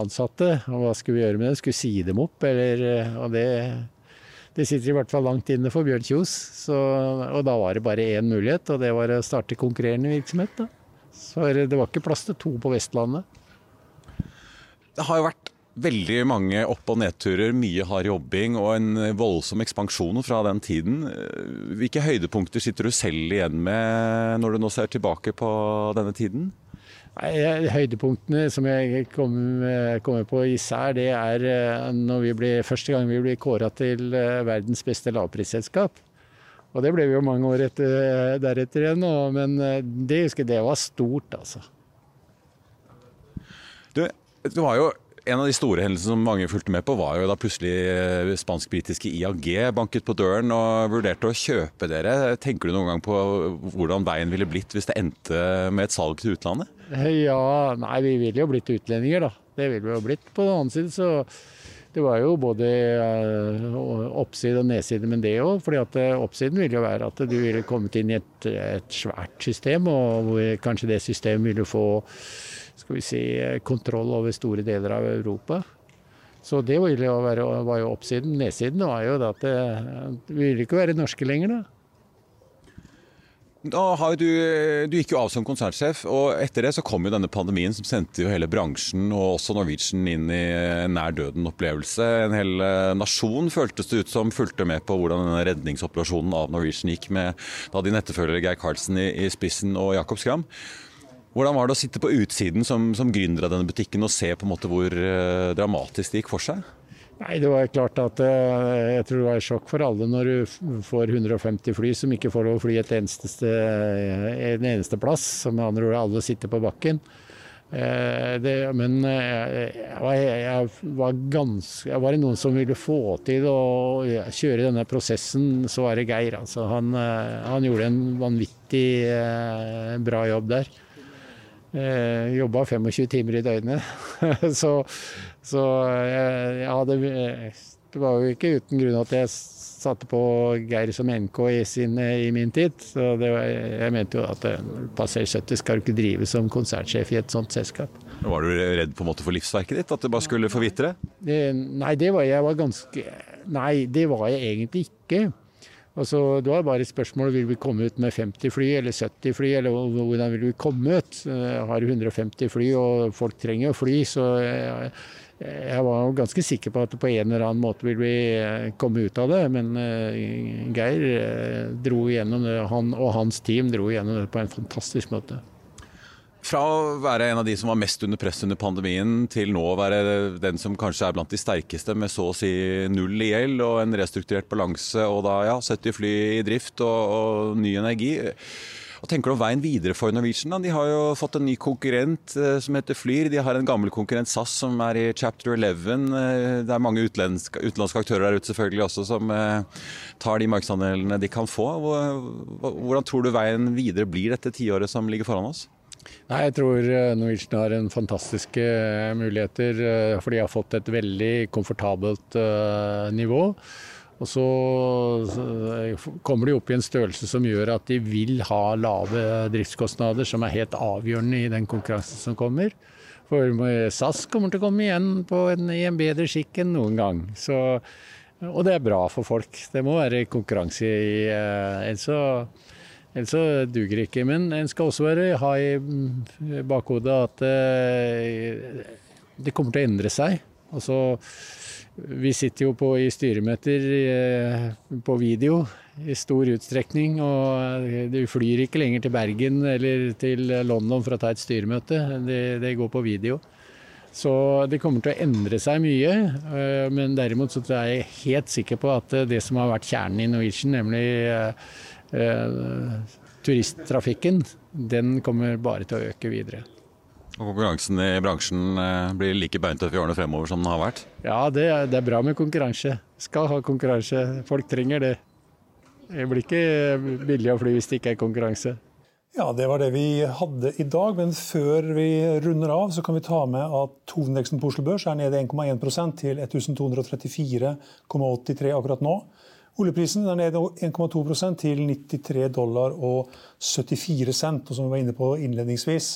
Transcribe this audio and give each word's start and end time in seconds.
ansatte. 0.02 0.48
Og 0.72 0.82
hva 0.82 0.96
skulle 0.98 1.20
vi 1.20 1.24
gjøre 1.26 1.42
med 1.42 1.52
det? 1.52 1.60
Skulle 1.60 1.76
vi 1.76 1.82
si 1.84 1.92
dem 2.08 2.24
opp, 2.24 2.42
eller 2.48 2.82
Og 3.22 3.30
det, 3.36 3.46
det 4.58 4.66
sitter 4.66 4.90
i 4.90 4.96
hvert 4.98 5.12
fall 5.14 5.28
langt 5.28 5.52
inne 5.54 5.70
for 5.70 5.86
Bjørn 5.86 6.06
Kjos. 6.06 6.32
Så, 6.64 6.74
og 6.74 7.44
da 7.46 7.54
var 7.62 7.78
det 7.78 7.84
bare 7.86 8.08
én 8.18 8.26
mulighet, 8.26 8.72
og 8.74 8.82
det 8.82 8.90
var 8.98 9.14
å 9.14 9.24
starte 9.26 9.58
konkurrerende 9.60 10.16
virksomhet. 10.16 10.56
Da. 10.58 10.66
Så 11.14 11.46
det 11.54 11.78
var 11.78 11.92
ikke 11.92 12.06
plass 12.08 12.26
til 12.26 12.38
to 12.42 12.56
på 12.62 12.72
Vestlandet. 12.74 13.38
Det 14.98 15.06
har 15.06 15.20
jo 15.20 15.28
vært 15.28 15.52
veldig 15.78 16.22
mange 16.26 16.64
opp- 16.66 16.90
og 16.90 16.98
nedturer, 17.04 17.54
mye 17.54 17.86
hard 17.86 18.10
jobbing 18.10 18.58
og 18.58 18.72
en 18.74 19.02
voldsom 19.18 19.62
ekspansjon 19.62 20.24
fra 20.26 20.42
den 20.48 20.62
tiden. 20.64 21.04
Hvilke 21.78 22.02
høydepunkter 22.02 22.64
sitter 22.64 22.90
du 22.90 22.96
selv 22.96 23.30
igjen 23.30 23.62
med 23.62 24.42
når 24.42 24.58
du 24.58 24.64
nå 24.64 24.74
ser 24.74 24.90
tilbake 24.90 25.36
på 25.38 25.52
denne 25.98 26.16
tiden? 26.18 26.50
Høydepunktene 27.18 28.46
som 28.54 28.68
jeg 28.70 29.08
kommer 29.14 30.02
kom 30.06 30.20
på 30.30 30.44
især, 30.52 30.94
det 30.98 31.08
er 31.16 31.46
eh, 31.50 31.88
når 31.96 32.26
vi 32.26 32.34
ble, 32.38 32.52
første 32.68 32.94
gang 32.94 33.08
vi 33.10 33.22
ble 33.24 33.34
kåra 33.42 33.72
til 33.74 34.14
eh, 34.14 34.44
verdens 34.46 34.84
beste 34.86 35.14
lavprisselskap. 35.16 36.04
Og 36.76 36.84
det 36.86 36.92
ble 36.94 37.08
vi 37.10 37.16
jo 37.16 37.24
mange 37.26 37.48
år 37.50 37.64
etter, 37.70 38.38
deretter 38.44 38.86
igjen, 38.86 39.08
men 39.34 39.58
eh, 39.64 39.82
det 39.82 40.28
husker 40.28 40.46
det 40.46 40.62
var 40.62 40.78
stort, 40.78 41.40
altså. 41.40 41.64
Du, 43.98 44.04
du 44.46 44.62
var 44.62 44.78
jo 44.78 44.92
en 45.28 45.42
av 45.42 45.48
de 45.50 45.56
store 45.56 45.84
hendelsene 45.84 46.16
som 46.16 46.24
mange 46.24 46.48
fulgte 46.52 46.74
med 46.74 46.86
på, 46.88 46.96
var 47.00 47.20
jo 47.20 47.28
da 47.30 47.36
plutselig 47.40 47.74
eh, 47.92 48.32
spansk-britiske 48.40 49.12
IAG 49.20 49.50
banket 49.76 50.06
på 50.08 50.16
døren 50.18 50.54
og 50.56 50.94
vurderte 50.96 51.30
å 51.30 51.36
kjøpe 51.36 51.90
dere. 51.92 52.38
Tenker 52.44 52.70
du 52.70 52.78
noen 52.78 52.94
gang 52.94 53.04
på 53.04 53.18
hvordan 53.76 54.08
veien 54.08 54.32
ville 54.34 54.48
blitt 54.50 54.76
hvis 54.76 54.90
det 54.90 54.98
endte 55.00 55.44
med 55.74 55.88
et 55.88 55.96
salg 55.96 56.22
til 56.22 56.38
utlandet? 56.38 56.72
Ja, 56.88 57.76
nei, 57.80 58.00
vi 58.06 58.16
ville 58.22 58.44
jo 58.44 58.50
blitt 58.50 58.72
utlendinger, 58.72 59.28
da. 59.28 59.34
Det 59.58 59.72
ville 59.74 59.90
vi 59.90 59.96
jo 59.96 60.04
blitt. 60.06 60.28
På 60.34 60.46
den 60.46 60.56
annen 60.56 60.74
side 60.74 60.94
så 60.96 61.12
det 61.98 62.04
var 62.06 62.20
jo 62.22 62.36
både 62.38 62.68
eh, 62.68 63.78
oppside 64.22 64.60
og 64.62 64.68
nedside 64.70 65.08
med 65.10 65.24
det 65.26 65.40
òg. 65.42 65.64
fordi 65.66 65.80
at 65.82 65.96
eh, 65.98 66.14
oppsiden 66.14 66.60
ville 66.62 66.78
jo 66.78 66.84
være 66.84 67.08
at 67.10 67.24
du 67.26 67.38
ville 67.40 67.66
kommet 67.66 67.98
inn 67.98 68.12
i 68.14 68.20
et, 68.20 68.50
et 68.52 68.94
svært 68.94 69.42
system, 69.42 69.90
og 69.90 70.38
kanskje 70.62 70.92
det 70.92 71.02
systemet 71.02 71.52
ville 71.52 71.66
få 71.66 71.88
skal 72.78 72.98
vi 72.98 73.04
si, 73.06 73.22
kontroll 73.66 74.14
over 74.20 74.36
store 74.36 74.66
deler 74.66 74.98
av 75.00 75.08
Europa. 75.10 75.64
Så 76.48 76.62
det 76.64 76.78
var 76.80 76.94
jo, 76.94 77.16
var 77.68 77.80
jo 77.82 77.90
oppsiden. 77.92 78.38
Nedsiden 78.40 78.86
var 78.86 79.02
jo 79.04 79.18
at 79.28 79.42
det, 79.44 79.56
vi 80.30 80.54
ville 80.54 80.68
ikke 80.68 80.80
være 80.80 80.96
norske 80.96 81.28
lenger, 81.28 81.58
da. 81.58 81.64
Du, 83.68 84.28
du, 84.88 84.96
gikk 84.96 85.12
jo 85.12 85.20
av 85.20 85.32
som 85.34 85.44
konsernsjef, 85.44 86.04
og 86.08 86.38
etter 86.40 86.68
det 86.68 86.72
så 86.78 86.84
kom 86.86 87.04
jo 87.04 87.12
denne 87.12 87.28
pandemien 87.32 87.74
som 87.76 87.88
sendte 87.88 88.24
jo 88.24 88.30
hele 88.32 88.48
bransjen 88.48 89.10
og 89.10 89.34
også 89.34 89.56
Norwegian 89.58 90.08
inn 90.08 90.30
i 90.32 90.42
en 90.86 90.96
nær 90.96 91.16
døden-opplevelse. 91.18 92.06
En 92.28 92.36
hel 92.38 92.64
eh, 92.64 92.94
nasjon 92.96 93.50
føltes 93.52 93.90
det 93.90 94.06
ut 94.06 94.14
som 94.14 94.32
fulgte 94.32 94.68
med 94.70 94.86
på 94.88 94.96
hvordan 95.02 95.26
denne 95.26 95.44
redningsoperasjonen 95.50 96.36
av 96.38 96.54
Norwegian 96.54 96.94
gikk, 96.94 97.10
med 97.18 97.48
da 97.74 97.84
din 97.84 97.98
etterfølger 97.98 98.44
Geir 98.46 98.62
Karlsen 98.62 99.02
i, 99.02 99.10
i 99.26 99.32
spissen 99.34 99.76
og 99.80 99.96
Jakob 99.98 100.22
Skram. 100.22 100.48
Hvordan 101.38 101.54
var 101.54 101.70
det 101.70 101.76
å 101.76 101.78
sitte 101.78 102.00
på 102.02 102.10
utsiden 102.10 102.66
som, 102.66 102.96
som 102.98 103.12
gründer 103.14 103.46
av 103.46 103.52
denne 103.54 103.70
butikken 103.70 104.02
og 104.02 104.10
se 104.10 104.32
på 104.34 104.48
en 104.48 104.50
måte 104.50 104.70
hvor 104.72 104.90
uh, 104.90 105.54
dramatisk 105.54 106.16
det 106.16 106.24
gikk 106.24 106.32
for 106.32 106.42
seg? 106.42 106.64
Nei, 107.20 107.36
Det 107.44 107.52
var 107.52 107.70
klart 107.70 108.00
at 108.02 108.22
uh, 108.26 108.96
jeg 108.96 109.06
tror 109.06 109.20
det 109.20 109.28
var 109.28 109.38
et 109.38 109.46
sjokk 109.46 109.70
for 109.70 109.86
alle 109.86 110.08
når 110.10 110.32
du 110.32 110.82
får 110.88 111.14
150 111.14 111.78
fly 111.78 111.92
som 112.00 112.16
ikke 112.16 112.32
får 112.34 112.48
lov 112.48 112.58
å 112.58 112.64
fly 112.64 112.80
et 112.82 112.94
eneste, 112.98 113.52
uh, 113.54 114.26
en 114.34 114.66
eneste 114.66 114.98
plass. 114.98 115.28
Som 115.46 115.62
andre 115.62 115.86
ord 115.92 116.00
alle 116.00 116.26
sitter 116.26 116.50
på 116.50 116.62
bakken. 116.64 117.04
Det, 117.68 118.52
men 118.80 119.02
jeg, 119.04 119.72
jeg, 120.40 120.92
var 120.96 121.18
ganske 121.28 121.98
Var 122.00 122.16
det 122.16 122.22
noen 122.22 122.38
som 122.40 122.56
ville 122.56 122.78
få 122.80 123.18
til 123.28 123.44
å 123.52 123.58
kjøre 124.32 124.70
denne 124.70 124.86
prosessen, 124.88 125.66
så 125.68 125.84
var 125.84 126.00
det 126.00 126.08
Geir. 126.08 126.40
Altså, 126.40 126.64
han, 126.72 126.96
han 126.96 127.68
gjorde 127.68 127.90
en 127.92 128.02
vanvittig 128.24 128.88
bra 130.08 130.24
jobb 130.32 130.54
der. 130.56 130.72
Eh, 131.76 132.36
Jobba 132.38 132.66
25 132.66 133.08
timer 133.12 133.40
i 133.40 133.44
døgnet. 133.46 133.84
så, 134.62 134.80
så 135.44 135.64
jeg, 135.92 136.62
jeg, 136.64 136.88
det, 136.88 136.98
det, 137.94 138.02
var 138.02 138.18
jo 138.22 138.34
ikke 138.34 138.54
uten 138.60 138.82
grunn 138.82 139.00
at 139.02 139.14
jeg 139.18 139.32
satte 139.32 140.08
på 140.10 140.20
Geir 140.70 140.92
som 140.96 141.12
NK 141.12 141.42
i, 141.52 141.62
sin, 141.68 141.98
i 142.00 142.30
min 142.36 142.54
tid. 142.56 142.78
Så 142.82 143.14
var, 143.20 143.42
jeg 143.46 143.94
mente 143.96 144.22
jo 144.22 144.26
at 144.28 144.48
Passer 144.98 145.28
70 145.28 145.62
skal 145.62 145.80
du 145.80 145.86
ikke 145.86 145.98
drive 145.98 146.30
som 146.30 146.50
konsernsjef 146.52 147.14
i 147.14 147.20
et 147.22 147.34
sånt 147.34 147.56
selskap. 147.56 148.04
Var 148.24 148.46
du 148.46 148.54
redd 148.80 148.96
på 148.98 149.06
en 149.06 149.12
måte 149.12 149.26
for 149.26 149.36
livsverket 149.36 149.82
ditt? 149.82 149.92
At 149.94 150.06
det 150.06 150.14
bare 150.14 150.26
skulle 150.26 150.52
forvitre? 150.52 150.96
Nei, 151.22 151.94
det 152.00 152.14
var 152.16 152.26
jeg 152.26 152.46
var 152.46 152.62
ganske 152.64 153.10
Nei, 153.48 153.86
det 153.88 154.10
var 154.12 154.26
jeg 154.28 154.44
egentlig 154.44 154.82
ikke. 154.90 155.28
Altså, 155.98 156.42
det 156.46 156.52
var 156.52 156.66
bare 156.66 156.86
et 156.86 156.90
spørsmål 156.90 157.32
vil 157.34 157.48
vi 157.50 157.58
komme 157.58 157.88
ut 157.90 157.96
med 157.98 158.14
50 158.14 158.54
fly 158.54 158.68
eller 158.78 158.94
70 158.94 159.34
fly, 159.34 159.54
eller 159.58 159.74
hvordan 159.74 160.36
vil 160.36 160.44
vi 160.52 160.58
komme 160.58 161.00
ut. 161.00 161.24
Jeg 161.26 161.64
har 161.72 161.88
150 161.88 162.52
fly, 162.54 162.68
og 162.78 163.16
folk 163.18 163.40
trenger 163.42 163.74
å 163.74 163.78
fly, 163.78 163.96
så 164.06 164.28
jeg, 164.44 164.92
jeg 165.42 165.88
var 165.90 166.14
ganske 166.22 166.46
sikker 166.46 166.76
på 166.76 166.86
at 166.86 166.94
på 167.02 167.10
en 167.10 167.34
eller 167.34 167.48
annen 167.48 167.66
måte 167.66 167.88
vil 167.90 167.98
vi 168.02 168.14
eh, 168.38 168.70
komme 168.78 169.08
ut 169.10 169.22
av 169.24 169.34
det. 169.34 169.44
Men 169.58 169.74
Geir 170.78 171.74
dro 171.82 172.06
igjennom 172.06 172.46
det, 172.46 172.58
han 172.70 172.94
og 172.94 173.14
hans 173.18 173.42
team 173.42 173.74
dro 173.74 173.90
igjennom 173.90 174.22
det 174.22 174.30
på 174.34 174.44
en 174.44 174.54
fantastisk 174.54 175.18
måte. 175.18 175.42
Fra 176.48 176.62
å 176.64 176.76
være 177.04 177.26
en 177.28 177.42
av 177.42 177.48
de 177.48 177.58
som 177.60 177.68
var 177.68 177.80
mest 177.82 178.06
under 178.08 178.20
press 178.22 178.40
under 178.46 178.56
pandemien, 178.60 179.26
til 179.28 179.52
nå 179.52 179.66
å 179.68 179.76
være 179.76 180.00
den 180.40 180.60
som 180.62 180.78
kanskje 180.80 181.10
er 181.10 181.18
blant 181.18 181.34
de 181.34 181.40
sterkeste 181.42 181.92
med 181.92 182.12
så 182.14 182.30
å 182.30 182.36
si 182.38 182.52
null 182.94 183.20
i 183.20 183.34
gjeld 183.34 183.64
og 183.66 183.82
en 183.82 183.98
restrukturert 184.00 184.48
balanse 184.48 185.04
og 185.12 185.26
da 185.28 185.42
ja, 185.50 185.60
70 185.60 185.98
fly 185.98 186.16
i 186.38 186.44
drift 186.48 186.84
og, 186.86 187.16
og 187.18 187.60
ny 187.60 187.76
energi. 187.82 188.14
Hva 188.98 189.10
tenker 189.12 189.30
du 189.30 189.36
om 189.36 189.42
veien 189.42 189.62
videre 189.62 189.94
for 189.94 190.16
Norwegian? 190.16 190.56
Da? 190.56 190.62
De 190.64 190.72
har 190.74 190.88
jo 190.90 191.02
fått 191.20 191.36
en 191.38 191.46
ny 191.46 191.54
konkurrent 191.62 192.34
eh, 192.40 192.58
som 192.64 192.80
heter 192.80 192.98
Flyr. 192.98 193.30
De 193.30 193.44
har 193.44 193.60
en 193.60 193.68
gammel 193.68 193.92
konkurrent 193.94 194.32
SAS 194.32 194.56
som 194.64 194.80
er 194.88 194.98
i 195.04 195.06
chapter 195.12 195.54
11. 195.54 196.08
Eh, 196.18 196.48
det 196.66 196.74
er 196.74 196.82
mange 196.82 197.04
utenlandske, 197.04 197.62
utenlandske 197.62 198.02
aktører 198.02 198.26
der 198.30 198.40
ute 198.40 198.50
selvfølgelig 198.50 198.88
også 198.88 199.06
som 199.12 199.34
eh, 199.36 199.84
tar 200.24 200.42
de 200.42 200.50
markedsandelene 200.50 201.20
de 201.22 201.30
kan 201.30 201.50
få. 201.50 201.68
Hvordan 202.64 203.06
tror 203.06 203.28
du 203.28 203.36
veien 203.36 203.74
videre 203.78 204.10
blir 204.10 204.34
dette 204.34 204.56
tiåret 204.56 204.90
som 204.90 205.12
ligger 205.12 205.28
foran 205.28 205.52
oss? 205.52 205.68
Nei, 206.28 206.40
Jeg 206.48 206.56
tror 206.58 206.80
eh, 206.84 207.14
Norwegian 207.16 207.60
har 207.62 207.76
en 207.76 207.92
fantastiske 207.92 208.64
eh, 208.64 209.14
muligheter, 209.16 209.78
eh, 209.80 210.16
for 210.24 210.34
de 210.34 210.42
har 210.42 210.52
fått 210.52 210.76
et 210.76 210.90
veldig 210.92 211.48
komfortabelt 211.56 212.38
nivå. 213.16 213.44
Og 214.18 214.26
så 214.26 214.44
kommer 216.26 216.50
de 216.50 216.56
opp 216.58 216.72
i 216.72 216.76
en 216.76 216.84
størrelse 216.84 217.28
som 217.30 217.46
gjør 217.46 217.76
at 217.76 217.86
de 217.86 218.00
vil 218.02 218.42
ha 218.48 218.62
lave 218.74 219.22
driftskostnader, 219.54 220.26
som 220.26 220.42
er 220.42 220.56
helt 220.56 220.74
avgjørende 220.74 221.44
i 221.44 221.52
den 221.54 221.68
konkurransen 221.70 222.24
som 222.24 222.38
kommer. 222.40 222.74
For 223.30 223.54
SAS 223.94 224.24
kommer 224.32 224.50
til 224.50 224.58
å 224.58 224.66
komme 224.66 224.88
igjen 224.88 225.12
en, 225.22 225.70
i 225.70 225.84
en 225.86 226.00
bedre 226.00 226.26
skikk 226.32 226.64
enn 226.64 226.74
noen 226.74 226.98
gang. 226.98 227.22
Så, 227.38 227.60
og 228.42 228.66
det 228.66 228.74
er 228.80 228.88
bra 228.88 229.04
for 229.14 229.28
folk. 229.28 229.54
Det 229.70 229.86
må 229.86 230.00
være 230.00 230.26
konkurranse 230.34 230.90
i 230.90 231.94
så 232.02 232.18
Ellers 233.16 233.34
så 233.34 233.44
duger 233.66 234.02
det 234.02 234.10
ikke. 234.10 234.26
Men 234.28 234.52
en 234.56 234.70
skal 234.70 234.92
også 234.92 235.08
være, 235.08 235.32
ha 235.42 235.54
i 235.60 236.62
bakhodet 236.68 237.16
at 237.16 237.46
eh, 237.48 238.86
det 239.38 239.54
kommer 239.56 239.74
til 239.74 239.86
å 239.86 239.90
endre 239.92 240.12
seg. 240.14 240.40
Altså, 240.76 241.18
vi 241.98 242.34
sitter 242.36 242.68
jo 242.68 242.76
på, 242.78 242.92
i 243.00 243.10
styremøter 243.14 243.86
eh, 243.98 244.66
på 245.06 245.18
video 245.22 245.64
i 246.06 246.16
stor 246.18 246.50
utstrekning. 246.54 247.20
Og 247.24 248.12
du 248.14 248.22
flyr 248.30 248.66
ikke 248.66 248.84
lenger 248.84 249.06
til 249.06 249.16
Bergen 249.16 249.62
eller 249.66 250.10
til 250.20 250.50
London 250.68 251.06
for 251.06 251.18
å 251.18 251.22
ta 251.22 251.34
et 251.34 251.42
styremøte. 251.42 252.02
Det, 252.28 252.42
det 252.64 252.76
går 252.78 252.92
på 252.94 253.06
video. 253.06 253.40
Så 254.18 254.32
det 254.70 254.80
kommer 254.82 255.04
til 255.04 255.14
å 255.14 255.26
endre 255.28 255.60
seg 255.62 255.82
mye. 255.84 256.14
Eh, 256.54 256.88
men 256.94 257.18
derimot 257.18 257.54
så 257.54 257.66
er 257.72 257.92
jeg 257.92 258.10
helt 258.22 258.54
sikker 258.54 258.82
på 258.82 258.94
at 258.94 259.22
det 259.30 259.42
som 259.46 259.62
har 259.62 259.74
vært 259.74 259.90
kjernen 259.90 260.24
i 260.26 260.32
Norwegian, 260.32 260.78
nemlig 260.78 261.06
turisttrafikken, 263.44 264.42
den 264.72 265.20
kommer 265.26 265.60
bare 265.62 265.88
til 265.88 266.00
å 266.00 266.10
øke 266.14 266.32
videre. 266.32 266.64
Og 267.38 267.52
konkurransen 267.52 268.00
i 268.02 268.22
bransjen 268.24 268.80
eh, 268.82 269.12
blir 269.18 269.36
like 269.38 269.60
beintøff 269.62 269.94
i 269.94 270.00
årene 270.02 270.16
fremover 270.18 270.50
som 270.50 270.64
den 270.64 270.72
har 270.72 270.80
vært? 270.82 271.04
Ja, 271.22 271.50
det 271.54 271.68
er, 271.70 271.86
det 271.90 271.98
er 272.00 272.08
bra 272.08 272.22
med 272.26 272.38
konkurranse. 272.40 272.96
Skal 273.22 273.50
ha 273.52 273.58
konkurranse. 273.66 274.24
Folk 274.50 274.66
trenger 274.72 275.00
det. 275.04 275.16
Det 276.08 276.26
blir 276.26 276.42
ikke 276.42 276.62
billig 277.28 277.52
å 277.54 277.60
fly 277.62 277.72
hvis 277.76 277.90
det 277.92 277.98
ikke 278.00 278.12
er 278.16 278.24
konkurranse. 278.24 278.72
Ja, 279.38 279.48
Det 279.54 279.68
var 279.70 279.78
det 279.78 279.92
vi 279.94 280.26
hadde 280.26 280.74
i 280.82 280.86
dag. 280.90 281.14
Men 281.20 281.30
før 281.38 281.94
vi 281.94 282.10
runder 282.42 282.74
av, 282.74 282.90
så 282.96 283.02
kan 283.06 283.14
vi 283.20 283.28
ta 283.28 283.46
med 283.46 283.62
at 283.62 284.14
hovedindeksen 284.16 284.60
på 284.62 284.68
Oslo 284.72 284.84
Børs 284.88 285.06
er 285.06 285.16
nede 285.20 285.42
1,1% 285.44 286.18
til 286.24 286.36
1234,83 286.42 288.74
akkurat 288.74 289.02
nå. 289.06 289.16
Oljeprisen 289.78 290.26
er 290.26 290.38
ned 290.40 290.56
1,2% 290.58 291.60
til 291.62 291.84
93 291.86 292.48
dollar 292.56 292.96
og 292.98 293.30
74 293.62 294.34
cent. 294.34 294.70
Og 294.70 294.78
som 294.78 294.88
vi 294.88 294.96
var 294.96 295.04
inne 295.04 295.14
på 295.18 295.36
innledningsvis, 295.38 296.08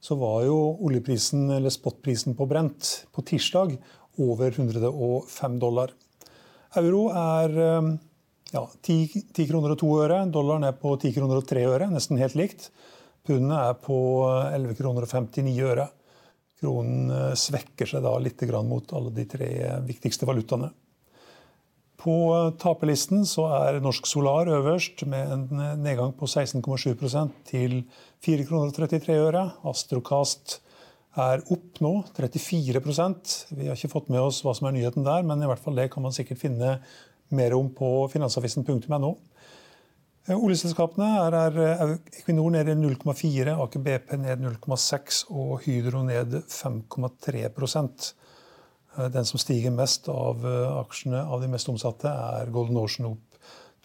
så 0.00 0.16
var 0.16 0.46
jo 0.46 0.56
oljeprisen, 0.80 1.50
eller 1.52 1.72
spotprisen 1.72 2.36
på 2.36 2.46
Brent 2.48 3.04
på 3.12 3.24
tirsdag 3.28 3.76
over 4.24 4.56
105 4.56 5.58
dollar. 5.60 5.92
Euro 6.80 7.10
er 7.12 7.60
eh, 7.60 7.92
ja, 8.54 8.64
10, 8.64 8.96
10 9.36 9.48
kroner 9.50 9.74
og 9.74 9.82
2 9.82 9.92
øre. 10.06 10.20
Dollaren 10.32 10.64
er 10.70 10.80
på 10.80 10.94
10 10.96 11.12
kroner 11.18 11.42
og 11.42 11.48
3 11.50 11.64
øre, 11.68 11.92
nesten 11.92 12.20
helt 12.20 12.38
likt. 12.40 12.70
Pundet 13.26 13.56
er 13.58 13.76
på 13.84 13.98
11 14.48 14.78
kroner 14.80 15.04
og 15.04 15.12
59 15.12 15.58
øre. 15.68 15.90
Kronen 16.60 17.12
eh, 17.12 17.32
svekker 17.36 17.88
seg 17.88 18.04
da 18.06 18.16
litt 18.16 18.48
mot 18.64 18.96
alle 18.96 19.12
de 19.12 19.28
tre 19.28 19.50
viktigste 19.84 20.28
valutaene. 20.28 20.72
På 22.00 22.14
taperlisten 22.56 23.26
så 23.28 23.44
er 23.52 23.80
Norsk 23.84 24.06
Solar 24.08 24.48
øverst 24.48 25.02
med 25.10 25.32
en 25.34 25.42
nedgang 25.82 26.14
på 26.16 26.24
16,7% 26.24 27.34
til 27.50 27.82
4,33 28.24 29.02
kroner. 29.04 29.50
Astrocast 29.68 30.60
er 31.20 31.42
opp 31.52 31.80
nå, 31.84 31.92
34% 32.16 33.34
Vi 33.52 33.66
har 33.68 33.76
ikke 33.76 33.92
fått 33.92 34.08
med 34.08 34.22
oss 34.22 34.40
hva 34.46 34.54
som 34.56 34.70
er 34.70 34.78
nyheten 34.78 35.04
der, 35.04 35.26
men 35.26 35.42
i 35.42 35.50
hvert 35.50 35.60
fall 35.60 35.76
det 35.76 35.90
kan 35.92 36.06
man 36.06 36.16
sikkert 36.16 36.40
finne 36.40 36.78
mer 37.36 37.56
om 37.58 37.68
på 37.74 38.08
finansavisen.no. 38.12 39.12
Oljeselskapene 40.30 41.10
er, 41.26 41.36
er 41.60 41.94
Equinor 42.14 42.54
ned 42.54 42.70
0,4, 42.80 43.58
Aker 43.60 43.84
BP 43.84 44.16
ned 44.22 44.44
0,6 44.46 45.24
og 45.34 45.56
Hydro 45.66 46.04
ned 46.06 46.40
5,3 46.48 47.44
Eh, 47.44 47.52
den 48.96 49.24
som 49.24 49.38
stiger 49.38 49.70
mest 49.74 50.08
av 50.08 50.46
eh, 50.46 50.78
aksjene 50.80 51.22
av 51.22 51.42
de 51.42 51.50
mest 51.52 51.68
omsatte, 51.70 52.10
er 52.10 52.50
Golden 52.54 52.80
Ocean 52.80 53.12
opp 53.12 53.38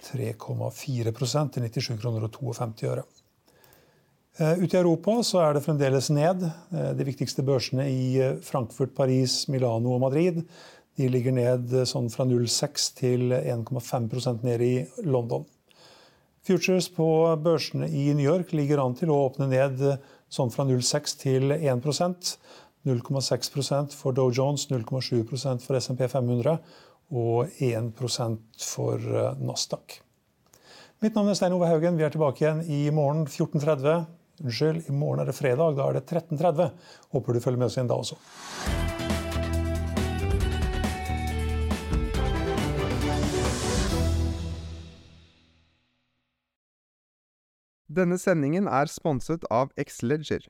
3,4% 0.05 1.53
til 1.55 1.67
97 1.69 1.99
kroner 2.01 2.25
og 2.27 2.33
52 2.35 2.89
øre. 2.89 3.05
Eh, 4.37 4.63
ute 4.63 4.75
i 4.75 4.81
Europa 4.81 5.19
så 5.23 5.43
er 5.45 5.55
det 5.55 5.65
fremdeles 5.65 6.09
ned. 6.13 6.47
De 6.71 7.07
viktigste 7.07 7.45
børsene 7.45 7.87
i 7.89 8.33
Frankfurt, 8.43 8.95
Paris, 8.97 9.45
Milano 9.47 9.95
og 9.95 10.03
Madrid 10.07 10.43
de 10.95 11.09
ligger 11.11 11.33
ned 11.35 11.73
sånn 11.89 12.07
fra 12.11 12.23
0,6 12.23 12.85
til 12.95 13.33
1,5% 13.35 14.45
ned 14.47 14.61
i 14.63 14.75
London. 15.03 15.43
Futures 16.45 16.87
på 16.93 17.07
børsene 17.41 17.89
i 17.89 18.13
New 18.13 18.23
York 18.23 18.53
ligger 18.55 18.83
an 18.83 18.95
til 18.95 19.11
å 19.11 19.17
åpne 19.25 19.49
ned 19.51 19.81
sånn 20.31 20.51
fra 20.53 20.63
0,6 20.67 21.17
til 21.23 21.55
1 21.57 21.83
0,6% 22.85 23.93
for 23.97 24.13
Dow 24.13 24.31
Jones, 24.31 24.67
0,7% 24.69 25.63
for 25.65 25.79
SMP 25.79 26.07
500 26.07 26.57
og 27.11 27.61
1 27.61 27.93
for 28.61 28.97
eh, 28.97 29.31
Nasdaq. 29.41 29.99
Mitt 31.03 31.17
navn 31.17 31.29
er 31.29 31.37
Stein 31.37 31.53
Ove 31.53 31.67
Haugen. 31.69 31.97
Vi 31.99 32.05
er 32.07 32.13
tilbake 32.13 32.45
igjen 32.45 32.63
i 32.71 32.85
morgen 32.93 33.25
14.30. 33.27 34.05
Unnskyld, 34.43 34.89
i 34.89 34.95
morgen 34.95 35.21
er 35.21 35.29
det 35.29 35.37
fredag. 35.37 35.75
Da 35.77 35.89
er 35.89 35.99
det 35.99 36.05
13.30. 36.07 36.71
Håper 37.13 37.33
du 37.33 37.43
følger 37.43 37.61
med 37.61 37.69
oss 37.69 37.77
igjen 37.77 37.91
da 37.91 37.99
også. 37.99 38.19
Denne 47.95 48.17
sendingen 48.19 48.67
er 48.67 48.89
sponset 48.91 49.45
av 49.53 49.69
Xleger. 49.79 50.49